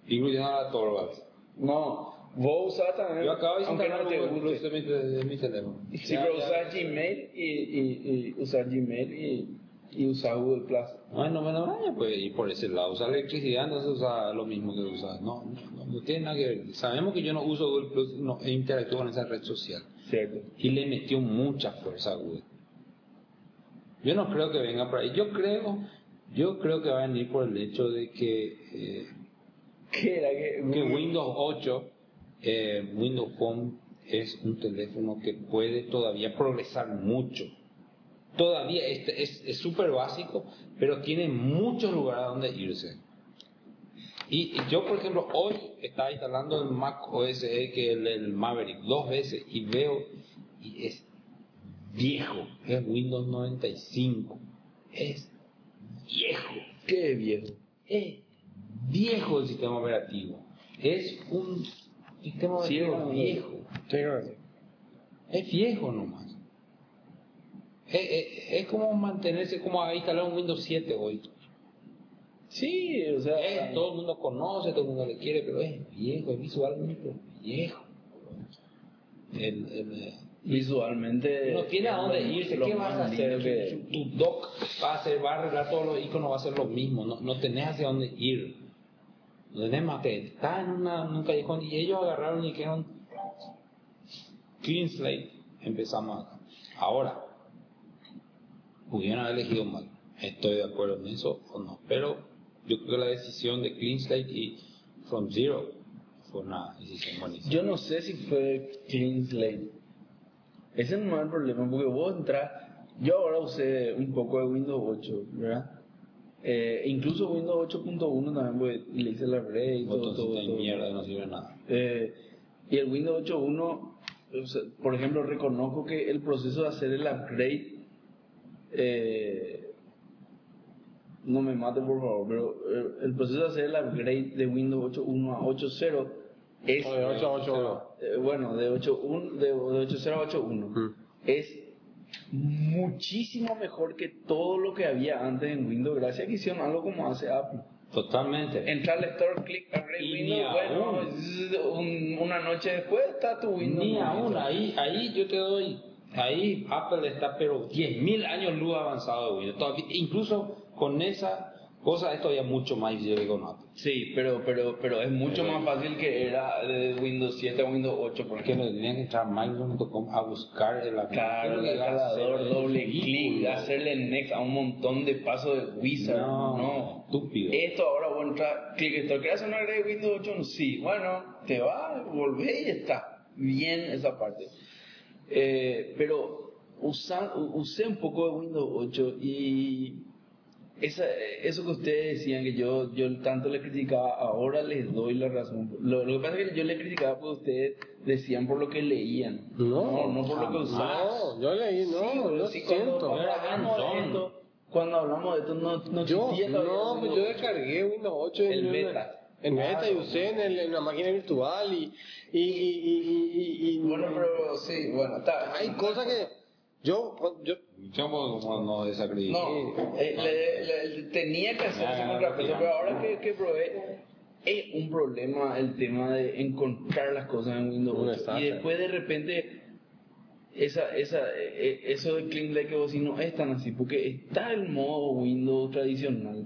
Incluyendo 0.07 0.47
a 0.47 0.63
la 0.63 0.71
Torvalds. 0.71 1.23
No, 1.57 2.15
vos 2.35 2.73
usas 2.73 2.95
también. 2.95 3.25
Yo 3.25 3.31
acabo 3.33 3.59
de 3.59 3.65
aunque 3.65 3.83
instalar 3.85 4.03
no 4.03 4.09
te 4.09 4.17
Google 4.19 4.59
de 4.59 4.69
mi, 4.71 4.81
de 4.81 5.23
mi 5.23 5.37
teléfono. 5.37 5.75
Sí, 5.91 6.13
Ya, 6.13 6.23
pero 6.23 6.37
usar 6.37 6.71
Gmail 6.71 7.29
y, 7.35 7.43
y, 7.43 8.33
y 8.37 8.41
usar 8.41 8.65
Gmail 8.65 9.13
y, 9.13 9.57
y 9.91 10.07
usar 10.07 10.37
Google 10.37 10.65
Plus. 10.65 10.85
Bueno, 11.11 11.41
bueno, 11.41 11.65
vaya, 11.65 11.93
pues, 11.95 12.17
y 12.17 12.29
por 12.29 12.49
ese 12.49 12.69
lado, 12.69 12.93
usar 12.93 13.09
electricidad 13.09 13.67
no 13.67 13.81
se 13.81 13.89
usa 13.89 14.33
lo 14.33 14.45
mismo 14.45 14.73
que 14.73 14.81
usar. 14.81 15.21
No, 15.21 15.43
no, 15.75 15.85
no 15.85 16.01
tiene 16.01 16.25
nada 16.25 16.37
que 16.37 16.47
ver. 16.47 16.75
Sabemos 16.75 17.13
que 17.13 17.21
yo 17.21 17.33
no 17.33 17.43
uso 17.43 17.69
Google 17.69 17.89
Plus 17.89 18.13
no, 18.19 18.39
e 18.41 18.51
interactúo 18.51 18.99
con 18.99 19.09
esa 19.09 19.25
red 19.25 19.43
social. 19.43 19.81
Cierto. 20.09 20.39
Y 20.57 20.69
le 20.69 20.85
metió 20.85 21.19
mucha 21.19 21.71
fuerza 21.73 22.11
a 22.11 22.15
Google. 22.15 22.43
Yo 24.03 24.15
no 24.15 24.29
creo 24.31 24.51
que 24.51 24.59
venga 24.59 24.89
por 24.89 24.99
ahí. 24.99 25.11
Yo 25.13 25.29
creo, 25.31 25.79
yo 26.33 26.59
creo 26.59 26.81
que 26.81 26.89
va 26.89 27.03
a 27.03 27.07
venir 27.07 27.29
por 27.31 27.47
el 27.47 27.57
hecho 27.57 27.89
de 27.89 28.11
que, 28.11 28.45
eh, 28.73 29.07
¿Qué 29.91 30.17
era 30.17 30.29
que 30.29 30.83
Windows 30.83 31.33
8, 31.35 31.83
eh, 32.41 32.93
Windows 32.95 33.33
Phone 33.37 33.77
es 34.07 34.39
un 34.43 34.57
teléfono 34.57 35.19
que 35.19 35.33
puede 35.33 35.83
todavía 35.83 36.35
progresar 36.35 36.87
mucho. 36.87 37.45
Todavía 38.37 38.85
es 38.87 39.41
es 39.45 39.57
súper 39.59 39.91
básico, 39.91 40.45
pero 40.79 41.01
tiene 41.01 41.27
muchos 41.27 41.91
lugares 41.91 42.23
a 42.23 42.27
donde 42.27 42.49
irse. 42.49 42.97
Y 44.29 44.53
y 44.57 44.61
yo, 44.69 44.85
por 44.85 44.97
ejemplo, 44.97 45.27
hoy 45.33 45.55
estaba 45.81 46.11
instalando 46.11 46.63
el 46.63 46.69
Mac 46.71 47.01
OS 47.11 47.43
X, 47.43 47.73
que 47.73 47.91
el, 47.91 48.07
el 48.07 48.33
Maverick, 48.33 48.79
dos 48.79 49.09
veces, 49.09 49.43
y 49.47 49.65
veo, 49.65 50.05
y 50.61 50.85
es 50.85 51.05
viejo, 51.93 52.47
es 52.65 52.81
Windows 52.87 53.27
95, 53.27 54.39
es 54.93 55.29
viejo, 56.05 56.53
Qué 56.87 57.15
viejo. 57.15 57.53
es 57.85 58.19
viejo 58.89 59.39
el 59.41 59.47
sistema 59.47 59.79
operativo, 59.79 60.39
es 60.79 61.19
un 61.29 61.65
sistema 62.23 62.55
operativo 62.55 63.09
viejo, 63.09 63.65
sí. 63.89 63.97
es 65.31 65.51
viejo 65.51 65.91
nomás. 65.91 66.30
Es, 67.91 68.09
es- 68.09 68.51
es 68.61 68.67
como 68.67 68.91
mantenerse, 68.93 69.61
como 69.61 69.81
a 69.81 69.93
instalar 69.95 70.23
un 70.25 70.33
Windows 70.33 70.63
7 70.63 70.95
hoy. 70.97 71.21
Sí, 72.49 73.03
o 73.15 73.21
sea. 73.21 73.39
Eh, 73.39 73.71
todo 73.73 73.91
el 73.91 73.97
mundo 73.97 74.17
conoce, 74.19 74.71
todo 74.71 74.81
el 74.81 74.87
mundo 74.87 75.05
le 75.05 75.17
quiere, 75.17 75.43
pero 75.43 75.61
es 75.61 75.89
viejo, 75.91 76.31
es 76.31 76.39
visualmente 76.41 77.13
viejo. 77.41 77.83
El, 79.33 79.65
el, 79.71 80.03
eh, 80.03 80.13
Visualmente. 80.43 81.51
no 81.53 81.63
tiene 81.65 81.89
a 81.89 81.97
dónde 81.97 82.21
irse, 82.21 82.57
¿qué 82.57 82.73
vas 82.75 82.93
a 82.95 83.05
hacer? 83.05 83.41
que- 83.41 83.85
Tu, 83.91 84.17
doc 84.17 84.47
va 84.83 84.93
a 84.93 84.95
hacer, 84.95 85.23
va 85.23 85.35
a 85.35 85.39
arreglar 85.39 85.69
todos 85.69 85.85
los 85.85 86.03
iconos, 86.03 86.31
va 86.31 86.35
a 86.35 86.39
hacer 86.39 86.57
lo 86.57 86.65
mismo, 86.65 87.05
no, 87.05 87.19
no 87.21 87.39
tenés 87.39 87.67
hacia 87.67 87.87
dónde 87.87 88.11
ir. 88.17 88.57
No 89.53 89.61
tenés 89.61 89.83
más 89.83 90.01
que 90.01 90.17
está 90.27 90.61
en, 90.61 90.69
una, 90.71 91.05
en 91.05 91.15
un 91.15 91.23
callejón 91.23 91.61
y 91.61 91.75
ellos 91.75 91.99
agarraron 92.01 92.43
y 92.43 92.51
dijeron 92.51 92.85
clean 94.61 94.89
slate, 94.89 95.31
empezamos 95.61 96.25
acá. 96.25 96.39
Ahora, 96.77 97.19
pudieron 98.91 99.25
haber 99.25 99.39
elegido 99.39 99.65
mal, 99.65 99.89
estoy 100.21 100.55
de 100.55 100.63
acuerdo 100.63 100.97
en 100.97 101.07
eso 101.07 101.41
o 101.51 101.59
no, 101.59 101.79
pero 101.87 102.17
yo 102.67 102.77
creo 102.77 102.91
que 102.91 102.97
la 102.97 103.07
decisión 103.07 103.63
de 103.63 103.73
clean 103.73 103.99
slate 103.99 104.31
y 104.31 104.59
from 105.09 105.31
zero 105.31 105.81
fue 106.31 106.41
una 106.41 106.75
decisión 106.79 107.19
buenísima. 107.19 107.51
Yo 107.51 107.63
no 107.63 107.77
sé 107.77 108.01
si 108.01 108.13
fue 108.13 108.71
Clean 108.87 109.25
Slate. 109.25 109.69
Ese 110.75 110.97
no 110.97 111.17
es 111.17 111.23
el 111.23 111.29
problema, 111.29 111.69
porque 111.69 111.85
vos 111.85 112.15
entras. 112.15 112.51
Yo 113.01 113.17
ahora 113.17 113.39
usé 113.39 113.93
un 113.93 114.13
poco 114.13 114.39
de 114.39 114.45
Windows 114.45 114.99
8, 114.99 115.23
¿verdad? 115.33 115.71
Eh, 116.43 116.83
incluso 116.85 117.29
Windows 117.29 117.73
8.1 117.73 118.33
también 118.33 118.85
le 118.93 119.09
hice 119.11 119.27
la 119.27 119.39
red 119.39 119.75
y 119.75 119.85
todo, 119.85 120.15
todo, 120.15 120.55
mierda, 120.55 120.91
no 120.91 121.03
sirve 121.03 121.27
nada. 121.27 121.57
Eh, 121.67 122.13
y 122.69 122.77
el 122.77 122.89
Windows 122.89 123.23
8.1, 123.23 123.59
o 124.41 124.47
sea, 124.47 124.61
por 124.81 124.95
ejemplo, 124.95 125.23
reconozco 125.23 125.85
que 125.85 126.09
el 126.09 126.21
proceso 126.21 126.63
de 126.63 126.69
hacer 126.69 126.91
el 126.93 127.01
upgrade, 127.01 127.70
eh, 128.73 129.67
no 131.23 131.41
me 131.41 131.53
mate 131.53 131.81
por 131.81 131.99
favor, 131.99 132.27
pero 132.27 132.55
eh, 132.69 132.85
el 133.03 133.15
proceso 133.15 133.41
de 133.41 133.47
hacer 133.47 133.65
el 133.65 133.71
upgrade 133.75 134.31
de 134.35 134.47
Windows 134.47 134.97
8.1 134.97 135.35
a 135.35 135.39
8.0 135.41 136.07
es, 136.67 136.85
O 136.85 136.93
de 136.95 137.05
8 137.05 137.25
a 137.27 137.31
8, 137.31 137.83
eh, 138.01 138.17
bueno, 138.17 138.55
de 138.55 138.69
8.1 138.71 139.31
de, 139.33 139.47
de 139.47 139.53
8.0 139.53 140.13
a 140.13 140.27
8.1 140.29 140.67
Mm. 140.69 140.95
es 141.27 141.57
muchísimo 142.31 143.55
mejor 143.55 143.95
que 143.95 144.09
todo 144.27 144.57
lo 144.57 144.73
que 144.73 144.85
había 144.85 145.25
antes 145.25 145.49
en 145.51 145.65
Windows, 145.67 145.97
gracias 145.99 146.25
a 146.25 146.27
que 146.27 146.33
hicieron 146.35 146.61
algo 146.61 146.81
como 146.83 147.07
hace 147.09 147.29
Apple. 147.29 147.61
Totalmente. 147.93 148.69
Entrar 148.71 148.97
al 148.99 149.03
store, 149.05 149.43
clic, 149.43 149.67
upgrade 149.67 150.11
Windows, 150.13 150.51
bueno, 150.53 151.71
un- 151.73 152.17
una 152.21 152.39
noche 152.39 152.71
después 152.71 153.01
está 153.09 153.39
tu 153.39 153.49
Windows. 153.49 153.85
Ni 153.85 153.99
aún, 153.99 154.35
ahí, 154.37 154.73
ahí 154.77 155.13
yo 155.13 155.27
te 155.27 155.37
doy, 155.37 155.77
ahí 156.13 156.65
Apple 156.69 157.07
está 157.07 157.37
pero 157.37 157.67
10.000 157.69 158.25
años 158.25 158.53
luz 158.57 158.75
avanzado 158.75 159.33
de 159.33 159.37
Windows. 159.39 159.57
Todavía- 159.59 159.85
incluso 159.89 160.67
con 160.75 161.01
esa, 161.01 161.47
Cosa 161.83 162.13
es 162.13 162.21
todavía 162.21 162.43
mucho 162.43 162.75
más 162.75 162.91
difícil 162.91 163.27
con 163.27 163.43
Apple. 163.43 163.65
Sí, 163.73 164.11
pero, 164.13 164.43
pero, 164.45 164.77
pero 164.79 165.01
es 165.01 165.09
mucho 165.09 165.43
más 165.43 165.65
fácil 165.65 165.97
que 165.97 166.27
era 166.27 166.63
de 166.63 166.93
Windows 166.93 167.39
7 167.39 167.59
a 167.59 167.65
Windows 167.65 167.97
8, 167.99 168.27
por 168.27 168.37
Porque 168.37 168.55
no 168.55 168.65
tenían 168.65 168.97
que 168.97 169.01
entrar 169.01 169.25
a 169.25 169.29
Microsoft.com 169.31 170.13
a 170.13 170.21
buscar 170.21 170.85
el 170.85 170.93
Claro, 171.07 171.59
el 171.59 172.49
doble 172.49 172.83
clic, 172.83 173.47
hacerle 173.47 173.95
next 173.95 174.31
a 174.31 174.39
un 174.41 174.53
montón 174.53 175.05
de 175.05 175.15
pasos 175.15 175.57
de 175.73 175.79
Wizard. 175.79 176.17
No, 176.19 176.57
No, 176.57 177.03
estúpido. 177.07 177.49
Esto 177.51 177.83
ahora 177.87 178.09
vos 178.09 178.25
entras, 178.27 178.53
clic 178.77 178.93
esto, 178.97 179.19
¿querés 179.19 179.41
una 179.41 179.57
red 179.61 179.83
de 179.83 179.91
Windows 179.93 180.19
8? 180.19 180.43
Sí, 180.43 180.77
bueno, 180.77 181.23
te 181.47 181.61
va, 181.61 182.03
volvés 182.13 182.61
y 182.67 182.69
está. 182.69 183.25
Bien 183.35 183.79
esa 183.89 184.19
parte. 184.19 184.45
Eh, 185.33 185.95
pero 185.97 186.51
usa- 186.81 187.33
usé 187.35 187.87
un 187.87 187.97
poco 187.97 188.25
de 188.27 188.31
Windows 188.39 188.69
8 188.73 189.15
y 189.21 190.03
esa, 190.81 191.05
eso 191.43 191.63
que 191.63 191.71
ustedes 191.71 192.19
decían 192.19 192.43
que 192.43 192.53
yo, 192.53 192.91
yo 192.93 193.21
tanto 193.21 193.49
le 193.49 193.61
criticaba, 193.61 194.15
ahora 194.15 194.63
les 194.63 194.91
doy 194.93 195.13
la 195.13 195.29
razón. 195.29 195.75
Lo, 195.79 196.03
lo 196.05 196.13
que 196.19 196.27
pasa 196.27 196.39
es 196.39 196.49
que 196.49 196.55
yo 196.57 196.63
le 196.63 196.77
criticaba 196.77 197.19
porque 197.19 197.39
ustedes 197.39 197.77
decían 198.03 198.47
por 198.47 198.59
lo 198.59 198.67
que 198.67 198.81
leían, 198.81 199.47
No, 199.57 200.07
no, 200.07 200.27
por 200.27 200.41
lo 200.41 200.51
que 200.51 200.57
usaban. 200.57 201.07
No, 201.07 201.39
yo 201.41 201.53
leí, 201.53 201.85
no, 201.85 201.99
Sí, 202.11 202.17
yo 202.39 202.47
sí, 202.47 202.61
siento. 202.61 202.99
cuando 202.99 203.21
hablamos 203.31 203.77
de 203.77 203.99
esto, 203.99 204.41
cuando 204.71 204.97
hablamos 204.97 205.33
de 205.35 205.39
esto, 205.41 205.53
no, 205.55 205.77
no 205.77 206.05
Yo, 206.05 206.31
no, 206.49 207.15
yo 207.15 207.23
descargué 207.25 207.85
Windows 207.85 208.13
8 208.17 208.43
en 208.43 208.51
El 208.53 208.63
una- 208.63 208.71
beta. 208.71 209.20
En 209.43 209.55
beta 209.55 209.89
y 209.89 209.95
usé 209.95 210.29
en, 210.29 210.39
el- 210.39 210.59
en 210.59 210.71
la 210.71 210.81
máquina 210.81 211.09
virtual 211.11 211.73
y, 211.73 211.91
y, 212.31 212.39
y, 212.39 212.41
y, 212.41 213.31
y- 213.33 213.69
y- 213.71 213.77
Bueno, 213.79 214.07
pero 214.13 214.57
sí, 214.57 214.91
bueno, 214.93 215.17
está. 215.17 215.53
hay 215.55 215.69
cosas 215.71 216.05
que 216.05 216.27
yo, 216.83 217.15
yo 217.43 217.55
Yo 217.91 218.09
como 218.09 218.63
no 218.63 218.85
desacredito. 218.85 219.33
No, 219.37 219.97
eh, 219.97 220.15
le- 220.17 220.87
le- 220.97 221.03
tenía 221.09 221.57
que 221.57 221.65
hacer 221.65 221.83
Ya, 221.83 221.91
ese 221.93 222.01
ya, 222.03 222.07
contrapeso, 222.09 222.49
ya. 222.49 222.59
pero 222.59 222.71
ahora 222.73 223.01
que, 223.01 223.17
que 223.19 223.33
probé, 223.33 223.99
es 224.45 224.65
un 224.73 224.89
problema 224.89 225.57
el 225.59 225.75
tema 225.75 226.11
de 226.15 226.41
encontrar 226.41 227.13
las 227.13 227.25
cosas 227.27 227.57
en 227.57 227.69
Windows 227.69 227.97
Un 227.99 228.09
8. 228.09 228.39
Y 228.39 228.43
después 228.49 228.77
de 228.79 228.87
repente, 228.87 229.61
esa, 230.53 230.95
esa, 230.95 231.19
eh, 231.35 231.81
eso 231.85 232.15
de 232.15 232.27
Clean 232.29 232.53
Lake 232.53 232.67
que 232.69 232.75
vos 232.75 232.91
decís 232.91 233.05
no 233.07 233.19
es 233.19 233.33
tan 233.35 233.51
así, 233.51 233.71
porque 233.71 234.07
está 234.27 234.51
el 234.51 234.69
modo 234.69 235.11
Windows 235.11 235.71
tradicional 235.71 236.45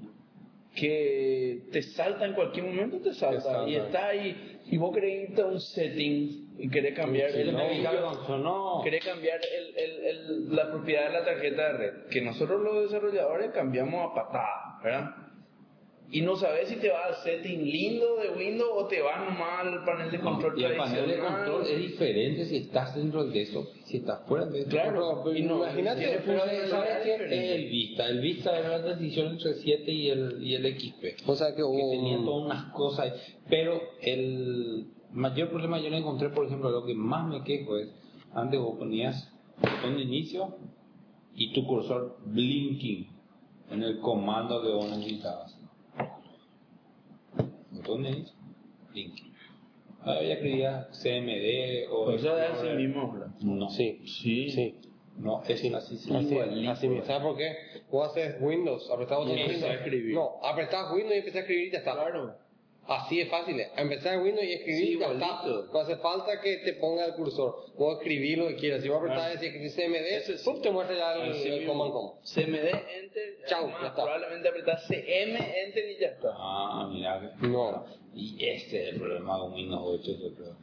que 0.76 1.70
te 1.72 1.82
salta 1.82 2.26
en 2.26 2.34
cualquier 2.34 2.66
momento, 2.66 3.00
te 3.02 3.14
salta, 3.14 3.68
y 3.68 3.76
está 3.76 4.08
ahí, 4.08 4.60
y 4.66 4.78
vos 4.78 4.94
a 5.44 5.48
un 5.48 5.60
settings 5.60 6.44
y 6.58 6.70
querés 6.70 6.96
cambiar 6.96 7.32
Sí, 7.32 7.40
el 7.42 7.54
no, 7.54 7.60
no. 8.38 8.82
querés 8.84 9.04
cambiar 9.06 9.40
el, 9.40 9.78
el, 9.78 10.06
el- 10.06 10.56
la 10.56 10.70
propiedad 10.72 11.08
de 11.08 11.14
la 11.14 11.26
tarjeta 11.26 11.72
de 11.72 11.78
red, 11.78 11.94
que 12.12 12.22
nosotros 12.22 12.62
los 12.62 12.84
desarrolladores 12.84 13.52
cambiamos 13.52 14.12
a 14.12 14.14
patada, 14.16 14.80
¿verdad? 14.84 15.12
Y 16.12 16.22
no 16.22 16.36
sabes 16.36 16.70
si 16.70 16.76
te 16.76 16.90
va 16.90 17.06
al 17.08 17.16
setting 17.16 17.64
lindo 17.66 18.18
de 18.18 18.30
Windows 18.38 18.70
o 18.76 18.86
te 18.88 19.02
va 19.02 19.18
nomás 19.26 19.62
al 19.66 19.84
panel 19.84 20.12
de 20.12 20.20
control 20.20 20.60
y 20.60 20.64
el 20.64 20.78
panel 20.78 21.08
de 21.08 21.18
control 21.20 21.64
es 21.68 21.78
diferente 21.80 22.46
si 22.46 22.58
estás 22.58 22.96
dentro 22.96 23.26
de 23.26 23.42
eso, 23.42 23.68
si 23.86 23.98
estás 23.98 24.22
fuera 24.28 24.46
de 24.46 24.62
eso. 24.62 24.70
Claro, 24.70 25.22
Pero, 25.26 25.46
no, 25.48 25.56
imagínate, 25.66 26.14
el 26.14 27.70
Vista. 27.70 28.08
El 28.08 28.20
Vista 28.22 28.58
era 28.58 28.70
la 28.78 28.84
transición 28.84 29.28
entre 29.34 29.50
el 29.52 29.56
7 29.58 29.92
y 29.92 30.10
el, 30.10 30.44
y 30.44 30.56
el 30.56 30.80
XP. 30.80 31.28
o 31.28 31.36
sea 31.36 31.50
que 31.50 31.56
que 31.58 31.64
hubo 31.64 31.92
tenía 31.92 32.18
un- 32.20 32.26
todas 32.26 32.46
unas 32.46 32.72
cosas. 32.74 33.14
Pero 33.50 33.82
el 34.02 34.86
mayor 35.12 35.50
problema 35.50 35.80
yo 35.80 35.90
lo 35.90 35.98
encontré, 35.98 36.30
por 36.30 36.46
ejemplo, 36.46 36.70
lo 36.70 36.86
que 36.86 36.94
más 36.94 37.28
me 37.28 37.44
quejo 37.44 37.78
es, 37.78 37.90
antes 38.34 38.60
vos 38.60 38.78
ponías 38.78 39.32
botón 39.60 39.98
de 39.98 40.04
inicio 40.04 40.56
y 41.34 41.52
tu 41.54 41.66
cursor 41.66 42.18
blinking 42.26 43.08
en 43.72 43.82
el 43.84 44.00
comando 44.00 44.62
que 44.62 44.70
vos 44.70 44.90
necesitabas. 44.90 45.55
Botón 47.86 48.04
de 48.04 48.10
inicio, 48.10 48.36
blinking. 48.92 49.34
Ahora 50.02 50.22
ya 50.24 50.34
escribía 50.34 50.88
CMD 50.92 51.92
o... 51.92 52.02
O 52.14 52.18
sea, 52.20 52.46
es 52.46 52.52
así 52.60 52.68
mismo. 52.76 53.16
No, 53.42 53.70
sí 53.70 54.02
Sí. 54.06 54.50
sí 54.52 54.76
no, 55.18 55.42
es 55.44 55.50
así. 55.52 55.70
sí. 55.98 56.14
Así, 56.14 56.26
Igualito. 56.34 56.72
así 56.72 56.88
mismo. 56.90 57.06
¿Sabes 57.06 57.22
por 57.24 57.38
qué? 57.38 57.56
Vos 57.90 58.10
haces 58.12 58.36
Windows, 58.42 58.90
apretás 58.92 59.18
botón 59.18 59.34
Y 59.34 59.36
de 59.38 59.42
empezás 59.44 59.64
a 59.64 59.68
Windows. 59.68 59.86
escribir. 59.86 60.16
No, 60.16 60.30
apretás 60.44 60.92
Windows 60.92 61.14
y 61.16 61.18
empezás 61.20 61.36
a 61.38 61.40
escribir 61.42 61.68
y 61.68 61.72
ya 61.72 61.78
está. 61.80 61.94
Claro. 61.94 62.36
Así 62.88 63.20
es 63.20 63.30
fácil. 63.30 63.60
Empezar 63.78 64.22
Windows 64.22 64.46
y 64.46 64.54
escribir 64.54 64.80
Sí, 64.88 64.94
y 64.94 65.00
ya 65.00 65.06
está. 65.12 65.16
igualito. 65.44 65.74
No 65.74 65.80
hace 65.80 65.96
falta 65.98 66.40
que 66.40 66.58
te 66.58 66.74
ponga 66.74 67.06
el 67.06 67.14
cursor. 67.16 67.56
Vos 67.78 67.98
escribir 67.98 68.38
lo 68.38 68.48
que 68.50 68.56
quieras. 68.58 68.84
Si 68.84 68.90
vos 68.90 69.00
apretás 69.00 69.42
y 69.42 69.46
escribís 69.48 69.76
CMD, 69.76 70.38
sí. 70.38 70.62
te 70.62 70.72
muestra 70.72 70.96
ya 70.96 71.14
el, 71.16 71.32
Así 71.32 71.48
el 71.48 71.66
command 71.66 71.92
com. 71.92 72.12
CMD, 72.24 72.56
Enter, 72.68 73.38
Chau, 73.48 73.64
además, 73.64 73.82
ya 73.82 73.88
está. 73.88 74.04
probablemente 74.04 74.50
apretás 74.50 74.88
CM, 74.88 75.36
Enter 75.66 75.90
y 75.92 76.00
ya 76.00 76.08
está. 76.10 76.30
Ah, 76.36 76.90
mira. 76.94 77.36
que- 77.42 77.48
No. 77.48 77.86
Y 78.14 78.38
ese 78.46 78.84
es 78.90 78.94
el 78.94 79.00
problema 79.00 79.40
con 79.40 79.54
Windows 79.54 79.82
8, 80.02 80.12
yo 80.22 80.36
creo. 80.36 80.56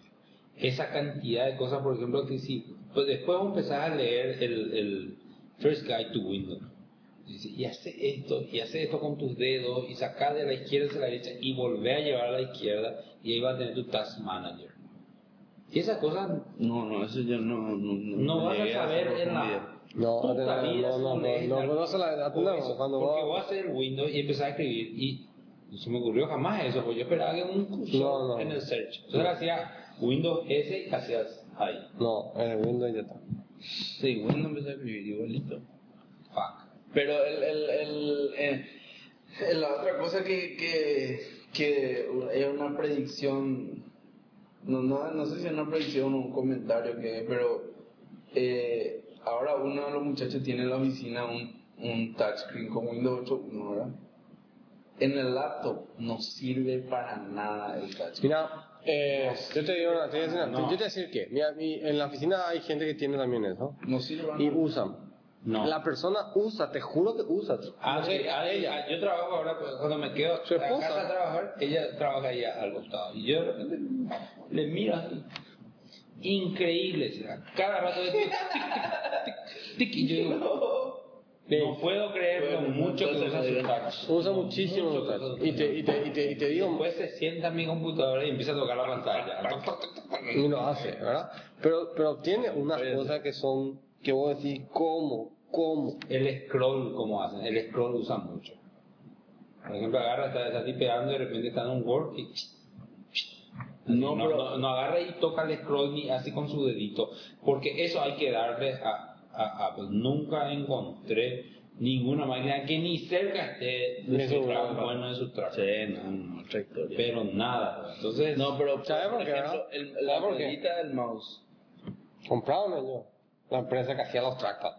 Esa 0.59 0.91
cantidad 0.91 1.47
de 1.47 1.57
cosas, 1.57 1.83
por 1.83 1.97
ejemplo, 1.97 2.25
que 2.27 2.39
si 2.39 2.65
pues 2.95 3.07
después 3.09 3.39
empezás 3.41 3.91
a 3.91 3.95
leer 3.97 4.43
el, 4.43 4.77
el 4.77 5.19
First 5.59 5.83
Guide 5.87 6.11
to 6.13 6.21
Windows. 6.21 6.63
Dice, 7.27 7.49
y 7.51 7.65
hace 7.65 7.95
esto, 8.17 8.43
y 8.51 8.61
hace 8.61 8.83
esto 8.83 8.99
con 9.01 9.17
tus 9.17 9.37
dedos, 9.37 9.89
y 9.89 9.95
sacar 9.95 10.35
de 10.35 10.45
la 10.45 10.55
izquierda 10.55 10.89
hacia 10.89 11.01
la 11.01 11.07
derecha, 11.07 11.31
y 11.41 11.55
volver 11.55 11.97
a 11.97 12.01
llevar 12.01 12.27
a 12.27 12.33
la 12.33 12.41
izquierda, 12.43 13.01
y 13.23 13.33
ahí 13.33 13.41
va 13.41 13.53
a 13.53 13.59
tener 13.59 13.75
tu 13.75 13.85
Task 13.85 14.19
Manager. 14.21 14.71
Y 15.71 15.79
esas 15.79 15.99
cosas 15.99 16.29
No, 16.59 16.85
no, 16.85 17.05
eso 17.05 17.21
yo 17.21 17.39
no. 17.39 17.77
No, 17.77 17.77
no, 17.77 18.17
no 18.19 18.45
vas 18.45 18.59
a 18.61 18.73
saber 18.73 19.07
en 19.21 19.29
la 19.35 19.79
No, 19.95 20.21
puta 20.21 20.63
no, 20.63 20.73
vida 20.75 20.89
no, 20.91 20.99
no, 20.99 21.17
no, 21.17 21.23
la- 21.23 21.67
no, 21.67 21.75
no 21.75 21.87
se 21.87 21.97
la- 21.99 22.33
por 22.33 22.43
no, 22.45 22.55
eso, 22.55 22.77
cuando 22.77 22.99
porque 23.01 23.21
vos- 23.23 23.29
voy 23.29 23.39
a 23.39 23.43
hacer 23.43 23.71
Windows 23.73 24.11
y 24.13 24.21
empezar 24.21 24.47
a 24.47 24.51
escribir 24.51 25.03
y 25.03 25.27
no 25.71 25.79
se 25.79 25.89
me 25.91 25.99
ocurrió 25.99 26.27
jamás 26.27 26.65
eso, 26.67 26.83
porque 26.83 26.97
yo 26.99 27.03
esperaba 27.05 27.35
que 27.35 27.43
un 27.45 27.65
cursor 27.67 28.01
No, 28.01 28.29
no. 28.29 28.39
en 28.41 28.53
el 28.53 28.61
search. 28.61 29.01
Entonces 29.07 29.31
hacía 29.31 29.95
Windows 30.01 30.41
S 30.49 30.87
y 30.91 30.95
hacías 30.95 31.47
ahí. 31.57 31.79
No, 31.99 32.33
en 32.37 32.51
el 32.51 32.67
Windows 32.67 32.91
y 32.91 32.95
ya 32.97 33.01
está. 33.03 33.15
Sí, 33.61 34.17
Windows 34.19 34.45
empezó 34.47 34.69
a 34.69 34.73
escribir 34.73 35.07
igualito. 35.07 35.61
Pero 36.95 37.25
el, 37.25 37.43
el, 37.43 37.71
el, 37.71 38.31
eh, 38.37 38.67
eh, 39.41 39.55
la 39.55 39.75
otra 39.77 39.97
cosa 39.99 40.23
que, 40.23 40.57
que, 40.57 41.21
que 41.53 42.07
es 42.35 42.49
una 42.49 42.77
predicción, 42.77 43.85
no, 44.65 44.83
no, 44.83 45.11
no 45.11 45.27
sé 45.27 45.41
si 45.41 45.47
es 45.47 45.53
una 45.53 45.69
predicción 45.69 46.13
o 46.15 46.19
un 46.19 46.33
comentario 46.33 46.99
que 47.01 47.25
pero 47.27 47.63
eh, 48.35 49.05
ahora 49.25 49.57
uno 49.57 49.87
de 49.87 49.93
los 49.93 50.03
muchachos 50.03 50.43
tiene 50.43 50.63
en 50.63 50.71
la 50.71 50.77
oficina 50.77 51.25
un, 51.25 51.63
un 51.79 52.15
touchscreen 52.15 52.69
con 52.69 52.87
Windows 52.89 53.21
8, 53.31 53.43
¿no, 53.53 53.71
¿verdad? 53.71 53.89
En 55.01 55.13
el 55.19 55.35
laptop 55.35 55.89
no 55.99 56.21
sirve 56.21 56.79
para 56.81 57.17
nada 57.17 57.79
el 57.81 57.95
touchscreen. 57.97 58.23
Mira, 58.23 58.69
eh, 58.85 59.33
yo 59.55 59.65
te 59.65 59.75
digo 59.75 59.93
una, 59.93 60.11
te 60.11 60.19
voy 60.19 60.21
a 60.21 60.23
decir, 60.25 60.39
una- 60.39 60.47
No. 60.47 60.59
yo 60.61 60.69
te 60.69 60.75
voy 60.75 60.83
a 60.83 60.85
decir 60.85 61.11
que, 61.11 61.29
mira, 61.31 61.53
mi- 61.53 61.75
en 61.81 61.99
la 61.99 62.07
oficina 62.07 62.49
hay 62.49 62.61
gente 62.61 62.85
que 62.85 62.95
tiene 62.95 63.17
también 63.17 63.45
eso. 63.47 63.75
No 63.87 63.99
sirve 63.99 64.31
Y 64.45 64.51
usan. 64.51 65.11
No. 65.45 65.67
La 65.67 65.83
persona 65.83 66.31
usa, 66.37 66.71
te 66.71 66.81
juro 66.81 67.17
que 67.17 67.23
usa. 67.23 67.59
Ah, 67.81 67.99
No 67.99 68.05
sé, 68.07 68.19
sí, 68.23 68.29
ah, 68.29 68.49
ella. 68.49 68.75
ah, 68.77 68.89
yo 68.89 69.01
trabajo 69.01 69.35
ahora, 69.37 69.59
pues, 69.59 69.73
cuando 69.79 69.99
me 69.99 70.13
quedo 70.13 70.41
Su 70.45 70.55
a 70.55 70.57
esposa. 70.59 70.87
casa 70.89 71.01
a 71.03 71.09
trabajar, 71.09 71.55
ella 71.59 71.97
trabaja 71.99 72.29
ahí 72.29 72.45
al 72.45 72.73
costado. 72.75 73.13
Y 73.15 73.25
yo 73.27 73.43
de 73.43 73.53
repente 73.53 74.15
le 74.51 74.67
miro 74.69 74.95
así. 74.97 75.25
Increíble, 76.21 77.13
será. 77.13 77.43
Cada 77.57 77.81
rato 77.81 78.01
de 78.03 78.11
tic, 78.13 78.23
tic, 78.31 78.33
tic, 78.55 78.65
tic, 79.25 79.35
tic, 79.79 79.95
y 79.97 80.07
yo 80.07 80.15
digo, 80.17 80.99
no 81.49 81.79
puedo 81.81 82.13
creer 82.13 82.53
lo 82.53 82.61
Bueno, 82.61 82.75
mucho 82.75 83.11
que 83.11 83.17
usa 83.17 83.43
su 83.43 83.49
eh, 83.49 83.63
touch. 83.63 84.09
Usa 84.11 84.33
muchísimo 84.33 84.91
Mucho 84.91 85.05
los 85.05 85.19
que 85.19 85.25
usa 85.25 85.47
Y 85.49 85.53
te, 85.53 85.75
y 85.79 85.83
te, 85.83 86.07
y 86.07 86.11
te, 86.13 86.31
y 86.33 86.37
te 86.39 86.47
digo, 86.49 86.69
Después 86.69 86.95
se 86.95 87.09
sienta 87.19 87.49
en 87.49 87.57
mi 87.57 87.67
computadora 87.67 88.25
y 88.25 88.31
empieza 88.31 88.53
a 88.53 88.55
tocar 88.55 88.77
la 88.77 88.87
pantalla. 88.87 89.41
y 90.35 90.47
lo 90.49 90.61
hace, 90.61 90.93
¿verdad? 90.93 91.31
Pero, 91.61 91.91
pero 91.97 92.17
tiene 92.19 92.49
unas 92.51 92.81
cosas 92.95 93.21
que 93.21 93.33
son, 93.33 93.81
que 94.03 94.13
vos 94.13 94.37
decís, 94.43 94.63
¿cómo? 94.73 95.31
¿Cómo? 95.51 95.97
El 96.09 96.47
scroll, 96.47 96.95
como 96.95 97.23
hacen, 97.23 97.45
el 97.45 97.69
scroll 97.69 97.95
usa 97.97 98.19
mucho. 98.19 98.55
Por 99.67 99.77
ejemplo, 99.77 99.99
agarra, 99.99 100.27
está, 100.29 100.47
está 100.49 100.65
tipeando 100.65 101.11
y 101.11 101.19
de 101.19 101.25
repente 101.25 101.49
está 101.49 101.63
en 101.63 101.71
un 101.71 101.87
Word 101.89 102.19
y... 102.19 102.29
No, 103.87 104.15
No, 104.15 104.17
no, 104.17 104.25
pero- 104.29 104.37
no, 104.51 104.59
no 104.59 104.69
agarra 104.69 105.01
y 105.01 105.13
toca 105.21 105.43
el 105.43 105.57
scroll 105.59 105.95
ni 105.95 106.09
así 106.11 106.33
con 106.33 106.49
su 106.49 106.65
dedito, 106.67 107.11
porque 107.45 107.85
eso 107.85 108.01
hay 108.01 108.15
que 108.15 108.31
darle 108.31 108.75
a, 108.75 109.17
a 109.33 109.67
Apple. 109.69 109.87
Nunca 109.91 110.53
encontré 110.53 111.47
ninguna 111.79 112.25
máquina 112.27 112.65
que 112.65 112.79
ni 112.79 112.99
cerca 112.99 113.53
esté 113.53 114.05
de 114.07 114.29
su 114.29 114.47
gama. 114.47 114.85
bueno 114.85 115.09
de 115.09 115.15
su. 115.17 115.27
Sí, 115.27 115.95
no. 115.95 116.43
Pero 116.97 117.25
nada. 117.25 117.93
Entonces, 117.97 118.39
No, 118.39 118.57
pero 118.57 118.85
¿Sabe 118.85 119.09
por 119.11 119.25
qué, 119.25 119.31
ejemplo, 119.33 119.51
verdad? 119.53 119.67
el, 119.73 119.93
¿Sabe 119.93 120.03
la 120.05 120.21
por 120.21 120.37
qué? 120.37 120.45
ruedita 120.45 120.77
del 120.77 120.95
mouse. 120.95 121.43
Compraron 122.29 122.73
ellos. 122.75 123.03
La 123.53 123.59
empresa 123.59 123.95
que 123.95 124.01
hacía 124.01 124.23
los 124.23 124.39
trackpad. 124.39 124.73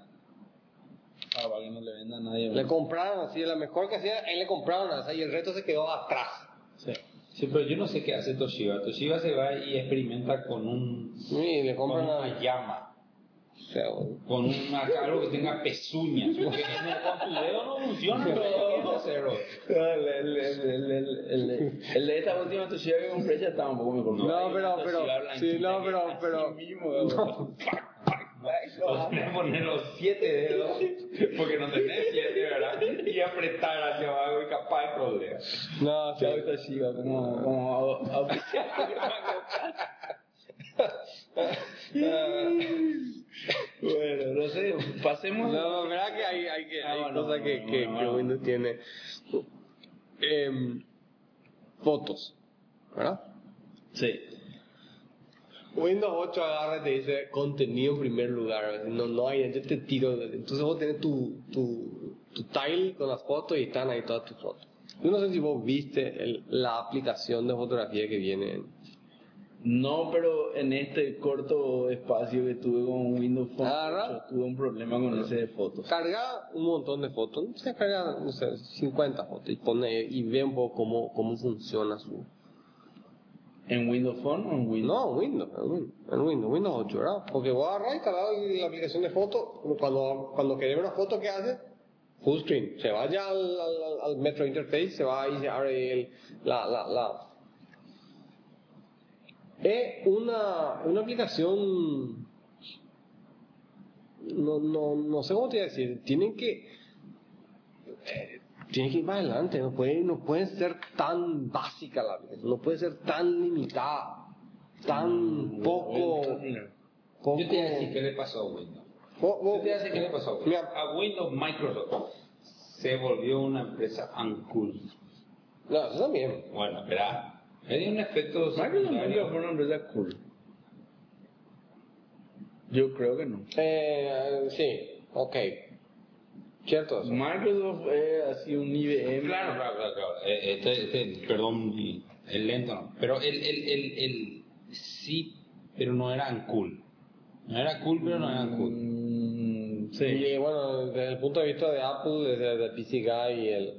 Ah, 1.38 1.48
para 1.48 1.62
que 1.62 1.70
no 1.70 1.80
le 1.80 1.94
venda 1.94 2.18
a 2.18 2.22
nadie. 2.22 2.50
Le 2.50 2.66
compraron 2.66 3.28
así, 3.28 3.40
la 3.46 3.56
mejor 3.56 3.88
que 3.88 3.98
hacía, 3.98 4.20
él 4.22 4.40
le 4.40 4.48
compraron 4.48 5.00
esa 5.00 5.14
y 5.14 5.22
el 5.22 5.32
resto 5.32 5.54
se 5.54 5.64
quedó 5.64 5.90
atrás. 5.92 6.28
Sí. 6.78 6.92
sí, 7.34 7.48
pero 7.54 7.66
yo 7.68 7.78
no 7.78 7.88
sé 7.88 8.04
qué 8.04 8.16
hace 8.16 8.34
Toshiba. 8.34 8.82
Toshiba 8.82 9.20
se 9.20 9.32
va 9.36 9.54
y 9.54 9.78
experimenta 9.78 10.44
con 10.48 10.68
un 10.68 11.16
Y 11.30 11.62
le 11.62 11.76
con 11.76 11.90
compran 11.92 12.18
una 12.18 12.36
a... 12.36 12.40
llama. 12.40 12.90
Feo. 13.72 14.18
Con 14.28 14.46
un, 14.46 14.56
algo 14.74 15.22
que 15.22 15.28
tenga 15.28 15.62
pezuñas. 15.62 16.36
Porque 16.44 16.62
en 16.62 16.88
el- 16.88 17.02
con 17.04 17.20
tu 17.20 17.42
dedo 17.42 17.64
no 17.66 17.78
funciona. 17.78 18.26
pero 18.26 18.96
hacerlo. 18.96 19.34
El, 19.70 20.08
el, 20.08 21.48
el, 21.96 22.08
de 22.08 22.18
esta 22.18 22.42
última 22.42 22.68
toshida 22.68 22.98
que 23.00 23.10
compré 23.10 23.40
ya 23.40 23.50
estaba 23.50 23.70
un 23.70 23.78
poco 23.78 23.92
mejor. 23.92 24.18
No, 24.18 24.52
pero, 24.54 24.74
una 24.74 24.84
pero, 24.84 25.00
Toshiba 25.00 25.36
sí, 25.36 25.60
no, 25.60 25.84
pero, 25.84 26.08
así 26.08 26.18
pero, 26.22 26.56
O 28.84 29.10
tenés 29.10 29.26
que 29.30 29.34
poner 29.34 29.62
los 29.64 29.82
siete 29.98 30.26
dedos, 30.26 30.78
porque 31.38 31.58
no 31.58 31.72
tenés 31.72 32.08
siete, 32.12 32.42
¿verdad? 32.42 32.82
Y 32.82 33.20
apretar 33.22 33.94
hacia 33.94 34.10
abajo 34.10 34.42
y 34.42 34.50
capaz 34.50 34.82
de 34.82 34.88
problema. 34.96 35.40
No, 35.82 36.16
sí. 36.16 36.26
Chao 36.26 36.44
Toshiba, 36.44 36.94
como, 36.94 37.42
como 37.44 38.28
que 38.28 38.40
Bueno, 43.82 44.34
no 44.34 44.48
sé, 44.50 44.76
pasemos. 45.02 45.52
No, 45.52 45.88
verdad 45.88 46.16
que 46.16 46.26
hay, 46.26 46.48
hay, 46.48 46.66
que, 46.68 46.84
Ah, 46.84 46.92
hay 46.94 47.02
bueno, 47.02 47.24
cosas 47.24 47.42
que, 47.42 47.66
que, 47.66 47.72
que. 47.72 47.88
Windows 47.88 48.42
tiene. 48.44 48.80
Em, 50.22 50.84
fotos, 51.84 52.36
¿verdad? 52.96 53.20
Sí. 53.94 54.20
Windows 55.76 56.14
8 56.30 56.44
agarra 56.44 56.78
y 56.78 56.84
te 56.84 56.90
dice 56.92 57.30
contenido 57.32 57.94
en 57.96 58.00
primer 58.02 58.30
lugar. 58.30 58.84
No, 58.88 59.08
no 59.08 59.28
hay, 59.28 59.52
yo 59.54 59.62
te 59.62 59.78
tiro. 59.78 60.14
Entonces 60.22 60.62
vos 60.62 60.78
tenés 60.78 61.00
tu, 61.00 61.38
tu, 61.52 62.16
tu 62.34 62.44
tile 62.44 62.94
con 62.96 63.08
las 63.10 63.24
fotos 63.24 63.58
y 63.58 63.64
están 63.64 63.90
ahí 63.90 64.04
todas 64.06 64.26
tus 64.26 64.38
fotos. 64.38 64.68
Yo 65.04 65.10
no 65.12 65.20
sé 65.20 65.32
si 65.32 65.40
vos 65.40 65.64
viste 65.64 66.24
el- 66.24 66.44
la 66.50 66.80
aplicación 66.80 67.48
de 67.48 67.56
fotografía 67.56 68.08
que 68.08 68.18
viene. 68.18 68.54
en- 68.54 68.84
No, 69.66 70.10
pero 70.12 70.54
en 70.56 70.74
este 70.74 71.18
corto 71.18 71.90
espacio 71.90 72.46
que 72.46 72.56
tuve 72.56 72.86
con 72.86 73.14
Windows 73.18 73.50
Phone 73.56 73.68
Ah, 73.68 73.86
¿verdad? 73.90 74.16
8, 74.18 74.26
tuve 74.30 74.44
un 74.44 74.56
problema 74.58 75.00
con 75.00 75.20
ese 75.22 75.36
de 75.36 75.48
fotos. 75.48 75.88
Carga 75.88 76.50
un 76.54 76.66
montón 76.66 77.02
de 77.02 77.10
fotos, 77.12 77.48
no 77.48 77.58
sé, 77.58 77.74
carga, 77.74 78.18
no 78.22 78.32
sé, 78.34 78.58
50 78.58 79.24
fotos 79.26 79.50
y 79.50 79.56
pone 79.56 80.04
y 80.04 80.22
ve 80.24 80.44
un 80.44 80.54
poco 80.54 80.76
cómo, 80.76 81.14
cómo 81.14 81.38
funciona 81.38 81.98
su... 81.98 82.26
¿En 83.68 83.90
Windows 83.90 84.20
Phone 84.22 84.46
o 84.46 84.52
en 84.54 84.70
Windows? 84.70 84.98
No, 84.98 85.12
en 85.14 85.18
Windows, 85.20 85.50
en 85.58 85.72
Windows, 85.72 85.94
en 86.12 86.20
Windows, 86.22 86.52
Windows 86.54 86.76
8, 86.86 87.00
¿verdad? 87.00 87.24
Porque 87.32 87.52
vos 87.52 87.68
agarrás 87.68 87.94
y 87.94 87.96
instalás 87.96 88.24
la 88.60 88.68
aplicación 88.68 89.04
de 89.04 89.10
fotos, 89.10 89.42
cuando, 89.80 90.32
cuando 90.36 90.58
ver 90.58 90.80
una 90.80 90.92
foto, 90.92 91.20
¿qué 91.20 91.30
hace? 91.30 91.58
Full 92.24 92.42
screen, 92.42 92.76
se 92.80 92.92
vaya 92.92 93.28
al, 93.28 93.38
al, 93.60 93.84
al- 93.84 94.02
al 94.02 94.18
Metro 94.18 94.46
Interface, 94.46 94.92
se 94.92 95.04
va 95.04 95.28
y 95.30 95.40
se 95.40 95.48
abre 95.50 95.92
el, 95.94 96.10
la, 96.44 96.66
la, 96.68 96.88
la... 96.88 97.30
Es 99.62 100.06
una, 100.08 100.82
una 100.86 101.02
aplicación... 101.02 102.28
No, 104.26 104.60
no, 104.60 104.96
no 104.96 105.24
sé 105.24 105.34
cómo 105.34 105.50
te 105.50 105.58
voy 105.58 105.62
a 105.62 105.70
decir, 105.70 106.02
tienen 106.06 106.36
que... 106.36 106.66
eh, 108.06 108.42
tienen 108.74 108.92
que 108.92 108.98
ir 109.00 109.06
más 109.06 109.20
adelante, 109.20 109.60
no 109.60 109.72
puede, 109.72 110.02
no 110.04 110.20
puede 110.26 110.48
ser 110.48 110.76
tan 110.98 111.50
básica 111.50 112.04
la 112.04 112.16
aplicación, 112.16 112.50
no 112.50 112.58
puede 112.58 112.78
ser 112.80 112.98
tan 113.02 113.42
limitada, 113.42 114.26
tan 114.86 115.62
poco... 115.64 116.22
poco 117.22 117.40
Yo 117.40 117.48
te 117.48 117.56
voy 117.56 117.66
a 117.66 117.70
decir 117.70 117.94
qué 117.94 118.02
le 118.02 118.12
pasó 118.14 118.40
a 118.42 118.52
Windows. 118.54 118.86
Vos- 119.22 119.38
Yo 119.40 119.44
vos- 119.44 119.54
te 119.58 119.62
voy 119.62 119.70
a 119.70 119.78
decir 119.78 119.92
qué 119.94 120.02
le 120.02 120.10
pasó 120.10 120.30
a 120.32 120.34
Windows. 120.40 120.48
Mira. 120.48 120.72
A 120.76 120.98
Windows 120.98 121.32
Microsoft 121.32 122.12
se 122.42 122.98
volvió 122.98 123.42
una 123.42 123.62
empresa 123.62 124.12
uncool. 124.22 124.74
No, 125.70 125.86
eso 125.88 126.00
también. 126.04 126.44
Bueno, 126.54 126.82
espera. 126.82 127.42
Me 127.66 127.78
dio 127.78 127.92
un 127.92 128.00
efecto 128.00 128.40
Microsoft 128.48 129.30
fue 129.32 129.40
una 129.40 129.52
empresa 129.52 129.88
cool. 129.94 130.18
Yo 132.72 132.94
creo 132.96 133.16
que 133.18 133.26
no. 133.26 133.42
Eh, 133.56 134.48
sí, 134.50 135.06
ok. 135.14 135.36
Cierto 136.66 137.02
eso. 137.02 137.12
Microsoft 137.12 137.88
es 137.92 138.24
así 138.38 138.56
un 138.56 138.74
IBM. 138.76 139.28
Claro, 139.28 139.56
claro, 139.56 139.76
claro. 139.76 139.94
claro. 139.96 140.10
Eh, 140.26 140.54
Este, 140.54 140.72
este, 140.84 141.28
perdón, 141.28 141.74
el 142.30 142.48
lento 142.48 142.74
no. 142.76 142.94
Pero 143.00 143.20
el, 143.22 143.36
el, 143.36 143.64
el, 143.70 143.98
el 143.98 144.44
sí, 144.72 145.34
pero 145.78 145.94
no 145.94 146.14
eran 146.14 146.46
cool. 146.48 146.82
No 147.48 147.58
era 147.60 147.80
cool, 147.82 148.00
pero 148.04 148.20
no 148.20 148.30
eran 148.30 148.58
cool. 148.58 148.72
Mm, 148.72 149.92
sí. 149.92 150.06
Y 150.06 150.38
bueno, 150.38 150.86
desde 150.88 151.10
el 151.10 151.18
punto 151.18 151.42
de 151.42 151.48
vista 151.48 151.70
de 151.72 151.82
Apple, 151.82 152.30
desde 152.38 152.66
el 152.66 152.72
PC 152.72 153.02
Guy 153.02 153.34
y 153.42 153.48
el... 153.50 153.74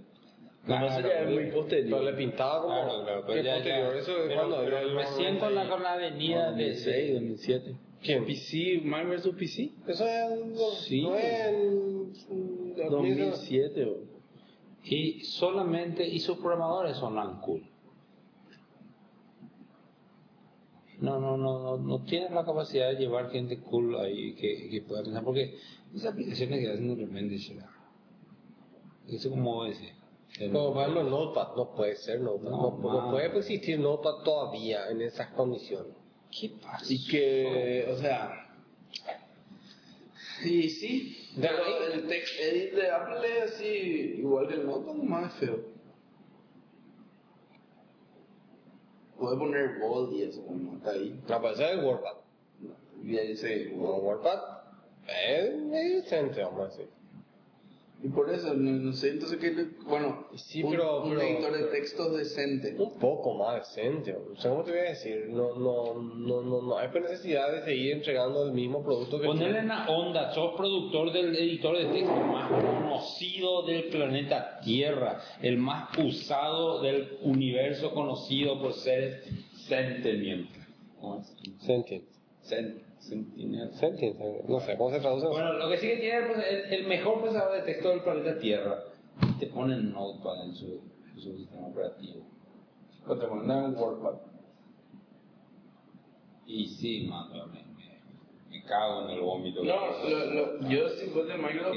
No, 0.67 0.87
eso 0.87 1.01
ya 1.01 1.21
es 1.21 1.31
muy 1.31 1.47
posterior. 1.51 1.99
Pero 2.01 2.11
le 2.11 2.17
pintaba 2.17 2.63
como... 2.63 2.75
Claro, 2.75 3.05
claro, 3.05 3.25
pero 3.27 3.43
ya, 3.43 3.55
posterior. 3.55 3.93
ya- 3.95 3.99
Eso 3.99 4.13
es 4.19 4.23
pero- 4.29 4.35
cuando... 4.41 4.65
pero 4.65 4.79
el- 4.79 4.95
recién 4.97 5.39
con 5.39 5.55
la, 5.55 5.69
con 5.69 5.83
la 5.83 5.93
avenida 5.95 6.53
de... 6.53 6.69
2006, 6.69 7.15
2007. 7.15 7.75
¿Quién? 8.05 8.25
PC, 8.27 8.83
Microsoft 8.85 9.37
PC. 9.37 9.73
Eso 9.89 10.07
es... 10.07 10.61
Sí. 10.87 11.03
No 11.03 11.17
es 11.17 12.27
en... 12.29 12.77
2007. 12.91 13.85
o- 13.87 13.97
Y 14.85 15.21
solamente, 15.25 16.07
y 16.07 16.21
sus 16.21 16.37
programadores 16.39 16.97
son 16.99 17.19
uncool. 17.19 17.63
No, 21.01 21.19
no, 21.19 21.37
no, 21.37 21.59
no, 21.61 21.77
no 21.79 22.05
tienen 22.05 22.35
la 22.35 22.45
capacidad 22.45 22.89
de 22.91 22.97
llevar 22.97 23.31
gente 23.31 23.59
cool 23.61 23.97
ahí 23.99 24.35
que, 24.37 24.69
que 24.71 24.83
pueda 24.83 25.03
pensar, 25.03 25.25
porque 25.25 25.57
esas 25.95 26.13
aplicaciones 26.13 26.61
que 26.61 26.71
hacen 26.71 26.97
de 26.97 27.05
repente, 27.07 27.39
será. 27.39 27.69
Eso 29.09 29.29
como 29.31 29.65
ese. 29.67 29.93
Como 30.51 30.73
por 30.73 30.83
ejemplo 30.83 31.05
Notepad, 31.05 31.57
no 31.57 31.75
puede 31.75 31.97
ser 31.97 32.21
Notepad. 32.21 32.51
No, 32.51 32.71
No, 32.71 32.79
no 32.93 33.01
man. 33.03 33.11
puede 33.11 33.27
existir 33.39 33.79
Notepad 33.79 34.23
todavía 34.25 34.89
en 34.91 35.01
esas 35.03 35.29
condiciones. 35.29 35.95
¿Qué 36.39 36.51
pasa? 36.63 36.85
Y 36.89 37.07
que, 37.07 37.87
o 37.89 37.97
sea. 37.99 38.49
Sí, 40.43 40.69
sí. 40.69 41.31
De 41.37 41.49
el 41.95 42.07
text 42.07 42.41
edit 42.41 42.75
de 42.75 42.91
Apple 42.91 43.39
es 43.39 43.53
así, 43.53 43.67
igual 44.19 44.49
que 44.49 44.55
el 44.55 44.67
Notepad, 44.67 44.95
nomás 44.95 45.33
es 45.33 45.41
feo. 45.41 45.61
Puede 49.19 49.37
poner 49.37 49.79
bold 49.79 50.13
y 50.13 50.23
eso, 50.23 50.45
como 50.45 50.77
está 50.77 50.91
ahí. 50.91 51.21
No 51.29 51.41
puede 51.41 51.57
ser 51.57 51.79
el 51.79 51.85
WordPad. 51.85 52.17
Y 53.03 53.17
ahí. 53.17 53.73
No, 53.77 53.97
WordPad 53.97 54.65
es 55.07 55.55
es 55.55 56.03
decente, 56.03 56.43
vamos 56.43 56.61
a 56.61 56.65
decir. 56.67 56.89
Por 58.15 58.31
eso, 58.31 58.55
no, 58.55 58.71
no 58.71 58.93
sé, 58.93 59.11
entonces 59.11 59.39
que. 59.39 59.51
Bueno, 59.85 60.27
Sí, 60.37 60.63
un, 60.63 60.71
pero- 60.71 61.03
un 61.03 61.11
pero- 61.11 61.23
editor 61.23 61.53
de 61.53 61.65
textos 61.65 62.17
decente. 62.17 62.77
Un 62.79 62.99
poco 62.99 63.35
más 63.35 63.57
decente, 63.57 64.15
o 64.15 64.37
sea, 64.37 64.51
¿cómo 64.53 64.63
te 64.63 64.71
voy 64.71 64.81
a 64.81 64.85
decir? 64.91 65.27
No, 65.31 65.55
no, 65.57 65.95
no, 66.01 66.43
no, 66.43 66.63
no 66.63 66.79
hay 66.79 66.89
necesidad 66.91 67.53
de 67.53 67.63
seguir 67.65 67.93
entregando 67.93 68.45
el 68.45 68.53
mismo 68.53 68.83
producto 68.85 69.21
que 69.21 69.27
Ponerle 69.27 69.59
en 69.61 69.69
la 69.69 69.87
onda, 69.89 70.33
sos 70.33 70.55
productor 70.57 71.13
del 71.13 71.35
editor 71.37 71.77
de 71.77 71.87
texto 71.87 72.15
más 72.15 72.49
conocido 72.51 73.63
del 73.63 73.85
planeta 73.85 74.61
Tierra, 74.65 75.21
el 75.43 75.59
más 75.59 75.91
usado 75.99 76.81
del 76.83 77.19
universo 77.23 77.93
conocido 77.93 78.61
por 78.61 78.73
seres 78.75 79.25
sentimientos. 79.67 80.57
¿Cómo 81.01 81.19
es? 81.21 81.35
Sentient. 81.65 82.05
Sen- 82.45 82.84
sentinel. 83.09 83.73
Sentient, 83.75 84.19
no 84.49 84.61
sé, 84.61 84.77
¿cómo 84.77 84.91
se 84.91 85.01
traduce? 85.01 85.27
Bueno, 85.27 85.53
lo 85.55 85.69
que 85.69 85.79
sí 85.79 85.89
que 85.89 85.97
tiene 85.97 86.27
pues, 86.27 86.39
el, 86.49 86.73
el 86.73 86.87
mejor 86.87 87.21
procesador 87.21 87.57
de 87.57 87.63
texto 87.63 87.91
del 87.91 88.01
planeta 88.01 88.39
Tierra. 88.39 88.79
Te 89.39 89.47
ponen 89.47 89.93
Notepad 89.93 90.45
en 90.47 90.55
su, 90.55 90.81
en 91.13 91.21
su 91.21 91.37
sistema 91.37 91.69
operativo. 91.69 92.27
O 93.07 93.17
te 93.17 93.27
ponen 93.27 93.51
un 93.51 93.77
WordPad. 93.77 94.21
Y 96.47 96.67
sí, 96.67 97.07
mano, 97.09 97.47
me, 97.47 97.63
me, 97.63 98.01
me 98.51 98.65
cago 98.65 99.05
en 99.05 99.11
el 99.11 99.21
vómito. 99.21 99.63
No, 99.63 100.09
lo, 100.09 100.27
lo, 100.27 100.69
yo 100.69 100.89
si 100.91 101.07
fuese 101.07 101.37
Microsoft, 101.37 101.77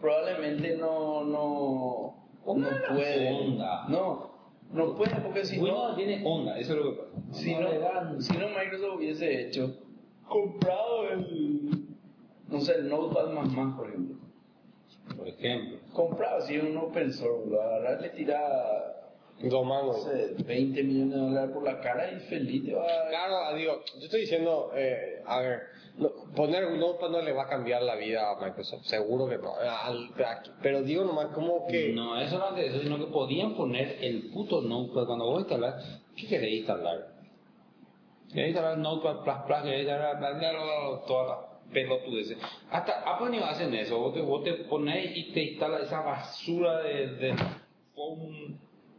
probablemente, 0.00 0.76
no, 0.76 1.24
no, 1.24 2.28
no 2.44 2.68
puede. 2.88 3.30
onda. 3.32 3.86
No, 3.88 4.27
no 4.72 4.94
puede 4.94 5.14
porque 5.20 5.44
si 5.44 5.58
Windows 5.58 5.90
no, 5.90 5.96
tiene 5.96 6.22
onda, 6.24 6.58
eso 6.58 6.72
es 6.74 6.78
lo 6.84 6.90
que 6.92 7.00
pasa. 7.02 7.10
si 7.32 7.54
No 7.54 7.60
no, 7.62 8.20
si 8.20 8.36
no 8.36 8.48
Microsoft 8.48 8.96
hubiese 8.96 9.42
hecho, 9.46 9.76
comprado 10.28 11.08
el, 11.10 11.86
no 12.48 12.60
sé, 12.60 12.74
el 12.76 12.88
Notepad 12.88 13.30
más 13.32 13.50
más, 13.52 13.76
por 13.76 13.88
ejemplo. 13.88 14.16
por 15.16 15.28
ejemplo. 15.28 15.78
Comprado, 15.92 16.40
si 16.42 16.56
es 16.56 16.62
un 16.64 16.76
open 16.76 17.12
source, 17.12 17.54
agarrar, 17.54 18.00
le 18.02 18.10
tira, 18.10 18.94
Dos 19.40 19.52
no 19.52 19.64
mangos. 19.64 20.02
sé, 20.04 20.34
20 20.44 20.82
millones 20.82 21.14
de 21.14 21.20
dólares 21.20 21.50
por 21.54 21.62
la 21.64 21.80
cara 21.80 22.12
y 22.12 22.18
feliz 22.20 22.64
te 22.64 22.74
va 22.74 22.82
a... 22.84 23.08
Claro, 23.08 23.56
digo, 23.56 23.80
yo 23.98 24.04
estoy 24.04 24.20
diciendo, 24.22 24.70
eh, 24.74 25.22
a 25.24 25.40
ver, 25.40 25.60
no- 25.60 25.77
poner 26.36 26.66
un 26.66 26.78
Notepad 26.80 27.10
no 27.10 27.20
le 27.22 27.32
va 27.32 27.44
a 27.44 27.48
cambiar 27.48 27.82
la 27.82 27.94
vida 27.96 28.30
a 28.30 28.36
Microsoft, 28.44 28.84
seguro 28.84 29.28
que 29.28 29.38
no. 29.38 29.54
Al- 29.54 30.10
pero 30.62 30.82
digo 30.82 31.04
nomás 31.04 31.26
como 31.28 31.66
que... 31.66 31.92
No, 31.92 32.20
eso 32.20 32.38
no 32.38 32.56
es 32.56 32.70
eso, 32.70 32.82
sino 32.82 32.98
que 32.98 33.06
podían 33.12 33.54
poner 33.54 33.98
el 34.02 34.30
puto 34.30 34.60
Notepad 34.60 35.06
cuando 35.06 35.26
vos 35.26 35.40
instalás. 35.40 36.00
¿Qué 36.16 36.26
querés 36.28 36.52
instalar? 36.52 37.14
¿Querés 38.32 38.48
instalar 38.48 38.78
Notepad 38.78 39.24
Plus 39.24 39.36
Plus? 39.46 39.62
¿Querés 39.62 39.80
instalar 39.80 40.18
bla, 40.18 40.32
bla, 40.32 41.48
pelotudeces? 41.72 42.38
Hasta 42.70 43.00
Apple 43.00 43.30
ni 43.30 43.38
hacen 43.38 43.74
eso. 43.74 43.98
Vos 43.98 44.14
te, 44.14 44.20
vos 44.20 44.42
te 44.44 44.54
pones 44.54 45.16
y 45.16 45.32
te 45.32 45.42
instala 45.44 45.80
esa 45.80 46.00
basura 46.02 46.78
de, 46.78 47.34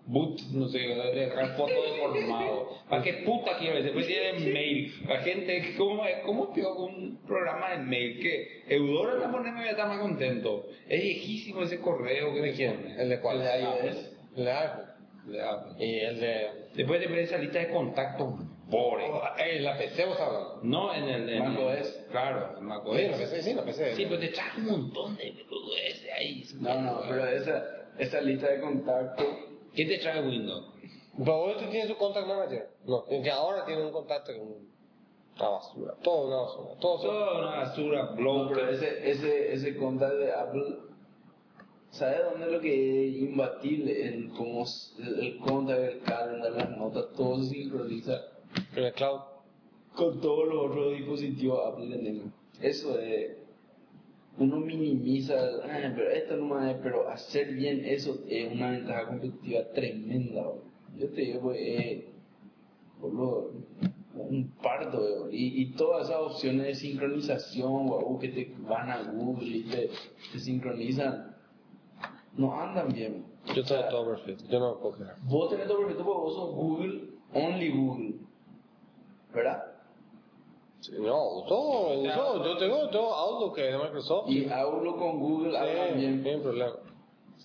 boot, 0.09 0.41
no 0.51 0.67
sé, 0.67 0.79
dejar 0.79 1.55
foto 1.55 1.71
deformado. 1.71 2.69
¿Para 2.89 3.03
qué 3.03 3.13
puta 3.25 3.57
quiero? 3.59 3.81
Después 3.81 4.07
tiene 4.07 4.51
mail. 4.51 4.93
La 5.07 5.19
gente, 5.19 5.75
¿cómo, 5.77 6.03
cómo 6.25 6.51
pido 6.53 6.75
un 6.77 7.19
programa 7.27 7.71
de 7.71 7.77
mail? 7.77 8.19
Que 8.19 8.63
Eudora 8.75 9.15
la 9.15 9.31
pone 9.31 9.51
me 9.51 9.59
voy 9.59 9.67
a 9.67 9.71
estar 9.71 9.87
más 9.87 9.99
contento. 9.99 10.65
Es 10.87 11.01
viejísimo 11.01 11.61
ese 11.61 11.79
correo 11.79 12.33
que 12.33 12.41
¿De 12.41 12.49
me 12.49 12.53
quién? 12.53 12.75
pone. 12.75 13.01
¿El 13.01 13.09
de 13.09 13.19
cuál? 13.19 13.37
El 13.37 13.43
de 13.43 13.61
iOS. 13.61 14.11
El 14.35 14.45
de 14.45 14.51
iPhone. 14.51 14.89
De 15.27 15.41
Apple. 15.43 15.85
Y 15.85 15.99
el 15.99 16.19
de... 16.19 16.47
Después 16.73 16.99
te 16.99 17.21
esa 17.21 17.37
lista 17.37 17.59
de 17.59 17.69
contactos 17.69 18.33
pobre. 18.69 19.05
En 19.37 19.63
la 19.63 19.77
PC 19.77 20.05
vos 20.05 20.19
hablando. 20.19 20.59
No 20.63 20.93
en 20.93 21.03
el 21.03 21.29
en 21.29 21.39
macOS. 21.39 22.05
Claro, 22.11 22.57
en 22.57 22.65
macOS. 22.65 22.97
Sí, 22.97 23.03
en 23.03 23.11
la 23.11 23.17
PC, 23.17 23.41
sí, 23.41 23.49
en 23.51 23.57
la 23.57 23.63
PC. 23.63 23.95
Sí, 23.95 24.05
pero 24.05 24.19
te 24.19 24.27
trae 24.29 24.57
un 24.57 24.65
montón 24.65 25.17
de 25.17 25.35
ese 25.87 26.11
ahí. 26.11 26.43
No, 26.59 26.81
no, 26.81 27.01
pero 27.07 27.27
esa, 27.27 27.63
esa 27.97 28.21
lista 28.21 28.49
de 28.49 28.59
contacto. 28.61 29.48
¿Qué 29.75 29.85
te 29.85 29.97
trae 29.99 30.21
Windows? 30.27 30.65
Pero 31.17 31.37
vos 31.37 31.51
este 31.57 31.67
tiene 31.67 31.87
su 31.87 31.97
contact 31.97 32.27
manager. 32.27 32.69
No, 32.85 33.03
ahora 33.33 33.65
tiene 33.65 33.85
un 33.85 33.91
contacto 33.91 34.31
con 34.37 34.47
una 35.37 35.49
basura. 35.49 35.93
Todo 36.01 36.27
una 36.27 36.35
basura. 36.37 36.79
Todo 36.79 37.37
una 37.39 37.49
basura, 37.57 38.03
No, 38.11 38.15
blog. 38.15 38.49
pero 38.53 38.69
ese, 38.69 39.09
ese, 39.11 39.53
ese 39.53 39.77
contacto 39.77 40.17
de 40.17 40.31
Apple, 40.33 40.77
¿sabes 41.91 42.19
dónde 42.31 42.45
es 42.47 42.51
lo 42.53 42.59
que 42.61 43.07
es 43.09 43.15
imbatible? 43.15 44.07
El, 44.07 44.29
cómo, 44.29 44.63
s- 44.63 44.93
el, 45.01 45.19
el 45.19 45.37
contacto, 45.39 45.83
el 45.83 45.99
calendar, 46.01 46.51
las 46.51 46.77
notas, 46.77 47.05
todo 47.15 47.37
se 47.43 47.49
sincroniza 47.49 48.21
En 48.75 48.83
el 48.85 48.93
cloud. 48.93 49.19
con 49.95 50.21
todos 50.21 50.47
los 50.47 50.69
otros 50.71 50.93
dispositivos 50.97 51.59
Apple 51.67 51.97
tengo. 51.97 52.23
Eso 52.61 52.97
es. 52.99 53.37
Uno 54.39 54.57
minimiza, 54.57 55.35
"Ah, 55.65 55.91
pero 55.95 56.09
esto 56.11 56.37
no 56.37 56.65
es, 56.65 56.77
pero 56.81 57.09
hacer 57.09 57.53
bien 57.53 57.83
eso 57.85 58.19
es 58.27 58.51
una 58.51 58.71
ventaja 58.71 59.07
competitiva 59.07 59.61
tremenda. 59.73 60.41
bro. 60.43 60.63
Yo 60.97 61.09
te 61.09 61.21
digo, 61.21 61.53
eh, 61.53 62.07
boludo, 63.01 63.51
un 64.15 64.49
parto, 64.61 64.97
bro. 64.97 65.29
y, 65.31 65.61
y 65.61 65.73
todas 65.73 66.07
esas 66.09 66.21
opciones 66.21 66.65
de 66.67 66.75
sincronización, 66.75 67.87
guau, 67.87 68.17
que 68.19 68.29
te 68.29 68.53
van 68.67 68.89
a 68.89 69.03
Google 69.11 69.47
y 69.57 69.63
te, 69.63 69.89
te 70.31 70.39
sincronizan, 70.39 71.35
no 72.37 72.59
andan 72.59 72.89
bien. 72.93 73.25
Yo 73.55 73.63
tengo 73.63 73.83
todo 73.89 74.09
perfecto. 74.11 74.45
Yo 74.49 74.59
no 74.59 74.79
puedo 74.79 74.97
quejar. 74.97 75.15
Vos 75.23 75.49
tenés 75.49 75.67
todo 75.67 75.79
perfecto 75.79 76.05
porque 76.05 76.19
vos 76.21 76.33
sos 76.35 76.55
Google, 76.55 77.09
only 77.33 77.69
Google, 77.71 78.15
¿verdad? 79.33 79.63
No, 80.97 81.29
uso, 81.43 81.89
uso, 81.99 82.43
yo 82.45 82.57
tengo, 82.57 82.89
tengo 82.89 83.13
Outlook 83.13 83.55
que 83.55 83.65
es 83.67 83.71
de 83.71 83.77
Microsoft. 83.77 84.29
Y 84.29 84.49
hablo 84.49 84.95
con 84.97 85.19
Google, 85.19 85.57
bien. 85.95 86.23
sin 86.23 86.41
problema. 86.41 86.73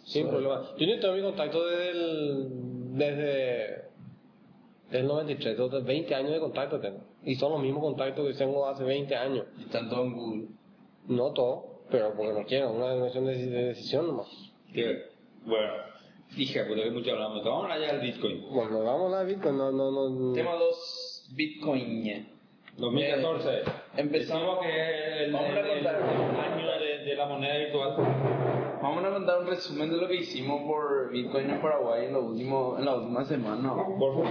Sin 0.04 0.24
Sí. 0.24 0.28
problema. 0.30 0.62
Yo 0.76 0.86
no 0.86 1.00
tengo 1.00 1.14
mi 1.14 1.22
contacto 1.22 1.66
desde 1.66 1.90
el, 1.90 2.48
desde 2.96 3.84
el 4.92 5.06
93, 5.06 5.58
entonces 5.58 5.84
20 5.84 6.14
años 6.14 6.32
de 6.32 6.40
contacto 6.40 6.80
tengo. 6.80 7.00
Y 7.24 7.34
son 7.36 7.52
los 7.52 7.60
mismos 7.62 7.82
contactos 7.82 8.26
que 8.26 8.34
tengo 8.34 8.66
hace 8.66 8.84
20 8.84 9.14
años. 9.16 9.46
Y 9.58 9.62
están 9.62 9.88
todos 9.88 10.06
en 10.06 10.12
Google. 10.14 10.48
No 11.08 11.32
todo, 11.32 11.80
pero 11.90 12.12
porque 12.16 12.32
no 12.32 12.44
quiero, 12.46 12.72
una 12.72 12.98
cuestión 12.98 13.26
de, 13.26 13.36
de 13.46 13.64
decisión 13.66 14.06
nomás. 14.06 14.28
Que, 14.72 15.02
bueno, 15.44 15.72
dije, 16.36 16.64
porque 16.64 16.90
mucho 16.90 17.10
hablamos. 17.12 17.44
Vamos 17.44 17.70
allá 17.70 17.90
al 17.90 18.00
Bitcoin. 18.00 18.42
Bueno, 18.50 18.82
vamos 18.82 19.02
a 19.02 19.04
hablar 19.06 19.26
de 19.26 19.34
Bitcoin, 19.34 19.56
no, 19.58 19.70
no, 19.70 19.90
no. 20.10 20.32
Tema 20.32 20.54
2, 20.54 21.32
Bitcoin. 21.34 22.33
2014. 22.76 23.48
Eh, 23.50 23.62
empezamos- 23.96 24.58
que 24.60 25.24
el, 25.24 25.32
Vamos 25.32 25.48
a 25.50 25.60
el- 25.60 25.66
el 25.66 25.84
contar. 25.84 26.02
año 26.02 26.66
de, 26.80 27.04
de 27.04 27.14
la 27.16 27.26
moneda 27.26 27.56
virtual. 27.58 27.96
Vamos 28.82 29.04
a 29.04 29.10
mandar 29.10 29.40
un 29.40 29.46
resumen 29.46 29.90
de 29.90 29.96
lo 29.96 30.08
que 30.08 30.16
hicimos 30.16 30.62
por 30.66 31.10
Bitcoin 31.10 31.50
en 31.50 31.60
Paraguay 31.60 32.06
en, 32.06 32.12
lo 32.12 32.24
último, 32.26 32.76
en 32.78 32.84
la 32.84 32.96
última 32.96 33.24
semana. 33.24 33.74
Por 33.74 34.14
favor. 34.14 34.26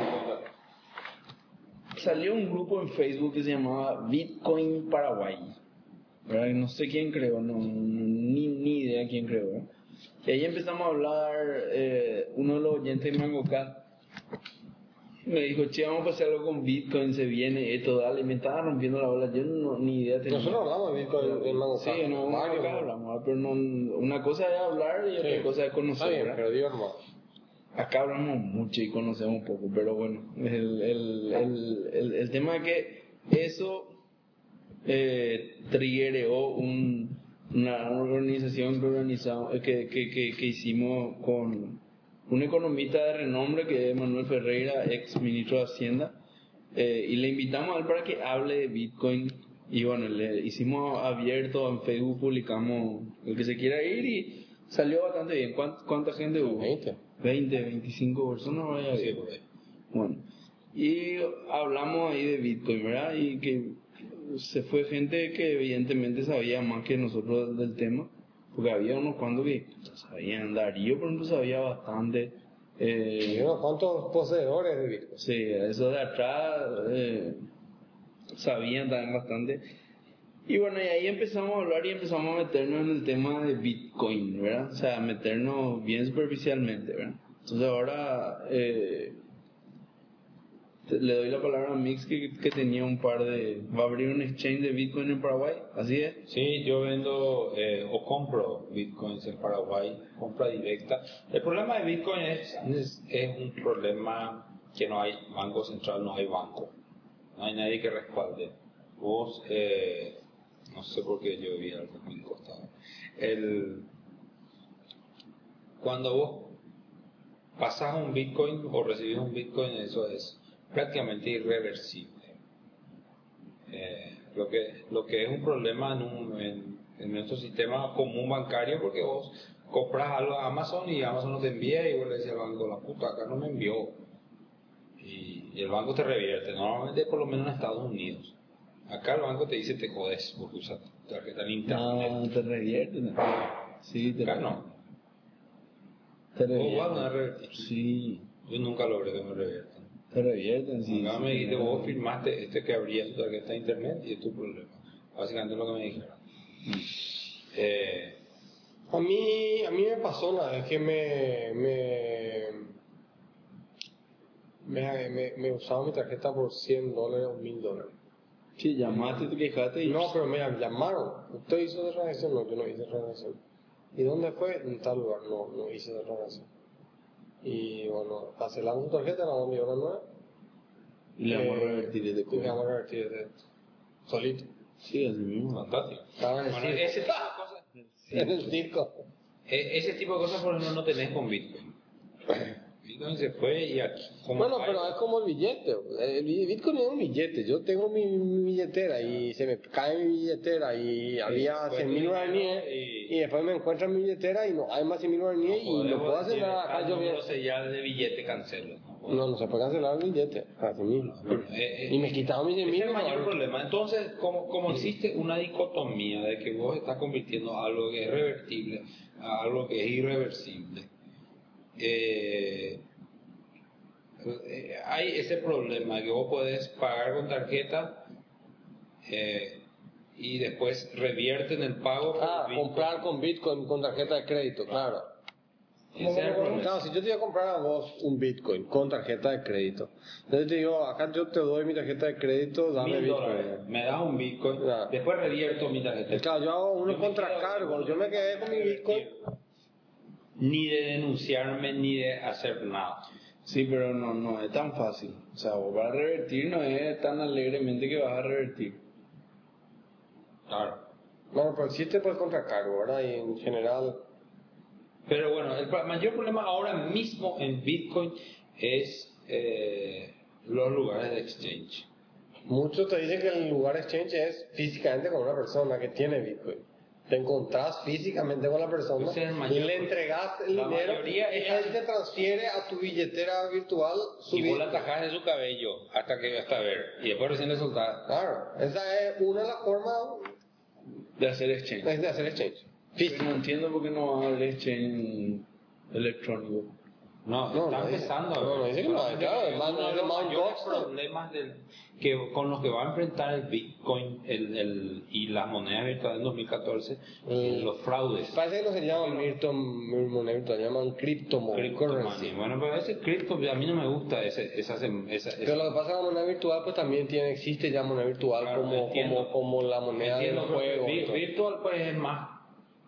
Salió 1.98 2.34
un 2.34 2.50
grupo 2.52 2.82
en 2.82 2.90
Facebook 2.90 3.34
que 3.34 3.44
se 3.44 3.52
llamaba 3.52 4.08
Bitcoin 4.08 4.90
Paraguay. 4.90 5.38
¿verdad? 6.28 6.48
No 6.48 6.68
sé 6.68 6.88
quién 6.88 7.12
creó, 7.12 7.40
no, 7.42 7.56
ni, 7.60 8.48
ni 8.48 8.80
idea 8.80 9.08
quién 9.08 9.26
creó. 9.26 9.62
Y 10.26 10.32
ahí 10.32 10.46
empezamos 10.46 10.82
a 10.82 10.86
hablar, 10.90 11.36
eh, 11.72 12.30
uno 12.36 12.56
de 12.56 12.60
los 12.62 12.80
oyentes 12.80 13.12
de 13.12 13.20
MangoCat 13.20 13.78
me 15.26 15.40
dijo, 15.42 15.66
che, 15.72 15.86
vamos 15.86 16.06
a 16.08 16.10
hacer 16.10 16.28
algo 16.28 16.46
con 16.46 16.64
Bitcoin, 16.64 17.14
se 17.14 17.26
viene 17.26 17.74
esto, 17.76 17.98
dale, 18.00 18.22
y 18.22 18.24
me 18.24 18.34
estaba 18.34 18.62
rompiendo 18.62 19.02
la 19.02 19.08
bola, 19.08 19.32
yo 19.34 19.44
no, 19.44 19.80
ni 19.80 20.02
idea 20.04 20.20
tenía. 20.22 20.38
Nosotros 20.40 20.62
hablamos 20.62 20.94
de 20.94 21.00
Bitcoin 21.02 21.48
en 21.48 21.56
Mango 21.58 21.78
Sí, 21.78 21.90
no, 22.10 22.30
Varios, 22.30 22.60
acá 22.60 22.72
¿no? 22.74 22.78
hablamos, 22.80 23.22
pero 23.24 23.38
no, 23.38 23.52
una 23.98 24.22
cosa 24.22 24.44
es 24.54 24.60
hablar 24.60 25.06
y 25.08 25.18
otra 25.18 25.38
Sí. 25.38 25.44
cosa 25.44 25.62
es 25.62 25.68
Está 25.68 25.76
conocer. 25.76 26.30
Acá 27.76 28.02
hablamos 28.02 28.38
mucho 28.38 28.82
y 28.82 28.90
conocemos 28.90 29.44
poco, 29.48 29.68
pero 29.74 29.96
bueno, 29.96 30.22
el, 30.38 30.82
el, 30.82 31.34
el, 31.34 31.90
el, 31.94 32.14
el 32.14 32.30
tema 32.30 32.58
es 32.58 32.64
que 32.64 33.04
eso 33.32 33.88
eh, 34.86 35.56
triggereó 35.72 36.50
un, 36.50 37.18
una 37.52 37.90
organización 38.00 38.80
que, 38.80 38.86
organizamos, 38.86 39.52
que, 39.62 39.88
que, 39.88 40.10
que, 40.10 40.32
que 40.38 40.46
hicimos 40.46 41.18
con 41.24 41.80
un 42.34 42.42
economista 42.42 42.98
de 42.98 43.14
renombre 43.14 43.68
que 43.68 43.92
es 43.92 43.96
Manuel 43.96 44.26
Ferreira, 44.26 44.86
ex 44.86 45.22
ministro 45.22 45.58
de 45.58 45.64
Hacienda, 45.66 46.20
eh, 46.76 47.06
y 47.08 47.16
le 47.18 47.30
invitamos 47.30 47.76
a 47.76 47.80
él 47.80 47.86
para 47.86 48.04
que 48.04 48.24
hable 48.24 48.58
de 48.58 48.68
Bitcoin. 48.68 49.32
Y 49.70 49.84
bueno, 49.84 50.10
le 50.10 50.42
hicimos 50.42 50.98
abierto 51.00 51.70
en 51.70 51.82
Facebook, 51.84 52.20
publicamos 52.20 53.04
el 53.26 53.36
que 53.36 53.44
se 53.44 53.56
quiera 53.56 53.84
ir 53.84 54.06
y 54.06 54.48
salió 54.68 55.04
bastante 55.04 55.36
bien. 55.36 55.54
¿Cuánta, 55.54 55.84
cuánta 55.86 56.14
gente 56.14 56.42
hubo? 56.42 56.60
20. 56.60 56.96
20, 57.24 57.62
25 57.62 58.32
personas, 58.32 58.68
vaya 58.68 58.98
Sí, 58.98 59.04
bien. 59.04 59.18
Bueno, 59.94 60.16
y 60.74 61.18
hablamos 61.52 62.14
ahí 62.14 62.26
de 62.26 62.38
Bitcoin, 62.38 62.84
¿verdad? 62.84 63.14
Y 63.14 63.38
que 63.38 63.74
se 64.38 64.64
fue 64.64 64.86
gente 64.86 65.34
que 65.34 65.54
evidentemente 65.54 66.24
sabía 66.24 66.64
más 66.64 66.84
que 66.84 66.98
nosotros 66.98 67.56
del 67.58 67.76
tema, 67.76 68.10
porque 68.56 68.72
había 68.72 68.98
unos 68.98 69.16
cuantos 69.16 69.46
que 69.46 69.66
sabían, 69.96 70.54
Darío 70.54 71.00
por 71.00 71.08
ejemplo 71.08 71.26
sabía 71.26 71.60
bastante, 71.60 72.32
Y 72.80 72.84
eh, 72.86 73.42
unos 73.44 73.60
cuantos 73.60 74.12
poseedores 74.12 74.78
de 74.78 74.88
Bitcoin. 74.88 75.18
sí, 75.20 75.44
eso 75.52 75.90
de 75.90 76.00
atrás 76.00 76.62
eh, 76.90 77.34
sabían 78.36 78.90
también 78.90 79.14
bastante. 79.14 79.62
Y 80.46 80.58
bueno, 80.58 80.78
y 80.78 80.88
ahí 80.88 81.08
empezamos 81.08 81.52
a 81.56 81.62
hablar 81.62 81.86
y 81.86 81.92
empezamos 81.92 82.36
a 82.36 82.44
meternos 82.44 82.82
en 82.82 82.90
el 82.90 83.04
tema 83.06 83.46
de 83.46 83.54
Bitcoin, 83.56 84.42
¿verdad? 84.42 84.72
O 84.72 84.76
sea, 84.76 85.00
meternos 85.00 85.84
bien 85.86 86.06
superficialmente, 86.06 86.92
¿verdad? 86.94 87.14
Entonces 87.42 87.68
ahora 87.68 88.40
eh, 88.50 89.14
le 90.90 91.16
doy 91.16 91.30
la 91.30 91.42
palabra 91.42 91.72
a 91.72 91.76
Mix 91.76 92.06
que, 92.06 92.38
que 92.38 92.50
tenía 92.50 92.84
un 92.84 93.00
par 93.00 93.24
de... 93.24 93.64
Va 93.78 93.84
a 93.84 93.88
abrir 93.88 94.10
un 94.10 94.22
exchange 94.22 94.62
de 94.62 94.72
Bitcoin 94.72 95.12
en 95.12 95.22
Paraguay, 95.22 95.56
¿así 95.76 96.02
es? 96.02 96.30
Sí, 96.30 96.64
yo 96.66 96.82
vendo 96.82 97.54
eh, 97.56 97.88
o 97.90 98.04
compro 98.04 98.68
bitcoins 98.72 99.26
en 99.28 99.38
Paraguay, 99.38 99.98
compra 100.20 100.50
directa. 100.50 101.02
El 101.32 101.42
problema 101.42 101.80
de 101.80 101.86
bitcoin 101.86 102.22
es, 102.22 103.02
es, 103.10 103.38
un 103.40 103.54
problema 103.54 104.60
que 104.76 104.88
no 104.90 105.02
hay 105.02 105.14
banco 105.34 105.64
central, 105.64 106.04
no 106.04 106.16
hay 106.16 106.26
banco. 106.26 106.70
No 107.38 107.46
hay 107.46 107.56
nadie 107.56 107.82
que 107.82 107.90
respalde. 107.90 108.52
Vos, 108.98 109.42
eh, 109.50 110.20
no 110.76 110.84
sé 110.84 111.02
por 111.02 111.22
qué 111.22 111.38
yo 111.38 111.58
vi 111.60 111.72
algo 111.72 111.98
mi 112.06 112.22
costado. 112.22 112.70
El, 113.18 113.84
cuando 115.82 116.16
vos 116.16 116.44
pasas 117.58 117.96
un 117.96 118.14
bitcoin 118.14 118.68
o 118.70 118.84
recibís 118.84 119.18
un 119.18 119.34
bitcoin, 119.34 119.72
eso 119.74 120.08
es 120.08 120.42
prácticamente 120.74 121.30
irreversible. 121.30 122.12
Eh, 123.72 124.18
lo 124.36 124.48
que 124.50 124.86
lo 124.92 125.06
que 125.06 125.24
es 125.24 125.30
un 125.30 125.44
problema 125.44 125.94
en, 125.96 126.02
un- 126.04 126.42
en- 126.42 126.78
en 127.00 127.12
nuestro 127.12 127.38
sistema 127.38 127.94
común 127.96 128.30
bancario 128.30 128.80
porque 128.82 129.02
vos 129.02 129.32
compras 129.72 130.20
algo 130.20 130.34
a 130.34 130.48
Amazon 130.48 130.90
y 130.90 131.02
Amazon 131.02 131.32
no 131.34 131.40
te 131.40 131.48
envía 131.48 131.90
y 131.90 131.98
vos 131.98 132.08
le 132.08 132.18
decís 132.18 132.32
al 132.32 132.38
banco 132.38 132.68
la 132.68 132.78
puta 132.80 133.08
acá 133.08 133.26
no 133.28 133.36
me 133.36 133.48
envió 133.48 133.90
y, 134.98 135.52
y 135.54 135.62
el 135.62 135.70
banco 135.70 135.94
te 135.96 136.04
revierte 136.04 136.54
normalmente 136.54 137.06
por 137.08 137.20
lo 137.20 137.26
menos 137.26 137.48
en 137.48 137.54
Estados 137.54 137.84
Unidos. 137.84 138.36
Acá 138.90 139.16
el 139.16 139.22
banco 139.22 139.48
te 139.48 139.56
dice 139.56 139.74
te 139.76 139.90
jodes 139.90 140.36
porque 140.40 140.58
usas 140.58 140.80
tarjeta 141.10 141.42
en 141.44 141.52
internet 141.52 142.12
No, 142.12 142.30
te 142.30 142.42
revierten. 142.42 143.16
Sí, 143.82 144.14
te, 144.14 144.24
acá 144.24 144.36
no. 144.40 144.74
Te 146.38 146.46
vos 146.46 146.78
vas 146.78 146.98
a 147.00 147.10
revertir. 147.10 147.50
Sí, 147.56 148.22
yo 148.50 148.60
nunca 148.60 148.86
logré 148.88 149.14
que 149.14 149.24
me 149.24 149.34
reviertan 149.34 149.73
te 150.14 150.22
revierten, 150.22 150.84
sí. 150.84 151.06
Acá 151.06 151.18
sí, 151.18 151.24
me 151.24 151.32
dijiste, 151.32 151.56
no. 151.56 151.64
vos 151.66 151.86
firmaste 151.86 152.44
este 152.44 152.64
que 152.64 152.74
abría 152.74 153.06
tu 153.08 153.22
tarjeta 153.22 153.52
de 153.54 153.58
internet 153.58 153.98
y 154.04 154.14
es 154.14 154.20
tu 154.20 154.32
problema. 154.34 154.70
Básicamente 155.16 155.54
es 155.54 155.60
lo 155.60 155.66
que 155.68 155.74
me 155.74 155.84
dijeron. 155.86 156.18
Eh, 157.56 158.18
A 158.92 159.00
mí, 159.00 159.64
a 159.66 159.72
mí 159.72 159.84
me 159.84 159.98
pasó 159.98 160.32
una 160.32 160.52
vez 160.52 160.66
que 160.66 160.80
me, 160.80 161.52
me, 161.56 162.44
me, 164.68 165.10
me, 165.10 165.34
me 165.38 165.52
usaba 165.52 165.86
mi 165.86 165.92
tarjeta 165.92 166.34
por 166.34 166.52
100 166.54 166.94
dólares 166.94 167.28
o 167.28 167.34
1000 167.36 167.62
dólares. 167.62 167.92
Sí, 168.58 168.76
llamaste, 168.76 169.28
te 169.28 169.36
quejaste 169.36 169.84
y... 169.84 169.90
No, 169.90 170.14
pero 170.14 170.28
me 170.28 170.38
llamaron. 170.38 171.12
¿Usted 171.34 171.58
hizo 171.58 171.84
de 171.86 171.92
transacción? 171.92 172.36
No, 172.36 172.48
yo 172.48 172.56
no 172.56 172.68
hice 172.68 172.84
transacción. 172.86 173.34
¿Y 173.98 174.04
dónde 174.04 174.32
fue? 174.34 174.58
En 174.58 174.80
tal 174.80 175.00
lugar. 175.00 175.22
No, 175.24 175.48
no 175.56 175.72
hice 175.72 175.92
de 175.92 176.02
transacción. 176.02 176.46
Y 177.44 177.88
bueno, 177.90 178.34
cancelamos 178.40 178.90
tu 178.90 178.98
tarjeta, 178.98 179.26
la 179.26 179.32
vamos 179.32 179.42
a 179.42 179.46
enviar 179.46 179.64
una 179.66 179.76
nueva. 179.76 180.02
Y 181.18 181.26
le 181.26 181.38
vamos 181.38 181.58
a 181.58 181.66
revertir 181.66 182.08
el 182.08 182.20
Y 182.20 182.36
le 182.38 182.48
vamos 182.48 182.66
a 182.66 182.68
revertir 182.70 183.06
ese 183.06 183.28
solito. 184.06 184.44
Sí, 184.80 185.06
así 185.06 185.18
mismo. 185.20 185.62
Fantástico. 185.62 186.02
Estaba 186.14 186.40
en 186.42 186.46
el 186.48 186.52
Bueno, 186.52 186.68
circo. 186.68 186.84
ese 186.84 187.00
tipo 187.02 187.14
de 187.14 187.36
cosas, 187.38 187.64
En 188.12 188.30
el 188.30 188.52
circo. 188.52 188.94
e- 189.46 189.78
ese 189.78 189.94
tipo 189.94 190.14
de 190.14 190.20
cosas 190.20 190.42
por 190.42 190.56
ejemplo 190.56 190.76
no 190.76 190.84
tenés 190.86 191.10
con 191.12 191.30
Bitcoin. 191.30 191.74
Bitcoin 192.86 193.18
se 193.18 193.30
fue 193.32 193.66
y 193.66 193.80
aquí. 193.80 194.04
como 194.28 194.40
Bueno, 194.40 194.58
pero 194.66 194.86
es 194.90 194.96
como 194.96 195.20
el 195.20 195.26
billete. 195.34 195.72
El 196.02 196.24
bi- 196.26 196.46
Bitcoin 196.46 196.78
es 196.78 196.88
un 196.90 196.98
billete. 197.00 197.46
Yo 197.46 197.62
tengo 197.64 197.88
mi, 197.90 198.06
mi 198.06 198.44
billetera 198.44 199.02
y 199.02 199.34
se 199.36 199.48
me 199.48 199.58
cae 199.60 199.98
mi 200.04 200.12
billetera 200.18 200.76
y 200.76 201.18
había 201.20 201.54
después 201.70 201.78
100 201.78 201.88
tu 201.88 201.94
mil 201.94 202.02
dinero 202.02 202.10
guaraníes 202.12 202.64
y- 202.70 203.16
y 203.16 203.20
después 203.20 203.44
me 203.44 203.56
encuentro 203.56 203.88
mi 203.88 204.02
billetera 204.02 204.46
y 204.48 204.52
no 204.54 204.68
hay 204.72 204.84
más 204.84 205.00
100 205.00 205.12
mil 205.12 205.22
guaraníes 205.22 205.64
y 205.64 205.84
no 205.86 205.98
puedo 206.00 206.18
hacer 206.18 206.40
nada. 206.42 206.64
Acá 206.64 206.90
yo 206.90 206.98
no 207.00 207.22
sé 207.22 207.42
ya 207.42 207.64
de 207.64 207.82
billete 207.82 208.26
cancelo. 208.26 208.76
No, 209.08 209.28
no 209.28 209.38
se 209.38 209.48
puede 209.48 209.64
cancelar 209.64 209.98
el 210.02 210.12
billete. 210.12 210.44
Así 210.60 210.82
mismo. 210.82 211.14
Eh, 211.52 211.88
eh, 211.88 211.90
Y 211.92 212.00
me 212.00 212.12
quitaron 212.12 212.46
mis 212.48 212.56
100 212.56 212.68
Ese 212.70 212.72
mil. 212.74 212.82
es 212.84 212.88
el 212.90 212.94
mayor 212.94 213.24
problema. 213.24 213.62
Entonces, 213.64 214.12
como, 214.20 214.48
como 214.48 214.72
existe 214.72 215.16
una 215.16 215.38
dicotomía 215.38 216.22
de 216.22 216.40
que 216.40 216.54
vos 216.54 216.76
estás 216.78 216.98
convirtiendo 216.98 217.58
algo 217.58 217.92
que 217.92 218.04
es 218.06 218.12
revertible 218.12 218.82
a 219.20 219.42
algo 219.44 219.68
que 219.68 219.84
es 219.86 219.90
irreversible, 219.92 220.84
eh, 221.78 222.80
eh, 224.46 224.76
hay 224.86 225.20
ese 225.20 225.38
problema 225.38 226.02
que 226.02 226.10
vos 226.12 226.28
podés 226.30 226.68
pagar 226.80 227.14
con 227.16 227.28
tarjeta 227.28 228.06
eh, 229.10 229.62
y 230.16 230.40
después 230.40 230.90
revierten 230.96 231.62
el 231.64 231.76
pago. 231.78 232.18
Ah, 232.22 232.48
comprar 232.56 233.02
con 233.02 233.20
Bitcoin 233.20 233.66
con 233.68 233.82
tarjeta 233.82 234.16
de 234.16 234.26
crédito, 234.26 234.66
claro. 234.66 235.02
Problema. 235.94 236.60
Claro, 236.62 236.82
si 236.82 236.88
yo 236.90 236.96
te 236.96 237.02
voy 237.02 237.12
a 237.12 237.20
comprar 237.20 237.48
a 237.50 237.58
vos 237.60 237.98
un 238.02 238.18
Bitcoin 238.18 238.64
con 238.64 238.90
tarjeta 238.90 239.30
de 239.30 239.44
crédito, 239.44 239.92
entonces 240.26 240.48
te 240.48 240.56
digo, 240.56 240.84
acá 240.88 241.12
yo 241.12 241.28
te 241.28 241.40
doy 241.40 241.66
mi 241.66 241.76
tarjeta 241.76 242.08
de 242.08 242.16
crédito, 242.18 242.74
dame 242.74 242.94
Mil 242.96 243.02
Bitcoin. 243.04 243.22
dólares. 243.28 243.60
Me 243.68 243.86
das 243.86 244.02
un 244.02 244.18
Bitcoin, 244.18 244.58
Claro. 244.62 244.90
después 244.90 245.20
revierto 245.20 245.70
mi 245.70 245.84
tarjeta. 245.84 246.18
Claro, 246.18 246.44
yo 246.46 246.52
hago 246.52 246.74
Yo 246.78 246.82
uno 246.82 246.94
me 246.94 246.98
contracargo, 247.00 247.70
quedo- 247.78 247.88
yo 247.88 247.96
me 247.96 248.10
quedé 248.10 248.40
con 248.40 248.50
mi 248.50 248.62
Bitcoin. 248.64 249.08
Ni 250.38 250.68
de 250.68 250.82
denunciarme 250.94 251.74
ni 251.74 251.98
de 251.98 252.14
hacer 252.16 252.64
nada. 252.64 253.02
Sí, 253.44 253.66
pero 253.70 253.94
no, 253.94 254.14
no 254.14 254.42
es 254.42 254.52
tan 254.52 254.74
fácil. 254.74 255.14
O 255.34 255.38
sea, 255.38 255.54
vos 255.56 255.74
vas 255.74 255.88
a 255.88 255.92
revertir, 255.92 256.50
no 256.50 256.62
es 256.62 257.00
tan 257.02 257.20
alegremente 257.20 257.90
que 257.90 258.02
vas 258.02 258.14
a 258.14 258.22
revertir. 258.22 258.80
Claro. 260.48 260.78
Bueno, 261.34 261.54
pero 261.56 261.66
existe 261.68 262.00
por 262.00 262.18
contracargo, 262.18 262.80
¿verdad? 262.80 263.02
Y 263.02 263.16
en 263.16 263.38
general, 263.38 263.98
Pero 265.10 265.34
bueno, 265.34 265.56
el 265.58 265.68
mayor 265.68 266.14
problema 266.14 266.44
ahora 266.44 266.74
mismo 266.90 267.36
en 267.40 267.64
Bitcoin 267.64 268.14
es 268.58 269.14
eh, 269.28 270.14
los 270.48 270.72
lugares 270.72 271.12
de 271.12 271.20
exchange. 271.20 271.88
muchos 272.46 272.88
te 272.88 273.00
dicen 273.00 273.22
que 273.22 273.28
el 273.28 273.50
lugar 273.50 273.76
exchange 273.78 274.14
es 274.14 274.48
físicamente 274.54 275.10
con 275.10 275.24
una 275.24 275.36
persona 275.36 275.80
que 275.80 275.90
tiene 275.90 276.22
Bitcoin. 276.22 276.60
Te 277.10 277.18
encontrás 277.18 277.84
físicamente 277.84 278.48
con 278.48 278.62
la 278.62 278.70
persona 278.70 279.12
y 279.50 279.60
le 279.60 279.76
entregas 279.76 280.40
el 280.48 280.56
La 280.56 280.68
dinero 280.68 280.94
mayoría 280.94 281.38
y 281.38 281.44
él 281.48 281.72
te 281.74 281.82
transfiere 281.82 282.48
a 282.48 282.68
tu 282.70 282.80
billetera 282.80 283.50
virtual 283.50 283.98
su 284.22 284.38
Y 284.38 284.50
vos 284.50 284.58
la 284.58 284.66
Bitcoin. 284.66 284.84
tajás 284.86 285.02
de 285.02 285.10
su 285.12 285.24
cabello 285.24 285.70
hasta 285.94 286.18
que 286.20 286.40
hasta 286.40 286.60
ver. 286.62 286.80
Y 287.04 287.10
después 287.10 287.32
recién 287.32 287.50
le 287.50 287.58
soltás. 287.58 288.06
Claro, 288.08 288.54
esa 288.60 289.00
es 289.10 289.16
una 289.20 289.42
de 289.42 289.48
las 289.48 289.60
formas 289.66 289.96
De 291.20 291.28
hacer 291.28 291.52
exchange. 291.52 291.84
de 291.84 292.08
hacer 292.08 292.26
exchange. 292.26 292.66
Físico. 292.96 293.24
no 293.26 293.32
entiendo 293.36 293.72
por 293.72 293.84
qué 293.84 293.90
no 293.90 294.20
va 294.20 294.26
a 294.26 294.28
haber 294.30 294.44
exchange 294.50 295.42
electrónico. 295.94 296.72
No, 297.26 297.54
No, 297.54 297.66
está 297.66 297.80
no 297.80 297.86
empezando. 297.88 298.36
no, 298.42 298.58
no 298.58 298.66
dice 298.66 298.82
que 298.82 298.90
no, 298.90 298.96
claro, 298.96 299.18
que 299.18 299.54
es 299.54 299.58
más- 299.58 299.70
uno 299.72 299.82
de 299.82 299.90
es 299.92 299.96
los 299.96 300.08
mayores 300.08 300.56
problemas 300.66 301.32
del, 301.32 301.54
que, 302.02 302.32
con 302.34 302.50
los 302.50 302.60
que 302.62 302.68
va 302.70 302.84
a 302.84 302.90
enfrentar 302.90 303.34
el 303.34 303.44
Bitcoin 303.44 304.20
el, 304.26 304.58
el, 304.58 305.04
y 305.10 305.28
las 305.28 305.48
monedas 305.48 305.86
virtuales 305.86 306.18
en 306.18 306.24
2014 306.26 306.98
Mm. 307.26 307.64
los 307.64 307.78
fraudes. 307.80 308.30
Parece 308.36 308.58
que 308.60 308.64
no 308.70 308.74
se 308.74 308.86
llaman 308.86 309.16
Milton, 309.16 310.12
moneda 310.12 310.36
virtual, 310.36 310.58
se 310.58 310.64
llaman 310.66 310.92
cryptomocurrency. 310.96 311.78
Cryptomania. 311.78 312.34
Bueno, 312.36 312.58
pero 312.60 312.76
ese 312.76 313.00
cripto 313.00 313.36
a 313.36 313.56
mí 313.56 313.68
no 313.68 313.76
me 313.76 313.88
gusta 313.88 314.22
ese, 314.22 314.60
esa, 314.60 314.74
esa, 314.76 314.86
esa- 315.10 315.32
Pero 315.40 315.56
lo 315.56 315.70
que 315.70 315.76
pasa 315.76 315.94
con 315.94 316.00
la 316.06 316.12
moneda 316.12 316.26
virtual, 316.26 316.62
pues 316.66 316.76
también 316.76 317.08
tiene, 317.08 317.32
existe 317.32 317.72
ya 317.72 317.84
moneda 317.84 318.06
virtual 318.08 318.44
Claro, 318.44 318.64
como, 318.64 318.90
como, 318.90 319.30
como 319.32 319.62
la 319.62 319.80
moneda 319.80 320.18
Entiendo, 320.18 320.42
del 320.42 320.52
juego. 320.56 320.86
virtual 321.14 321.60
pues 321.62 321.80
es 321.88 321.96
más 321.98 322.30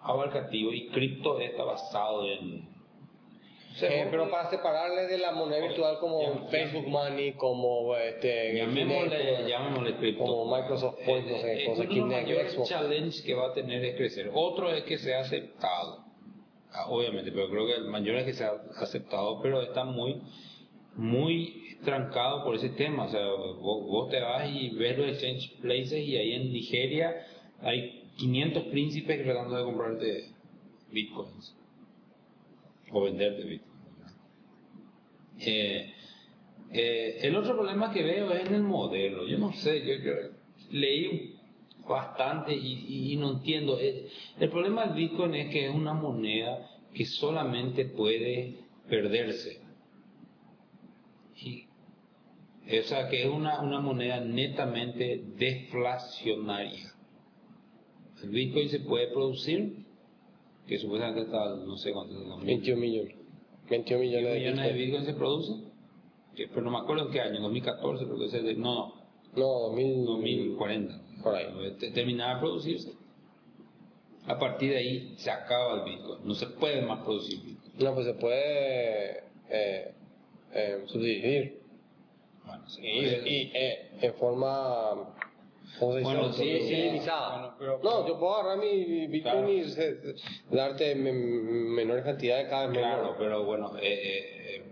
abarcativo 0.01 0.73
y 0.73 0.87
cripto 0.89 1.39
está 1.39 1.63
basado 1.63 2.25
en... 2.27 2.74
Eh, 3.81 4.07
pero 4.09 4.29
para 4.31 4.49
separarle 4.49 5.07
de 5.07 5.17
la 5.17 5.31
moneda 5.33 5.59
virtual 5.67 5.99
como 5.99 6.21
Ya- 6.21 6.47
Facebook 6.49 6.87
Money, 6.87 7.33
como 7.33 7.95
este, 7.97 8.55
Llamémosle, 8.55 9.17
Kinect, 9.19 9.47
llamémosle 9.49 9.95
cripto. 9.97 10.23
como 10.23 10.55
Microsoft 10.55 10.97
Points, 11.05 11.29
no 11.31 11.37
sé 11.39 11.51
Eh, 11.53 11.55
qué 11.57 11.63
eh, 11.63 11.65
cosa, 11.65 11.81
uno 11.81 11.81
de 11.81 11.95
los 11.99 12.05
Kinect, 12.07 12.21
mayores 12.27 12.53
Xbox. 12.53 12.69
challenge 12.69 13.23
que 13.23 13.33
va 13.33 13.47
a 13.47 13.53
tener 13.53 13.83
es 13.83 13.95
crecer. 13.95 14.31
Otro 14.33 14.71
es 14.71 14.83
que 14.83 14.97
sea 14.97 15.19
aceptado. 15.19 16.05
Ah, 16.71 16.85
Obviamente, 16.89 17.31
pero 17.31 17.49
creo 17.49 17.65
que 17.67 17.73
el 17.73 17.85
mayor 17.85 18.15
es 18.17 18.25
que 18.25 18.33
sea 18.33 18.53
aceptado, 18.79 19.41
pero 19.41 19.61
está 19.61 19.83
muy 19.83 20.21
muy 20.95 21.77
trancado 21.83 22.43
por 22.45 22.55
ese 22.55 22.69
tema. 22.69 23.05
O 23.05 23.09
sea, 23.09 23.25
vos, 23.27 23.85
vos 23.85 24.09
te 24.09 24.19
vas 24.21 24.49
y 24.49 24.69
ves 24.69 24.97
los 24.97 25.07
exchange 25.09 25.59
places 25.61 25.99
y 25.99 26.15
ahí 26.17 26.33
en 26.33 26.51
Nigeria 26.53 27.25
hay 27.61 28.03
500 28.17 28.63
príncipes 28.65 29.23
tratando 29.23 29.57
de 29.57 29.63
comprarte 29.65 30.25
bitcoins 30.91 31.55
o 32.95 33.01
venderte 33.03 33.43
bitcoins. 33.43 34.17
Eh, 35.39 35.93
eh, 36.71 37.17
el 37.23 37.35
otro 37.35 37.55
problema 37.55 37.91
que 37.91 38.03
veo 38.03 38.31
es 38.31 38.47
en 38.47 38.55
el 38.55 38.63
modelo. 38.63 39.27
Yo 39.27 39.37
no 39.37 39.51
sé, 39.51 39.85
yo, 39.85 40.11
leí 40.71 41.35
bastante 41.87 42.55
y, 42.55 43.15
no 43.17 43.33
entiendo. 43.33 43.77
El, 43.77 44.07
el 44.39 44.49
problema 44.49 44.85
del 44.85 44.95
Bitcoin 44.95 45.35
es 45.35 45.51
que 45.51 45.67
es 45.67 45.75
una 45.75 45.93
moneda 45.93 46.67
que 46.93 47.05
solamente 47.05 47.85
puede 47.85 48.55
perderse. 48.87 49.61
Y, 51.35 51.67
o 52.79 52.83
sea, 52.83 53.09
que 53.09 53.23
es 53.23 53.29
una 53.29 53.61
moneda 53.81 54.21
netamente 54.21 55.21
deflacionaria. 55.37 56.93
El 58.23 58.29
Bitcoin 58.29 58.69
se 58.69 58.79
puede 58.79 59.07
producir, 59.07 59.84
que 60.67 60.77
supuestamente 60.79 61.21
está, 61.23 61.55
no 61.55 61.77
sé 61.77 61.91
cuánto, 61.93 62.13
21 62.43 62.79
millones. 62.79 63.15
21 63.69 64.01
millones 64.01 64.33
de 64.33 64.39
millones 64.39 64.65
de 64.65 64.73
Bitcoin. 64.73 65.05
Se 65.05 65.13
producen, 65.13 65.65
pero 66.35 66.61
no 66.61 66.71
me 66.71 66.77
acuerdo 66.79 67.05
en 67.07 67.11
qué 67.11 67.21
año, 67.21 67.41
2014, 67.41 68.05
creo 68.05 68.17
que 68.29 68.39
de, 68.41 68.55
no, 68.55 68.93
No, 69.35 69.43
2000, 69.69 70.05
no, 70.05 70.11
2040. 70.13 71.01
Por 71.23 71.35
ahí. 71.35 71.45
Te- 71.79 71.91
Terminaba 71.91 72.35
de 72.35 72.39
producirse. 72.39 72.93
A 74.27 74.39
partir 74.39 74.71
de 74.71 74.77
ahí 74.77 75.13
se 75.17 75.29
acaba 75.29 75.83
el 75.83 75.91
Bitcoin, 75.91 76.19
no 76.27 76.33
se 76.35 76.47
puede 76.47 76.81
más 76.81 77.03
producir 77.03 77.39
Bitcoin. 77.43 77.71
No, 77.83 77.93
pues 77.93 78.05
se 78.07 78.13
puede 78.15 79.23
eh, 79.49 79.93
eh, 80.53 80.83
subdividir. 80.87 81.59
Bueno, 82.45 82.67
se 82.69 82.81
Y, 82.81 83.01
puede- 83.01 83.29
y, 83.29 83.51
eh, 83.53 83.89
en 84.01 84.13
forma. 84.15 85.14
¿Cómo 85.79 85.93
se 85.93 85.99
dice? 85.99 86.11
Bueno, 86.13 86.33
sí, 86.33 86.43
ilimitada. 86.43 87.31
bueno, 87.39 87.55
pero- 87.59 87.79
no, 87.83 88.07
yo 88.07 88.19
puedo 88.19 88.35
agarrar 88.35 88.57
mi 88.59 89.07
Bitcoin 89.07 89.21
Claro. 89.21 89.51
y 89.53 89.63
se- 89.65 90.15
se- 90.17 90.55
darte 90.55 90.95
me- 90.95 91.11
menores 91.11 92.03
cantidades 92.05 92.47
cada 92.49 92.67
vez 92.67 92.77
Claro, 92.77 93.01
menor. 93.01 93.15
pero 93.17 93.43
bueno, 93.43 93.71
eh, 93.77 93.81
eh, 93.83 94.55
eh, 94.57 94.63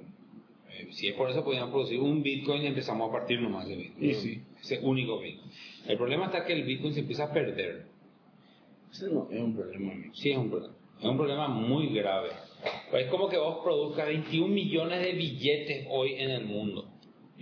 eh, 0.79 0.87
si 0.91 1.07
es 1.09 1.15
por 1.15 1.29
eso 1.29 1.43
podían 1.43 1.69
producir 1.71 1.99
un 1.99 2.23
Bitcoin 2.23 2.63
y 2.63 2.67
empezamos 2.67 3.09
a 3.09 3.11
partir 3.11 3.41
nomás 3.41 3.67
de 3.67 3.75
Bitcoin. 3.75 4.09
Y 4.09 4.13
sí. 4.15 4.41
Ese 4.61 4.79
único 4.79 5.19
Bitcoin. 5.19 5.51
El 5.87 5.97
problema 5.97 6.25
está 6.27 6.45
que 6.45 6.53
el 6.53 6.63
Bitcoin 6.63 6.93
se 6.93 7.01
empieza 7.01 7.25
a 7.25 7.33
perder. 7.33 7.85
Ese 8.91 9.07
no 9.09 9.27
es 9.29 9.39
un 9.41 9.55
problema 9.55 9.91
amigo. 9.91 10.13
Sí, 10.13 10.31
es 10.31 10.37
un 10.37 10.49
problema. 10.49 10.73
Es 10.99 11.05
un 11.05 11.17
problema 11.17 11.47
muy 11.49 11.87
grave. 11.93 12.29
Es 12.93 13.07
como 13.07 13.27
que 13.27 13.37
vos 13.37 13.57
produzcas 13.63 14.07
21 14.07 14.53
millones 14.53 15.03
de 15.03 15.11
billetes 15.13 15.85
hoy 15.89 16.13
en 16.13 16.29
el 16.29 16.45
mundo 16.45 16.87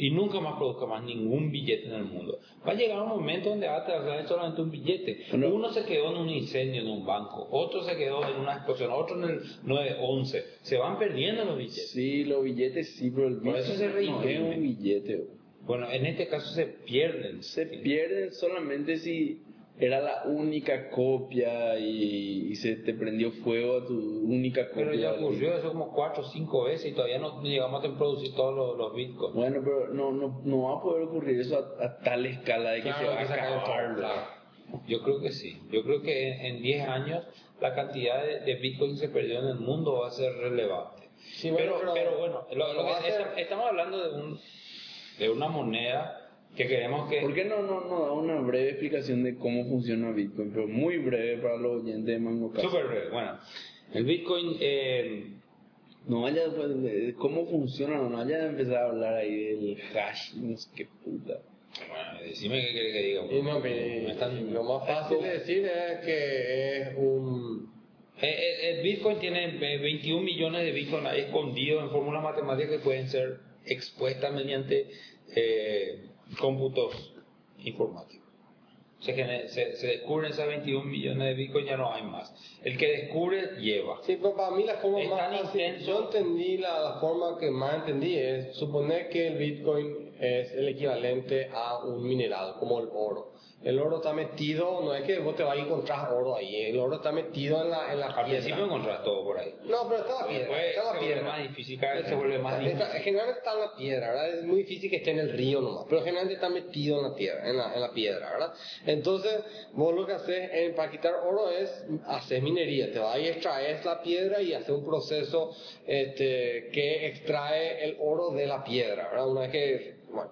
y 0.01 0.09
nunca 0.09 0.39
más 0.39 0.57
produzca 0.57 0.87
más 0.87 1.03
ningún 1.03 1.51
billete 1.51 1.87
en 1.87 1.93
el 1.93 2.05
mundo. 2.05 2.39
Va 2.67 2.71
a 2.71 2.75
llegar 2.75 3.03
un 3.03 3.09
momento 3.09 3.49
donde 3.49 3.67
va 3.67 3.77
a 3.77 3.85
traer 3.85 4.27
solamente 4.27 4.61
un 4.61 4.71
billete. 4.71 5.25
Uno 5.33 5.71
se 5.71 5.85
quedó 5.85 6.11
en 6.11 6.17
un 6.17 6.29
incendio 6.29 6.81
en 6.81 6.87
un 6.87 7.05
banco, 7.05 7.47
otro 7.51 7.83
se 7.83 7.95
quedó 7.95 8.27
en 8.27 8.39
una 8.39 8.53
explosión, 8.55 8.89
otro 8.91 9.15
en 9.23 9.29
el 9.29 9.41
911. 9.63 10.43
Se 10.63 10.77
van 10.77 10.97
perdiendo 10.97 11.45
los 11.45 11.57
billetes. 11.57 11.91
Sí, 11.91 12.23
los 12.23 12.43
billetes 12.43 12.95
sí, 12.95 13.11
pero 13.11 13.27
el 13.27 13.37
Por 13.37 13.55
eso 13.57 13.73
Bitcoin 13.73 14.21
se 14.23 14.39
no 14.39 14.47
es 14.47 14.55
un 14.57 14.63
billete. 14.63 15.15
bro. 15.17 15.25
Bueno, 15.63 15.91
en 15.91 16.05
este 16.07 16.27
caso 16.27 16.51
se 16.55 16.65
pierden. 16.65 17.43
Se 17.43 17.67
pierden 17.67 18.33
solamente 18.33 18.97
si 18.97 19.43
era 19.81 19.99
la 19.99 20.23
única 20.25 20.89
copia 20.91 21.77
y, 21.79 22.49
y 22.51 22.55
se 22.55 22.75
te 22.77 22.93
prendió 22.93 23.31
fuego 23.31 23.77
a 23.79 23.85
tu 23.85 23.93
única 23.97 24.69
copia. 24.69 24.85
Pero 24.85 24.93
ya 24.93 25.13
ocurrió 25.13 25.55
eso 25.57 25.69
como 25.69 25.91
cuatro 25.91 26.21
o 26.23 26.25
cinco 26.27 26.63
veces 26.65 26.91
y 26.91 26.93
todavía 26.95 27.17
no 27.19 27.41
llegamos 27.41 27.83
a 27.83 27.97
producir 27.97 28.33
todos 28.35 28.55
los, 28.55 28.77
los 28.77 28.95
bitcoins. 28.95 29.35
Bueno, 29.35 29.59
pero 29.63 29.87
no, 29.93 30.11
no, 30.11 30.41
no 30.43 30.61
va 30.63 30.77
a 30.77 30.81
poder 30.81 31.03
ocurrir 31.03 31.39
eso 31.41 31.57
a, 31.57 31.83
a 31.85 31.97
tal 31.99 32.25
escala 32.27 32.71
de 32.71 32.77
que 32.77 32.89
Claro, 32.89 32.99
se 32.99 33.07
va 33.07 33.17
que 33.17 33.23
a 33.33 33.59
acabar. 33.59 33.95
claro. 33.95 34.21
Yo 34.87 35.01
creo 35.03 35.19
que 35.19 35.31
sí. 35.31 35.59
Yo 35.71 35.83
creo 35.83 36.01
que 36.01 36.29
en 36.29 36.57
en 36.57 36.61
10 36.61 36.87
años 36.87 37.25
la 37.59 37.73
cantidad 37.73 38.23
de, 38.23 38.39
de 38.41 38.55
Bitcoin 38.55 38.91
que 38.93 38.97
se 39.01 39.09
perdió 39.09 39.39
en 39.39 39.47
el 39.47 39.59
mundo 39.59 39.99
va 39.99 40.07
a 40.07 40.11
ser 40.11 40.31
relevante. 40.33 41.09
Sí, 41.17 41.49
bueno, 41.51 41.73
pero, 41.79 41.93
pero- 41.93 42.09
pero 42.11 42.17
bueno, 42.19 42.47
lo- 42.53 43.01
que- 43.35 43.41
estamos 43.41 43.67
hablando 43.67 43.97
de, 44.11 44.15
un, 44.21 44.39
de 45.19 45.29
una 45.29 45.47
moneda 45.49 46.20
que 46.55 46.67
queremos 46.67 47.09
que... 47.09 47.21
¿Por 47.21 47.33
qué 47.33 47.45
no, 47.45 47.61
no, 47.61 47.81
no 47.85 48.05
da 48.05 48.11
una 48.13 48.39
breve 48.41 48.69
explicación 48.71 49.23
de 49.23 49.35
cómo 49.35 49.65
funciona 49.69 50.11
Bitcoin? 50.11 50.51
Pero 50.51 50.67
muy 50.67 50.97
breve 50.97 51.37
para 51.41 51.57
los 51.57 51.81
oyentes 51.83 52.05
de 52.05 52.19
MangoCast. 52.19 52.65
Súper 52.65 52.87
breve. 52.87 53.09
Bueno, 53.09 53.37
el 53.93 54.03
Bitcoin... 54.05 54.57
eh, 54.59 55.25
No 56.07 56.21
vaya 56.23 56.43
pues, 56.55 56.81
de 56.81 57.13
cómo 57.17 57.45
funciona, 57.47 57.97
no 57.97 58.09
vaya 58.17 58.37
a 58.37 58.47
empezar 58.47 58.77
a 58.77 58.85
hablar 58.89 59.13
ahí 59.15 59.35
del 59.35 59.77
hash, 59.95 60.33
no 60.35 60.57
sé 60.57 60.69
qué 60.75 60.87
puta. 61.03 61.39
bueno, 61.87 62.21
decime 62.27 62.59
qué 62.59 62.73
querés 62.73 62.93
que 62.93 63.01
diga. 63.03 63.21
Y 63.31 63.41
no, 63.43 63.59
Me 63.59 63.69
y- 64.03 64.11
están- 64.11 64.53
lo 64.53 64.63
más 64.63 64.87
fácil 64.87 65.21
de 65.21 65.29
decir 65.29 65.65
es 65.65 65.99
que 66.05 66.77
es 66.81 66.87
un... 66.97 67.71
Eh, 68.21 68.27
eh, 68.29 68.71
el 68.77 68.83
Bitcoin 68.83 69.19
tiene 69.19 69.45
eh, 69.55 69.77
21 69.77 70.21
millones 70.21 70.63
de 70.65 70.71
Bitcoin 70.73 71.05
ahí 71.07 71.21
escondidos 71.21 71.83
en 71.83 71.89
fórmulas 71.91 72.21
matemáticas 72.23 72.71
que 72.73 72.79
pueden 72.79 73.07
ser 73.07 73.37
expuestas 73.65 74.33
mediante 74.33 74.87
eh, 75.35 76.01
cómputos 76.39 77.13
informáticos. 77.59 78.21
Se, 78.99 79.15
gener- 79.15 79.47
se, 79.47 79.75
se 79.77 79.87
descubren 79.87 80.31
esas 80.31 80.47
21 80.47 80.85
millones 80.85 81.27
de 81.29 81.33
Bitcoin, 81.33 81.65
ya 81.65 81.75
no 81.75 81.91
hay 81.91 82.03
más. 82.03 82.31
El 82.63 82.77
que 82.77 82.87
descubre, 82.87 83.59
lleva. 83.59 83.97
Sí, 84.03 84.17
pero 84.21 84.35
para 84.35 84.51
mí 84.55 84.63
la 84.63 84.75
forma 84.75 85.01
Es 85.01 85.09
más 85.09 85.19
tan 85.19 85.39
fácil, 85.45 85.61
intenso. 85.61 85.85
yo 85.87 86.03
entendí 86.05 86.57
la, 86.59 86.79
la 86.79 86.93
forma 86.99 87.37
que 87.39 87.49
más 87.49 87.75
entendí 87.77 88.15
es 88.15 88.55
suponer 88.57 89.09
que 89.09 89.25
el 89.27 89.37
Bitcoin 89.39 90.11
es 90.19 90.51
el 90.53 90.67
equivalente 90.67 91.49
a 91.51 91.79
un 91.83 92.03
mineral, 92.03 92.55
como 92.59 92.79
el 92.79 92.89
oro. 92.93 93.30
El 93.63 93.79
oro 93.79 93.97
está 93.97 94.11
metido, 94.11 94.81
no 94.81 94.93
es 94.95 95.03
que 95.03 95.19
vos 95.19 95.35
te 95.35 95.43
vas 95.43 95.55
a 95.55 95.61
encontrar 95.61 96.11
oro 96.11 96.35
ahí, 96.35 96.65
el 96.65 96.79
oro 96.79 96.95
está 96.95 97.11
metido 97.11 97.61
en 97.61 97.69
la, 97.69 97.93
en 97.93 97.99
la 97.99 98.07
Al 98.07 98.25
principio 98.25 98.65
encontrás 98.65 99.03
todo 99.03 99.23
por 99.23 99.37
ahí. 99.37 99.53
No, 99.65 99.87
pero 99.87 100.01
está 100.01 100.21
la 100.21 100.27
piedra, 100.27 100.39
Después 100.47 100.65
está 100.69 100.83
la 100.83 100.91
se 100.93 101.05
vuelve 101.05 101.21
más 101.21 101.41
difícil, 101.43 101.79
cada 101.79 101.93
vez 101.93 102.07
se 102.07 102.15
vuelve 102.15 102.39
más 102.39 102.65
Está- 102.65 102.85
generalmente 102.99 103.39
está 103.39 103.53
en 103.53 103.59
la 103.59 103.75
piedra, 103.75 104.07
¿verdad? 104.09 104.29
Es 104.29 104.43
muy 104.45 104.57
difícil 104.63 104.89
que 104.89 104.95
esté 104.95 105.11
en 105.11 105.19
el 105.19 105.31
río 105.33 105.61
nomás, 105.61 105.85
pero 105.87 106.01
generalmente 106.01 106.33
está 106.35 106.49
metido 106.49 106.97
en 106.97 107.03
la 107.11 107.15
tierra, 107.15 107.49
en 107.49 107.57
la, 107.57 107.73
en 107.75 107.81
la 107.81 107.91
piedra, 107.93 108.31
¿verdad? 108.31 108.53
Entonces, 108.87 109.43
vos 109.73 109.93
lo 109.93 110.07
que 110.07 110.13
haces 110.13 110.49
eh, 110.53 110.73
para 110.75 110.89
quitar 110.91 111.13
oro 111.23 111.51
es 111.51 111.85
hacer 112.07 112.41
minería, 112.41 112.91
te 112.91 112.97
vas 112.97 113.19
y 113.19 113.27
extraes 113.27 113.85
la 113.85 114.01
piedra 114.01 114.41
y 114.41 114.53
haces 114.55 114.69
un 114.69 114.83
proceso 114.83 115.51
este, 115.85 116.69
que 116.73 117.05
extrae 117.07 117.83
el 117.85 117.97
oro 117.99 118.31
de 118.31 118.47
la 118.47 118.63
piedra, 118.63 119.07
¿verdad? 119.09 119.27
Una 119.29 119.41
vez 119.41 119.51
que, 119.51 119.95
bueno, 120.11 120.31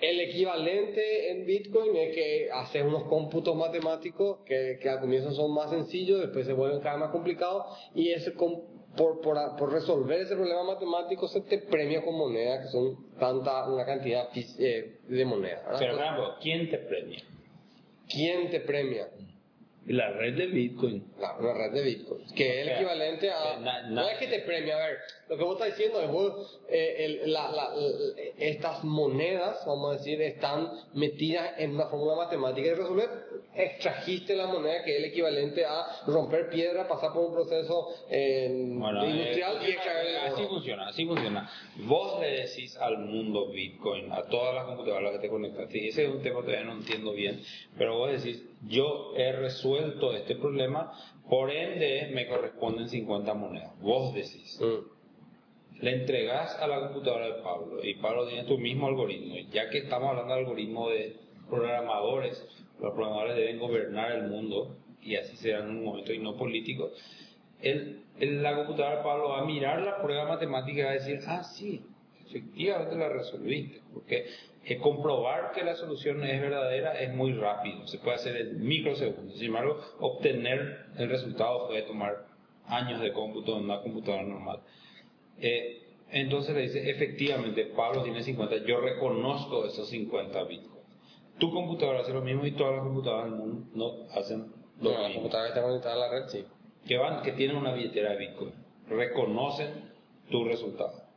el 0.00 0.20
equivalente 0.20 1.30
en 1.30 1.44
Bitcoin 1.44 1.96
es 1.96 2.14
que 2.14 2.48
haces 2.52 2.84
unos 2.84 3.04
cómputos 3.04 3.56
matemáticos 3.56 4.40
que, 4.44 4.78
que 4.80 4.88
al 4.88 5.00
comienzo 5.00 5.32
son 5.32 5.52
más 5.52 5.70
sencillos, 5.70 6.20
después 6.20 6.46
se 6.46 6.52
vuelven 6.52 6.80
cada 6.80 6.94
vez 6.94 7.00
más 7.00 7.10
complicados 7.10 7.64
y 7.94 8.12
ese 8.12 8.32
por, 8.32 9.20
por, 9.20 9.56
por 9.56 9.72
resolver 9.72 10.20
ese 10.20 10.34
problema 10.34 10.64
matemático 10.64 11.28
se 11.28 11.40
te 11.42 11.58
premia 11.58 12.02
con 12.04 12.16
monedas 12.16 12.66
que 12.66 12.72
son 12.72 13.16
tanta 13.18 13.68
una 13.68 13.84
cantidad 13.84 14.28
eh, 14.34 14.98
de 15.08 15.24
monedas. 15.24 15.64
¿verdad? 15.64 15.78
Pero, 15.78 15.96
Rambo, 15.96 16.34
¿quién 16.40 16.70
te 16.70 16.78
premia? 16.78 17.22
¿Quién 18.08 18.50
te 18.50 18.60
premia? 18.60 19.08
La 19.88 20.10
red 20.10 20.34
de 20.36 20.46
Bitcoin. 20.46 21.04
La, 21.18 21.36
una 21.38 21.54
red 21.54 21.72
de 21.72 21.82
Bitcoin, 21.82 22.20
que 22.36 22.60
es 22.60 22.66
el 22.66 22.72
equivalente 22.74 23.30
a... 23.30 23.54
que 23.56 23.60
na- 23.64 23.82
no 23.88 23.94
na- 23.96 24.12
es 24.12 24.18
que 24.18 24.26
te 24.26 24.40
premia, 24.40 24.76
a 24.76 24.86
ver, 24.86 24.98
lo 25.28 25.36
que 25.36 25.44
vos 25.44 25.54
estás 25.60 25.76
diciendo 25.76 26.00
es 26.02 26.10
vos, 26.10 26.60
eh, 26.68 26.96
el- 27.24 27.32
la- 27.32 27.50
la- 27.50 27.74
la- 27.74 28.22
estas 28.38 28.84
monedas, 28.84 29.64
vamos 29.66 29.94
a 29.94 29.98
decir, 29.98 30.20
están 30.20 30.70
metidas 30.94 31.58
en 31.58 31.74
una 31.74 31.86
fórmula 31.86 32.16
matemática 32.16 32.68
y 32.68 32.74
resolver, 32.74 33.08
extrajiste 33.54 34.36
la 34.36 34.46
moneda 34.46 34.84
que 34.84 34.92
es 34.92 34.98
el 34.98 35.04
equivalente 35.06 35.64
a 35.64 35.86
romper 36.06 36.50
piedra, 36.50 36.86
pasar 36.86 37.12
por 37.12 37.24
un 37.26 37.32
proceso 37.34 37.88
eh, 38.10 38.48
Bueno, 38.76 39.04
industrial 39.06 39.56
eh, 39.62 39.68
y 39.68 39.70
extraer 39.72 40.06
el 40.06 40.16
así 40.32 40.40
oro. 40.42 40.48
funciona, 40.50 40.88
así 40.88 41.06
funciona. 41.06 41.50
Vos 41.78 42.20
le 42.20 42.42
decís 42.42 42.76
al 42.76 42.98
mundo 42.98 43.48
Bitcoin, 43.48 44.12
a 44.12 44.22
todas 44.24 44.54
las 44.54 44.66
computadoras 44.66 45.12
que 45.12 45.18
te 45.20 45.28
conectaste, 45.28 45.78
y 45.78 45.88
ese 45.88 46.04
es 46.04 46.10
un 46.10 46.22
tema 46.22 46.40
que 46.40 46.46
todavía 46.48 46.66
no 46.66 46.72
entiendo 46.78 47.12
bien, 47.12 47.40
pero 47.78 47.96
vos 47.96 48.12
decís, 48.12 48.42
yo 48.68 49.14
he 49.16 49.32
resuelto 49.32 49.77
este 49.78 50.36
problema, 50.36 50.92
por 51.28 51.50
ende 51.50 52.10
me 52.14 52.26
corresponden 52.26 52.88
50 52.88 53.34
monedas. 53.34 53.78
Vos 53.80 54.14
decís. 54.14 54.60
Mm. 54.60 54.98
Le 55.80 55.92
entregas 55.92 56.56
a 56.60 56.66
la 56.66 56.80
computadora 56.80 57.26
de 57.26 57.42
Pablo 57.42 57.84
y 57.84 57.94
Pablo 57.94 58.26
tiene 58.26 58.44
tu 58.44 58.58
mismo 58.58 58.88
algoritmo. 58.88 59.36
Ya 59.52 59.70
que 59.70 59.78
estamos 59.78 60.10
hablando 60.10 60.34
de 60.34 60.40
algoritmo 60.40 60.88
de 60.90 61.16
programadores, 61.48 62.44
los 62.80 62.92
programadores 62.94 63.36
deben 63.36 63.58
gobernar 63.58 64.12
el 64.12 64.24
mundo 64.28 64.76
y 65.02 65.14
así 65.16 65.36
será 65.36 65.60
en 65.60 65.70
un 65.70 65.84
momento 65.84 66.12
y 66.12 66.18
no 66.18 66.36
político. 66.36 66.90
El, 67.62 68.02
el- 68.18 68.42
la 68.42 68.56
computadora 68.56 68.96
de 68.98 69.02
Pablo 69.04 69.28
va 69.30 69.40
a 69.40 69.44
mirar 69.44 69.80
la 69.82 70.02
prueba 70.02 70.26
matemática 70.26 70.80
y 70.80 70.84
va 70.84 70.90
a 70.90 70.94
decir, 70.94 71.20
ah, 71.28 71.44
sí, 71.44 71.80
efectivamente 72.26 72.96
la 72.96 73.08
resolviste. 73.08 73.80
Porque 73.94 74.26
eh, 74.68 74.78
comprobar 74.78 75.52
que 75.52 75.64
la 75.64 75.74
solución 75.76 76.22
es 76.24 76.40
verdadera 76.40 77.00
es 77.00 77.12
muy 77.14 77.32
rápido, 77.32 77.86
se 77.86 77.98
puede 77.98 78.16
hacer 78.16 78.36
en 78.36 78.60
microsegundos. 78.66 79.36
Sin 79.36 79.46
embargo, 79.48 79.78
obtener 80.00 80.86
el 80.98 81.08
resultado 81.08 81.66
puede 81.68 81.82
tomar 81.82 82.26
años 82.66 83.00
de 83.00 83.12
cómputo 83.12 83.56
en 83.56 83.64
una 83.64 83.80
computadora 83.80 84.22
normal. 84.24 84.60
Eh, 85.38 85.82
entonces 86.10 86.54
le 86.54 86.62
dice, 86.62 86.90
efectivamente, 86.90 87.66
Pablo 87.76 88.02
tiene 88.02 88.22
50, 88.22 88.64
yo 88.66 88.80
reconozco 88.80 89.64
esos 89.66 89.88
50 89.88 90.42
bitcoins. 90.44 90.78
Tu 91.38 91.52
computadora 91.52 92.00
hace 92.00 92.12
lo 92.12 92.22
mismo 92.22 92.44
y 92.46 92.52
todas 92.52 92.74
las 92.76 92.82
computadoras 92.84 93.30
del 93.30 93.34
mundo 93.40 93.66
no 93.74 94.10
hacen 94.18 94.52
lo 94.80 94.90
No, 94.90 94.98
mismo. 94.98 95.14
computadora 95.14 95.48
está 95.48 95.62
conectada 95.62 95.94
a 95.94 95.98
la 95.98 96.10
red, 96.10 96.28
sí. 96.28 96.44
Que, 96.86 96.96
van, 96.96 97.22
que 97.22 97.32
tienen 97.32 97.56
una 97.56 97.72
billetera 97.74 98.10
de 98.12 98.16
bitcoin. 98.18 98.52
Reconocen 98.88 99.92
tu 100.30 100.44
resultado. 100.44 101.07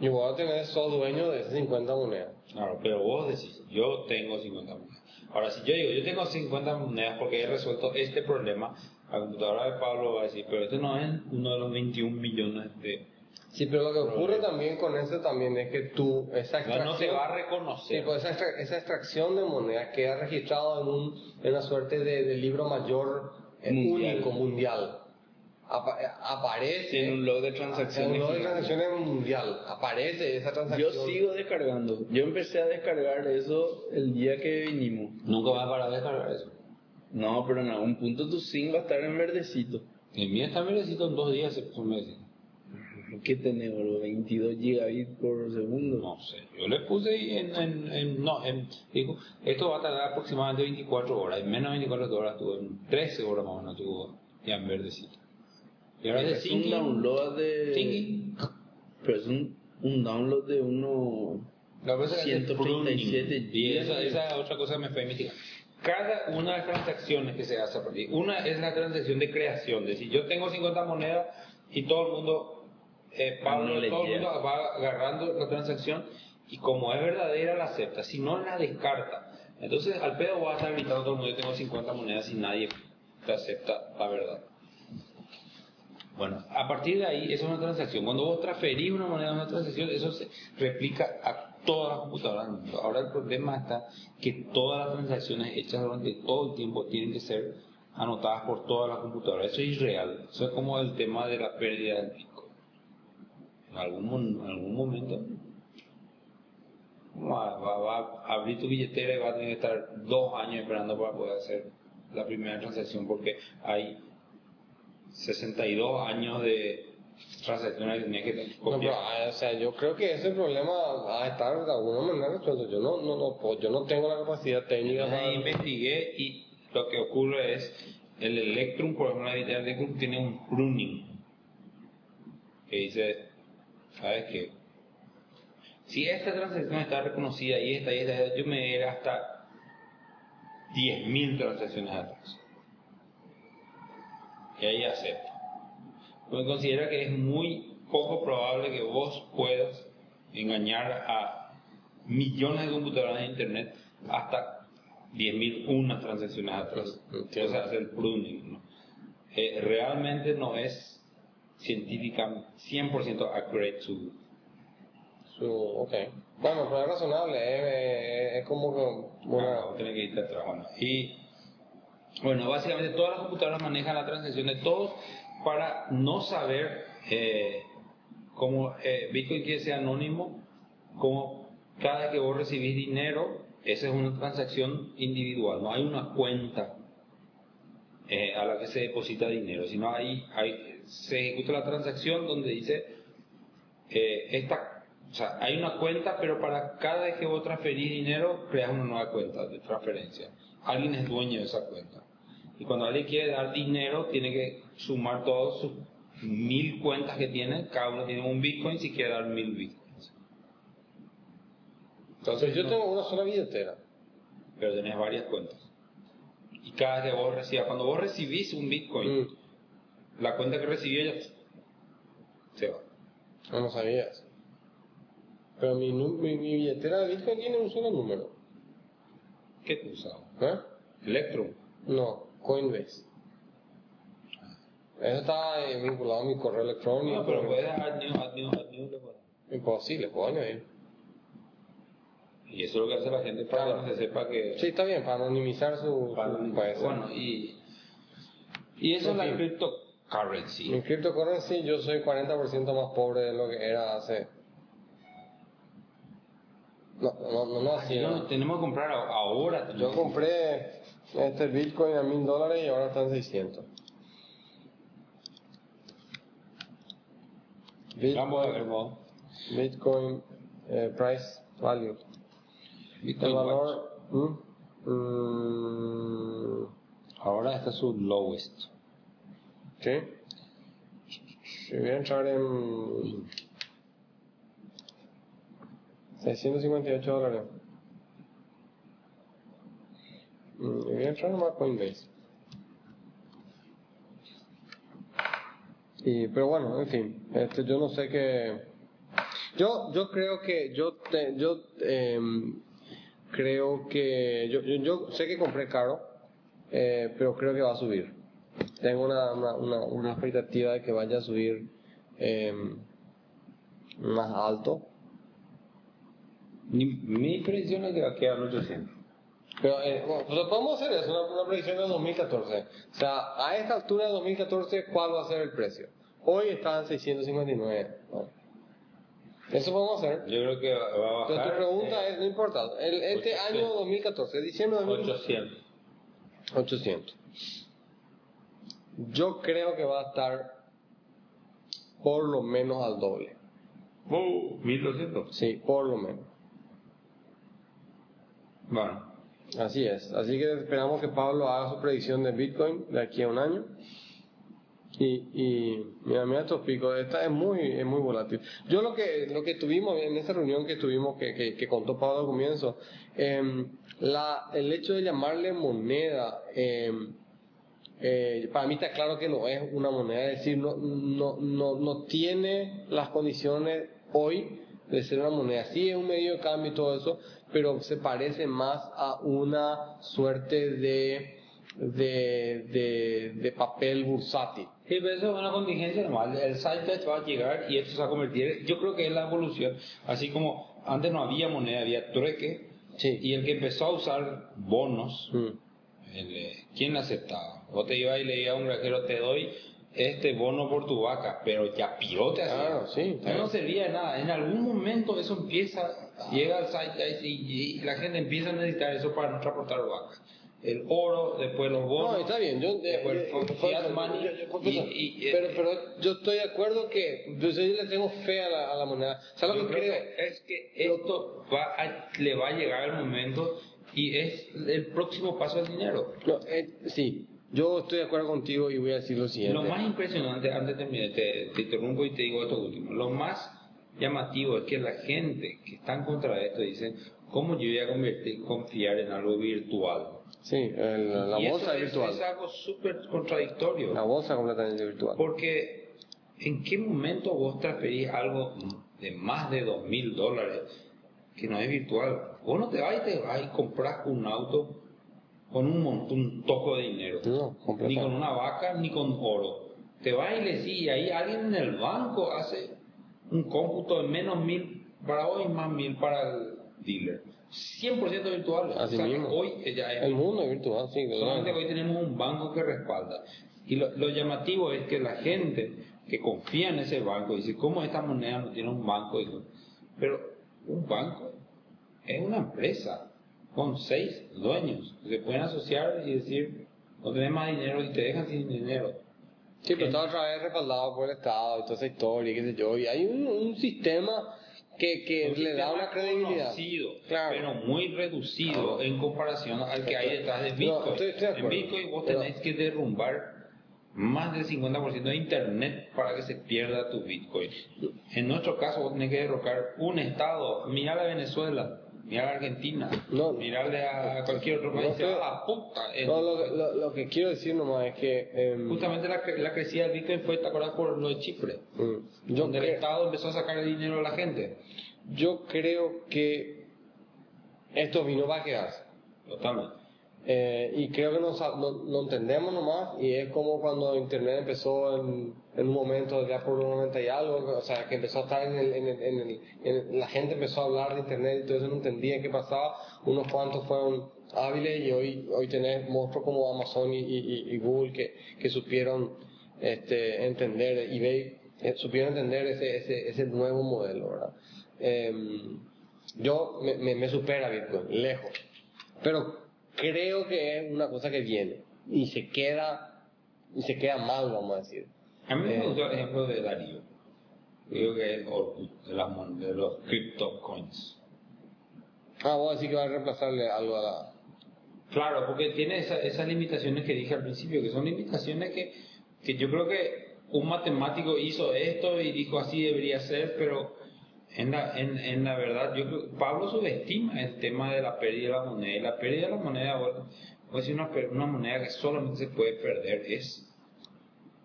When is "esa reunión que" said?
360.16-360.76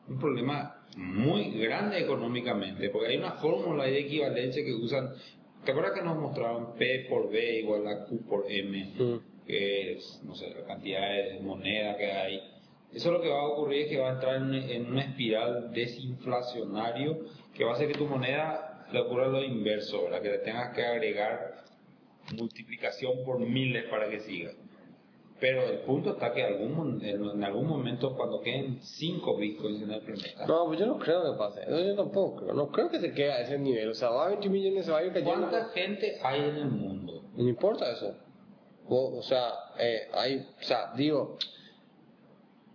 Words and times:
un 0.07 0.19
problema 0.19 0.75
muy 0.95 1.51
grande 1.59 1.99
económicamente, 1.99 2.89
porque 2.89 3.09
hay 3.09 3.17
una 3.17 3.33
fórmula 3.33 3.85
de 3.85 3.99
equivalencia 3.99 4.63
que 4.63 4.73
usan. 4.73 5.09
¿Te 5.65 5.71
acuerdas 5.71 5.93
que 5.93 6.03
nos 6.03 6.17
mostraron 6.17 6.75
P 6.75 7.07
por 7.09 7.29
B 7.29 7.59
igual 7.59 7.87
a 7.87 8.05
Q 8.05 8.25
por 8.27 8.45
M? 8.49 8.93
Mm. 8.97 9.45
que 9.45 9.93
es, 9.93 10.21
no 10.23 10.35
sé, 10.35 10.49
la 10.51 10.63
cantidad 10.65 11.01
de 11.01 11.39
moneda 11.41 11.97
que 11.97 12.11
hay. 12.11 12.39
Eso 12.93 13.11
lo 13.11 13.21
que 13.21 13.29
va 13.29 13.41
a 13.41 13.47
ocurrir 13.47 13.83
es 13.83 13.89
que 13.89 13.97
va 13.97 14.09
a 14.09 14.13
entrar 14.13 14.35
en, 14.35 14.53
en 14.53 14.85
una 14.91 15.01
espiral 15.01 15.71
desinflacionario 15.73 17.19
que 17.53 17.63
va 17.63 17.71
a 17.71 17.73
hacer 17.73 17.87
que 17.87 17.97
tu 17.97 18.05
moneda 18.05 18.68
le 18.91 18.99
ocurra 18.99 19.27
lo 19.27 19.43
inverso, 19.43 20.03
¿verdad? 20.03 20.21
que 20.21 20.29
le 20.29 20.37
tengas 20.39 20.75
que 20.75 20.83
agregar 20.83 21.63
multiplicación 22.35 23.23
por 23.25 23.39
miles 23.39 23.85
para 23.89 24.09
que 24.09 24.19
siga. 24.21 24.51
Pero 25.39 25.63
el 25.63 25.79
punto 25.79 26.11
está 26.11 26.33
que 26.33 26.43
algún, 26.43 27.01
en, 27.01 27.43
algún 27.43 27.65
momento 27.65 28.13
cuando 28.15 28.41
queden 28.41 28.79
5 28.81 29.37
bitcoins 29.37 29.81
en 29.81 29.91
el 29.91 30.01
planeta, 30.01 30.45
no 30.45 30.65
pues 30.65 30.79
yo 30.79 30.85
no 30.85 30.99
creo 30.99 31.31
que 31.31 31.37
pase 31.37 31.61
eso 31.61 31.79
yo 31.79 31.95
tampoco 31.95 32.41
creo 32.41 32.53
no 32.53 32.69
creo 32.69 32.89
que 32.89 32.99
se 32.99 33.13
quede 33.13 33.31
a 33.31 33.41
ese 33.41 33.57
nivel 33.57 33.89
o 33.89 33.93
sea 33.93 34.09
va 34.09 34.25
a 34.25 34.29
20 34.29 34.49
millones 34.49 34.85
se 34.85 34.91
va 34.91 34.97
a 34.97 35.03
ir 35.05 35.13
cayendo 35.13 35.47
¿cuánta 35.49 35.69
gente 35.69 36.19
hay 36.21 36.41
en 36.41 36.55
el 36.57 36.65
mundo? 36.65 37.23
no 37.37 37.47
importa 37.47 37.89
eso 37.89 38.17
o, 38.89 39.19
o 39.19 39.21
sea 39.21 39.53
eh, 39.79 40.09
hay 40.13 40.45
o 40.59 40.63
sea 40.63 40.91
digo 40.97 41.37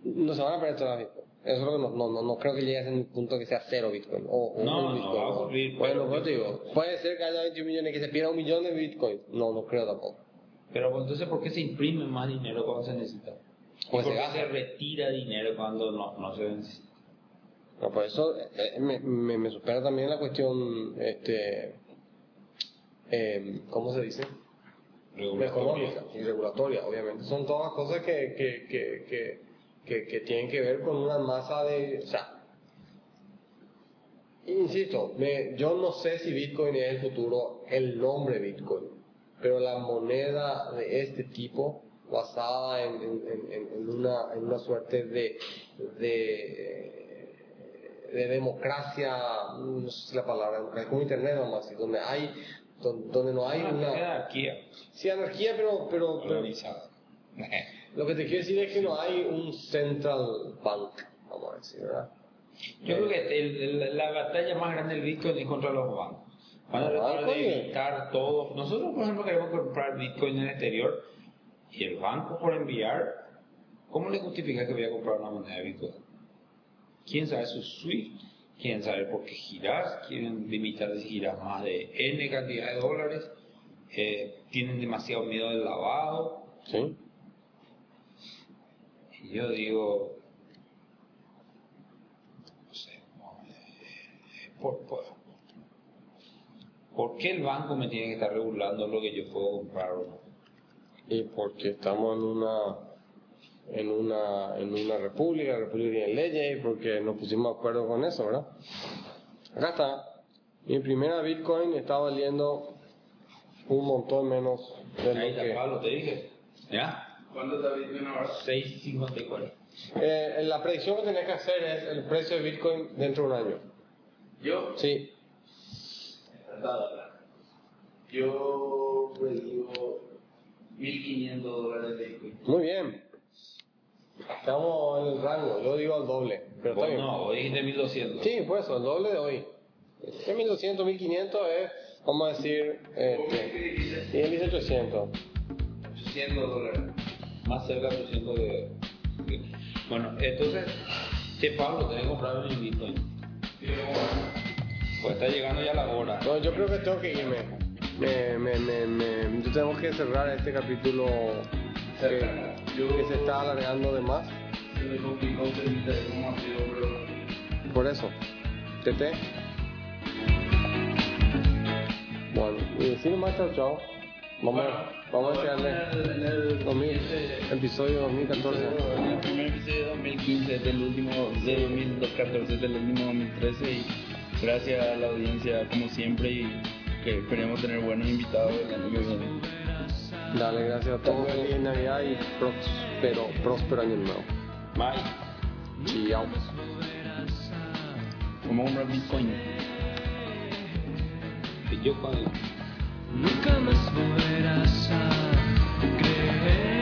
no 0.03 0.33
se 0.33 0.41
van 0.41 0.53
a 0.55 0.59
perder 0.59 0.97
bitcoin 0.97 1.14
eso 1.45 1.57
es 1.57 1.61
lo 1.61 1.71
que 1.73 1.77
no, 1.77 1.89
no, 1.91 2.11
no, 2.11 2.21
no 2.23 2.37
creo 2.37 2.55
que 2.55 2.61
llegue 2.61 2.77
a 2.79 2.81
ese 2.81 3.03
punto 3.13 3.37
que 3.39 3.45
sea 3.45 3.61
cero 3.69 3.91
bitcoin 3.91 4.25
o, 4.29 4.53
o 4.57 4.63
No, 4.63 4.79
un 4.79 4.85
no 4.85 4.93
bitcoin 4.95 5.15
va 5.15 5.75
a 5.75 5.77
bueno 5.79 6.09
pues 6.09 6.25
digo 6.25 6.63
puede 6.73 6.97
ser 6.97 7.17
que 7.17 7.23
haya 7.23 7.41
21 7.43 7.67
millones 7.67 7.93
que 7.93 7.99
se 7.99 8.07
pierda 8.09 8.31
un 8.31 8.37
millón 8.37 8.63
de 8.63 8.71
bitcoin 8.73 9.21
no 9.31 9.53
no 9.53 9.65
creo 9.65 9.85
tampoco 9.85 10.17
Pero 10.73 10.91
pues, 10.91 11.03
entonces, 11.03 11.27
¿por 11.29 11.41
qué 11.41 11.51
se 11.51 11.61
imprime 11.61 12.05
más 12.05 12.27
dinero 12.27 12.65
cuando 12.65 12.83
se 12.83 12.93
necesita? 12.93 13.31
¿Y 13.31 13.89
Pues 13.91 14.03
por 14.03 14.03
se 14.03 14.09
qué 14.11 14.15
gasta. 14.17 14.33
se 14.39 14.45
retira 14.47 15.09
dinero 15.09 15.55
cuando 15.55 15.91
no, 15.91 16.17
no 16.17 16.35
se 16.35 16.43
necesita? 16.49 16.89
No, 17.81 17.91
por 17.91 18.03
eso 18.05 18.33
eh, 18.39 18.79
me, 18.79 18.99
me, 18.99 19.37
me 19.37 19.49
supera 19.51 19.83
también 19.83 20.09
la 20.09 20.17
cuestión, 20.17 20.95
este, 20.99 21.75
eh, 23.11 23.61
¿cómo 23.69 23.93
se 23.93 24.01
dice? 24.01 24.23
Económica 25.17 26.03
y 26.13 26.21
regulatoria, 26.23 26.85
obviamente. 26.85 27.23
Son 27.25 27.45
todas 27.45 27.71
cosas 27.73 28.01
que, 28.03 28.33
que, 28.37 28.65
que, 28.67 29.05
que, 29.09 29.44
que, 29.85 30.07
que 30.07 30.19
tienen 30.21 30.49
que 30.49 30.61
ver 30.61 30.81
con 30.81 30.95
una 30.97 31.17
masa 31.19 31.63
de... 31.63 31.99
O 32.03 32.07
sea, 32.07 32.41
insisto, 34.47 35.13
me, 35.17 35.55
yo 35.57 35.75
no 35.75 35.91
sé 35.93 36.19
si 36.19 36.31
Bitcoin 36.33 36.75
es 36.75 36.95
el 36.95 37.01
futuro, 37.01 37.63
el 37.67 37.97
nombre 37.99 38.39
Bitcoin, 38.39 38.85
pero 39.41 39.59
la 39.59 39.77
moneda 39.79 40.71
de 40.73 41.01
este 41.01 41.23
tipo, 41.25 41.83
basada 42.11 42.83
en, 42.83 42.95
en, 43.01 43.21
en- 43.51 43.67
en 43.73 43.89
una, 43.89 44.33
en 44.33 44.45
una 44.45 44.59
suerte 44.59 45.03
de, 45.05 45.37
de, 45.99 47.35
de 48.13 48.27
democracia, 48.27 49.17
no 49.59 49.89
sé 49.89 50.09
si 50.09 50.15
la 50.15 50.25
palabra, 50.25 50.59
democracia, 50.59 50.89
como 50.89 51.01
Internet 51.01 51.35
nomás, 51.35 51.75
donde 51.77 51.99
hay, 51.99 52.31
don- 52.81 53.11
donde 53.11 53.33
no 53.33 53.47
hay 53.49 53.61
Una 53.61 53.69
una... 53.71 53.91
anarquía 53.93 54.57
Sí, 54.93 55.09
anarquía, 55.09 55.53
pero, 55.57 55.87
pero, 55.89 56.21
pero. 56.21 56.43
lo 57.95 58.05
que 58.05 58.15
te 58.15 58.25
quiero 58.25 58.39
decir 58.39 58.59
es 58.59 58.73
que 58.73 58.81
no 58.81 58.99
hay 58.99 59.21
un 59.29 59.53
central 59.53 60.55
bank, 60.63 61.01
vamos 61.29 61.53
a 61.53 61.57
decir, 61.57 61.81
¿verdad? 61.81 62.09
Yo 62.83 62.95
creo 62.97 63.09
que 63.09 63.39
el- 63.39 63.81
el- 63.81 63.97
la 63.97 64.11
batalla 64.11 64.55
más 64.55 64.73
grande 64.73 64.95
del 64.95 65.03
Bitcoin 65.03 65.37
es 65.37 65.45
contra 65.45 65.71
los 65.71 65.95
bancos. 65.95 66.25
Van 66.71 66.83
a 66.83 66.89
tratar 66.89 67.25
de 67.25 67.31
¿eh? 67.33 67.63
evitar 67.65 68.11
todo. 68.11 68.55
Nosotros, 68.55 68.93
por 68.93 69.03
ejemplo, 69.03 69.23
queremos 69.23 69.49
comprar 69.49 69.97
Bitcoin 69.97 70.37
en 70.37 70.43
el 70.43 70.49
exterior 70.49 71.03
y 71.71 71.83
el 71.83 71.97
banco 71.97 72.37
por 72.39 72.53
enviar 72.53 73.25
¿Cómo 73.91 74.09
le 74.09 74.19
justifica 74.19 74.67
que 74.67 74.73
voy 74.73 74.83
a 74.83 74.89
comprar 74.89 75.21
una 75.21 75.29
moneda 75.29 75.61
virtual? 75.61 75.93
¿Quién 77.09 77.27
sabe 77.27 77.45
su 77.45 77.61
SWIFT? 77.61 78.19
¿Quieren 78.59 78.83
saber 78.83 79.09
por 79.09 79.23
qué 79.23 79.31
giras? 79.33 80.05
¿Quieren 80.07 80.49
limitar 80.49 80.91
si 80.97 81.07
giras 81.07 81.41
más 81.41 81.63
de 81.63 81.91
N 81.93 82.29
cantidad 82.29 82.73
de 82.73 82.79
dólares? 82.81 83.31
Eh, 83.95 84.35
¿Tienen 84.51 84.81
demasiado 84.81 85.23
miedo 85.23 85.49
del 85.49 85.63
lavado? 85.63 86.43
Sí. 86.65 86.97
Y 89.25 89.33
yo 89.33 89.49
digo, 89.49 90.17
no 92.67 92.73
sé, 92.73 92.99
por, 94.61 94.79
por, 94.85 95.03
¿por 96.95 97.17
qué 97.17 97.31
el 97.31 97.43
banco 97.43 97.75
me 97.75 97.87
tiene 97.87 98.07
que 98.07 98.13
estar 98.13 98.31
regulando 98.31 98.87
lo 98.87 99.01
que 99.01 99.15
yo 99.15 99.31
puedo 99.31 99.57
comprar 99.57 99.91
o 99.93 100.05
no? 100.05 100.19
Y 101.09 101.23
porque 101.23 101.69
estamos 101.69 102.17
en 102.17 102.23
una 102.23 102.77
en 103.71 103.89
una 103.89 104.57
en 104.59 104.73
una 104.73 104.97
república, 104.97 105.53
la 105.53 105.59
república 105.59 105.91
tiene 105.91 106.13
leyes 106.13 106.59
y 106.59 106.61
porque 106.61 107.01
nos 107.01 107.17
pusimos 107.17 107.53
de 107.53 107.59
acuerdo 107.59 107.87
con 107.87 108.03
eso, 108.03 108.25
¿verdad? 108.27 108.47
Acá 109.55 109.69
está. 109.69 110.23
Mi 110.65 110.79
primera 110.79 111.21
Bitcoin 111.21 111.73
está 111.73 111.97
valiendo 111.97 112.75
un 113.69 113.85
montón 113.85 114.29
menos 114.29 114.73
de 114.97 115.09
Ahí 115.09 115.15
lo 115.15 115.23
está 115.23 115.43
que... 115.43 115.53
Pablo, 115.53 115.79
te 115.79 115.89
dije. 115.89 116.29
¿Ya? 116.71 117.04
¿Cuánto 117.35 117.57
está 117.57 117.73
Bitcoin 117.75 118.07
ahora? 118.07 118.29
6.54. 118.45 119.51
Eh, 120.01 120.43
la 120.43 120.63
predicción 120.63 120.95
que 120.95 121.01
tenés 121.03 121.25
que 121.25 121.33
hacer 121.33 121.61
es 121.65 121.83
el 121.89 122.05
precio 122.05 122.37
de 122.37 122.43
Bitcoin 122.43 122.95
dentro 122.95 123.23
de 123.23 123.29
un 123.29 123.35
año. 123.47 123.59
Yo, 124.41 124.73
Sí. 124.77 125.11
yo 128.09 129.11
digo 129.19 130.01
1.500 130.79 131.41
dólares 131.41 131.97
de 131.97 132.05
Bitcoin. 132.05 132.39
Muy 132.43 132.63
bien. 132.63 133.03
Estamos 134.39 135.01
en 135.01 135.13
el 135.17 135.21
rango. 135.21 135.61
Yo 135.61 135.75
digo 135.75 135.95
al 135.95 136.07
doble. 136.07 136.41
Pero 136.63 136.75
bien. 136.75 136.97
no, 136.97 137.23
hoy 137.23 137.35
dijiste 137.37 137.63
1.200. 137.63 138.23
Sí, 138.23 138.43
pues 138.47 138.65
el 138.69 138.81
doble 138.81 139.11
de 139.11 139.17
hoy. 139.17 139.45
¿Qué 140.23 140.33
1200, 140.33 140.85
1500 140.85 141.41
es, 141.49 141.71
vamos 142.05 142.27
a 142.29 142.37
decir, 142.37 142.79
este, 142.95 143.75
y 144.13 144.21
él 144.21 144.31
dice 144.31 144.45
800. 144.45 145.09
800 146.01 146.49
dólares. 146.49 146.79
Más 147.47 147.65
cerca 147.67 147.89
de 147.89 147.95
800 148.03 148.35
de... 148.35 148.69
Bueno, 149.89 150.11
entonces, 150.19 150.65
che 151.39 151.51
Pablo, 151.51 151.85
tenés 151.87 152.03
que 152.03 152.09
comprar 152.09 152.37
un 152.37 152.59
Bitcoin. 152.61 152.95
Pues 155.01 155.13
está 155.13 155.27
llegando 155.27 155.63
ya 155.63 155.73
la 155.73 155.87
hora. 155.87 156.19
No, 156.23 156.37
yo 156.41 156.51
creo 156.53 156.65
que 156.65 156.77
tengo 156.79 156.99
que 156.99 157.11
irme. 157.13 157.35
Me, 157.99 158.37
me, 158.39 158.59
me, 158.59 158.85
me- 158.87 159.43
yo 159.43 159.51
tengo 159.51 159.75
que 159.77 159.93
cerrar 159.93 160.27
este 160.29 160.51
capítulo 160.51 161.05
que, 161.99 162.55
Yo- 162.77 162.97
que 162.97 163.05
se 163.05 163.13
está 163.15 163.41
alargando 163.41 163.93
de 163.93 164.01
más. 164.01 164.27
Se 164.77 164.83
me 164.83 164.97
complicó 164.97 165.43
cómo 165.43 166.29
ha 166.29 166.39
sido, 166.39 166.57
pero... 166.73 167.73
Por 167.73 167.87
eso. 167.87 168.09
Tete. 168.83 169.11
Bueno, 172.33 172.57
y 172.79 172.89
decir 172.89 173.15
más 173.15 173.35
chao 173.37 173.51
chao. 173.55 173.79
Vamos, 174.45 174.63
vamos 175.11 175.37
a 175.39 175.53
el, 175.53 176.11
en 176.11 176.23
el 176.23 176.63
2000, 176.63 176.99
siguiente- 176.99 177.53
episodio 177.55 178.01
2014. 178.01 178.59
En 178.97 179.05
el 179.05 179.17
primer 179.19 179.47
episodio 179.47 179.75
de 179.85 179.89
2015, 179.89 180.59
del 180.59 180.81
último, 180.83 181.11
de 181.43 181.61
2014, 181.63 182.57
del 182.57 182.71
último 182.75 183.05
2013 183.07 183.71
y 183.71 183.85
gracias 184.43 184.85
a 184.85 184.95
la 184.97 185.07
audiencia 185.07 185.67
como 185.69 185.89
siempre 185.89 186.29
y 186.31 186.61
que 187.03 187.17
esperemos 187.19 187.59
tener 187.61 187.79
buenos 187.79 188.07
invitados 188.07 188.51
el 188.67 188.75
año 188.75 188.91
que 188.91 188.99
viene. 188.99 189.25
Dale, 190.37 190.63
gracias 190.67 190.99
a 190.99 191.01
todos. 191.01 191.27
Feliz 191.31 191.59
Navidad 191.59 192.01
y 192.01 192.15
próspero, 192.39 193.27
próspero 193.41 193.81
año 193.81 193.95
nuevo. 193.95 194.23
Bye. 194.75 196.07
Chao. 196.09 196.25
Vamos 198.47 198.59
a 198.59 198.75
comprar 198.75 198.87
Bitcoin. 198.87 199.29
El... 201.71 202.64
Nunca 203.15 203.59
más 203.59 203.93
volverás 203.93 204.89
a 204.91 205.09
creer. 205.97 206.74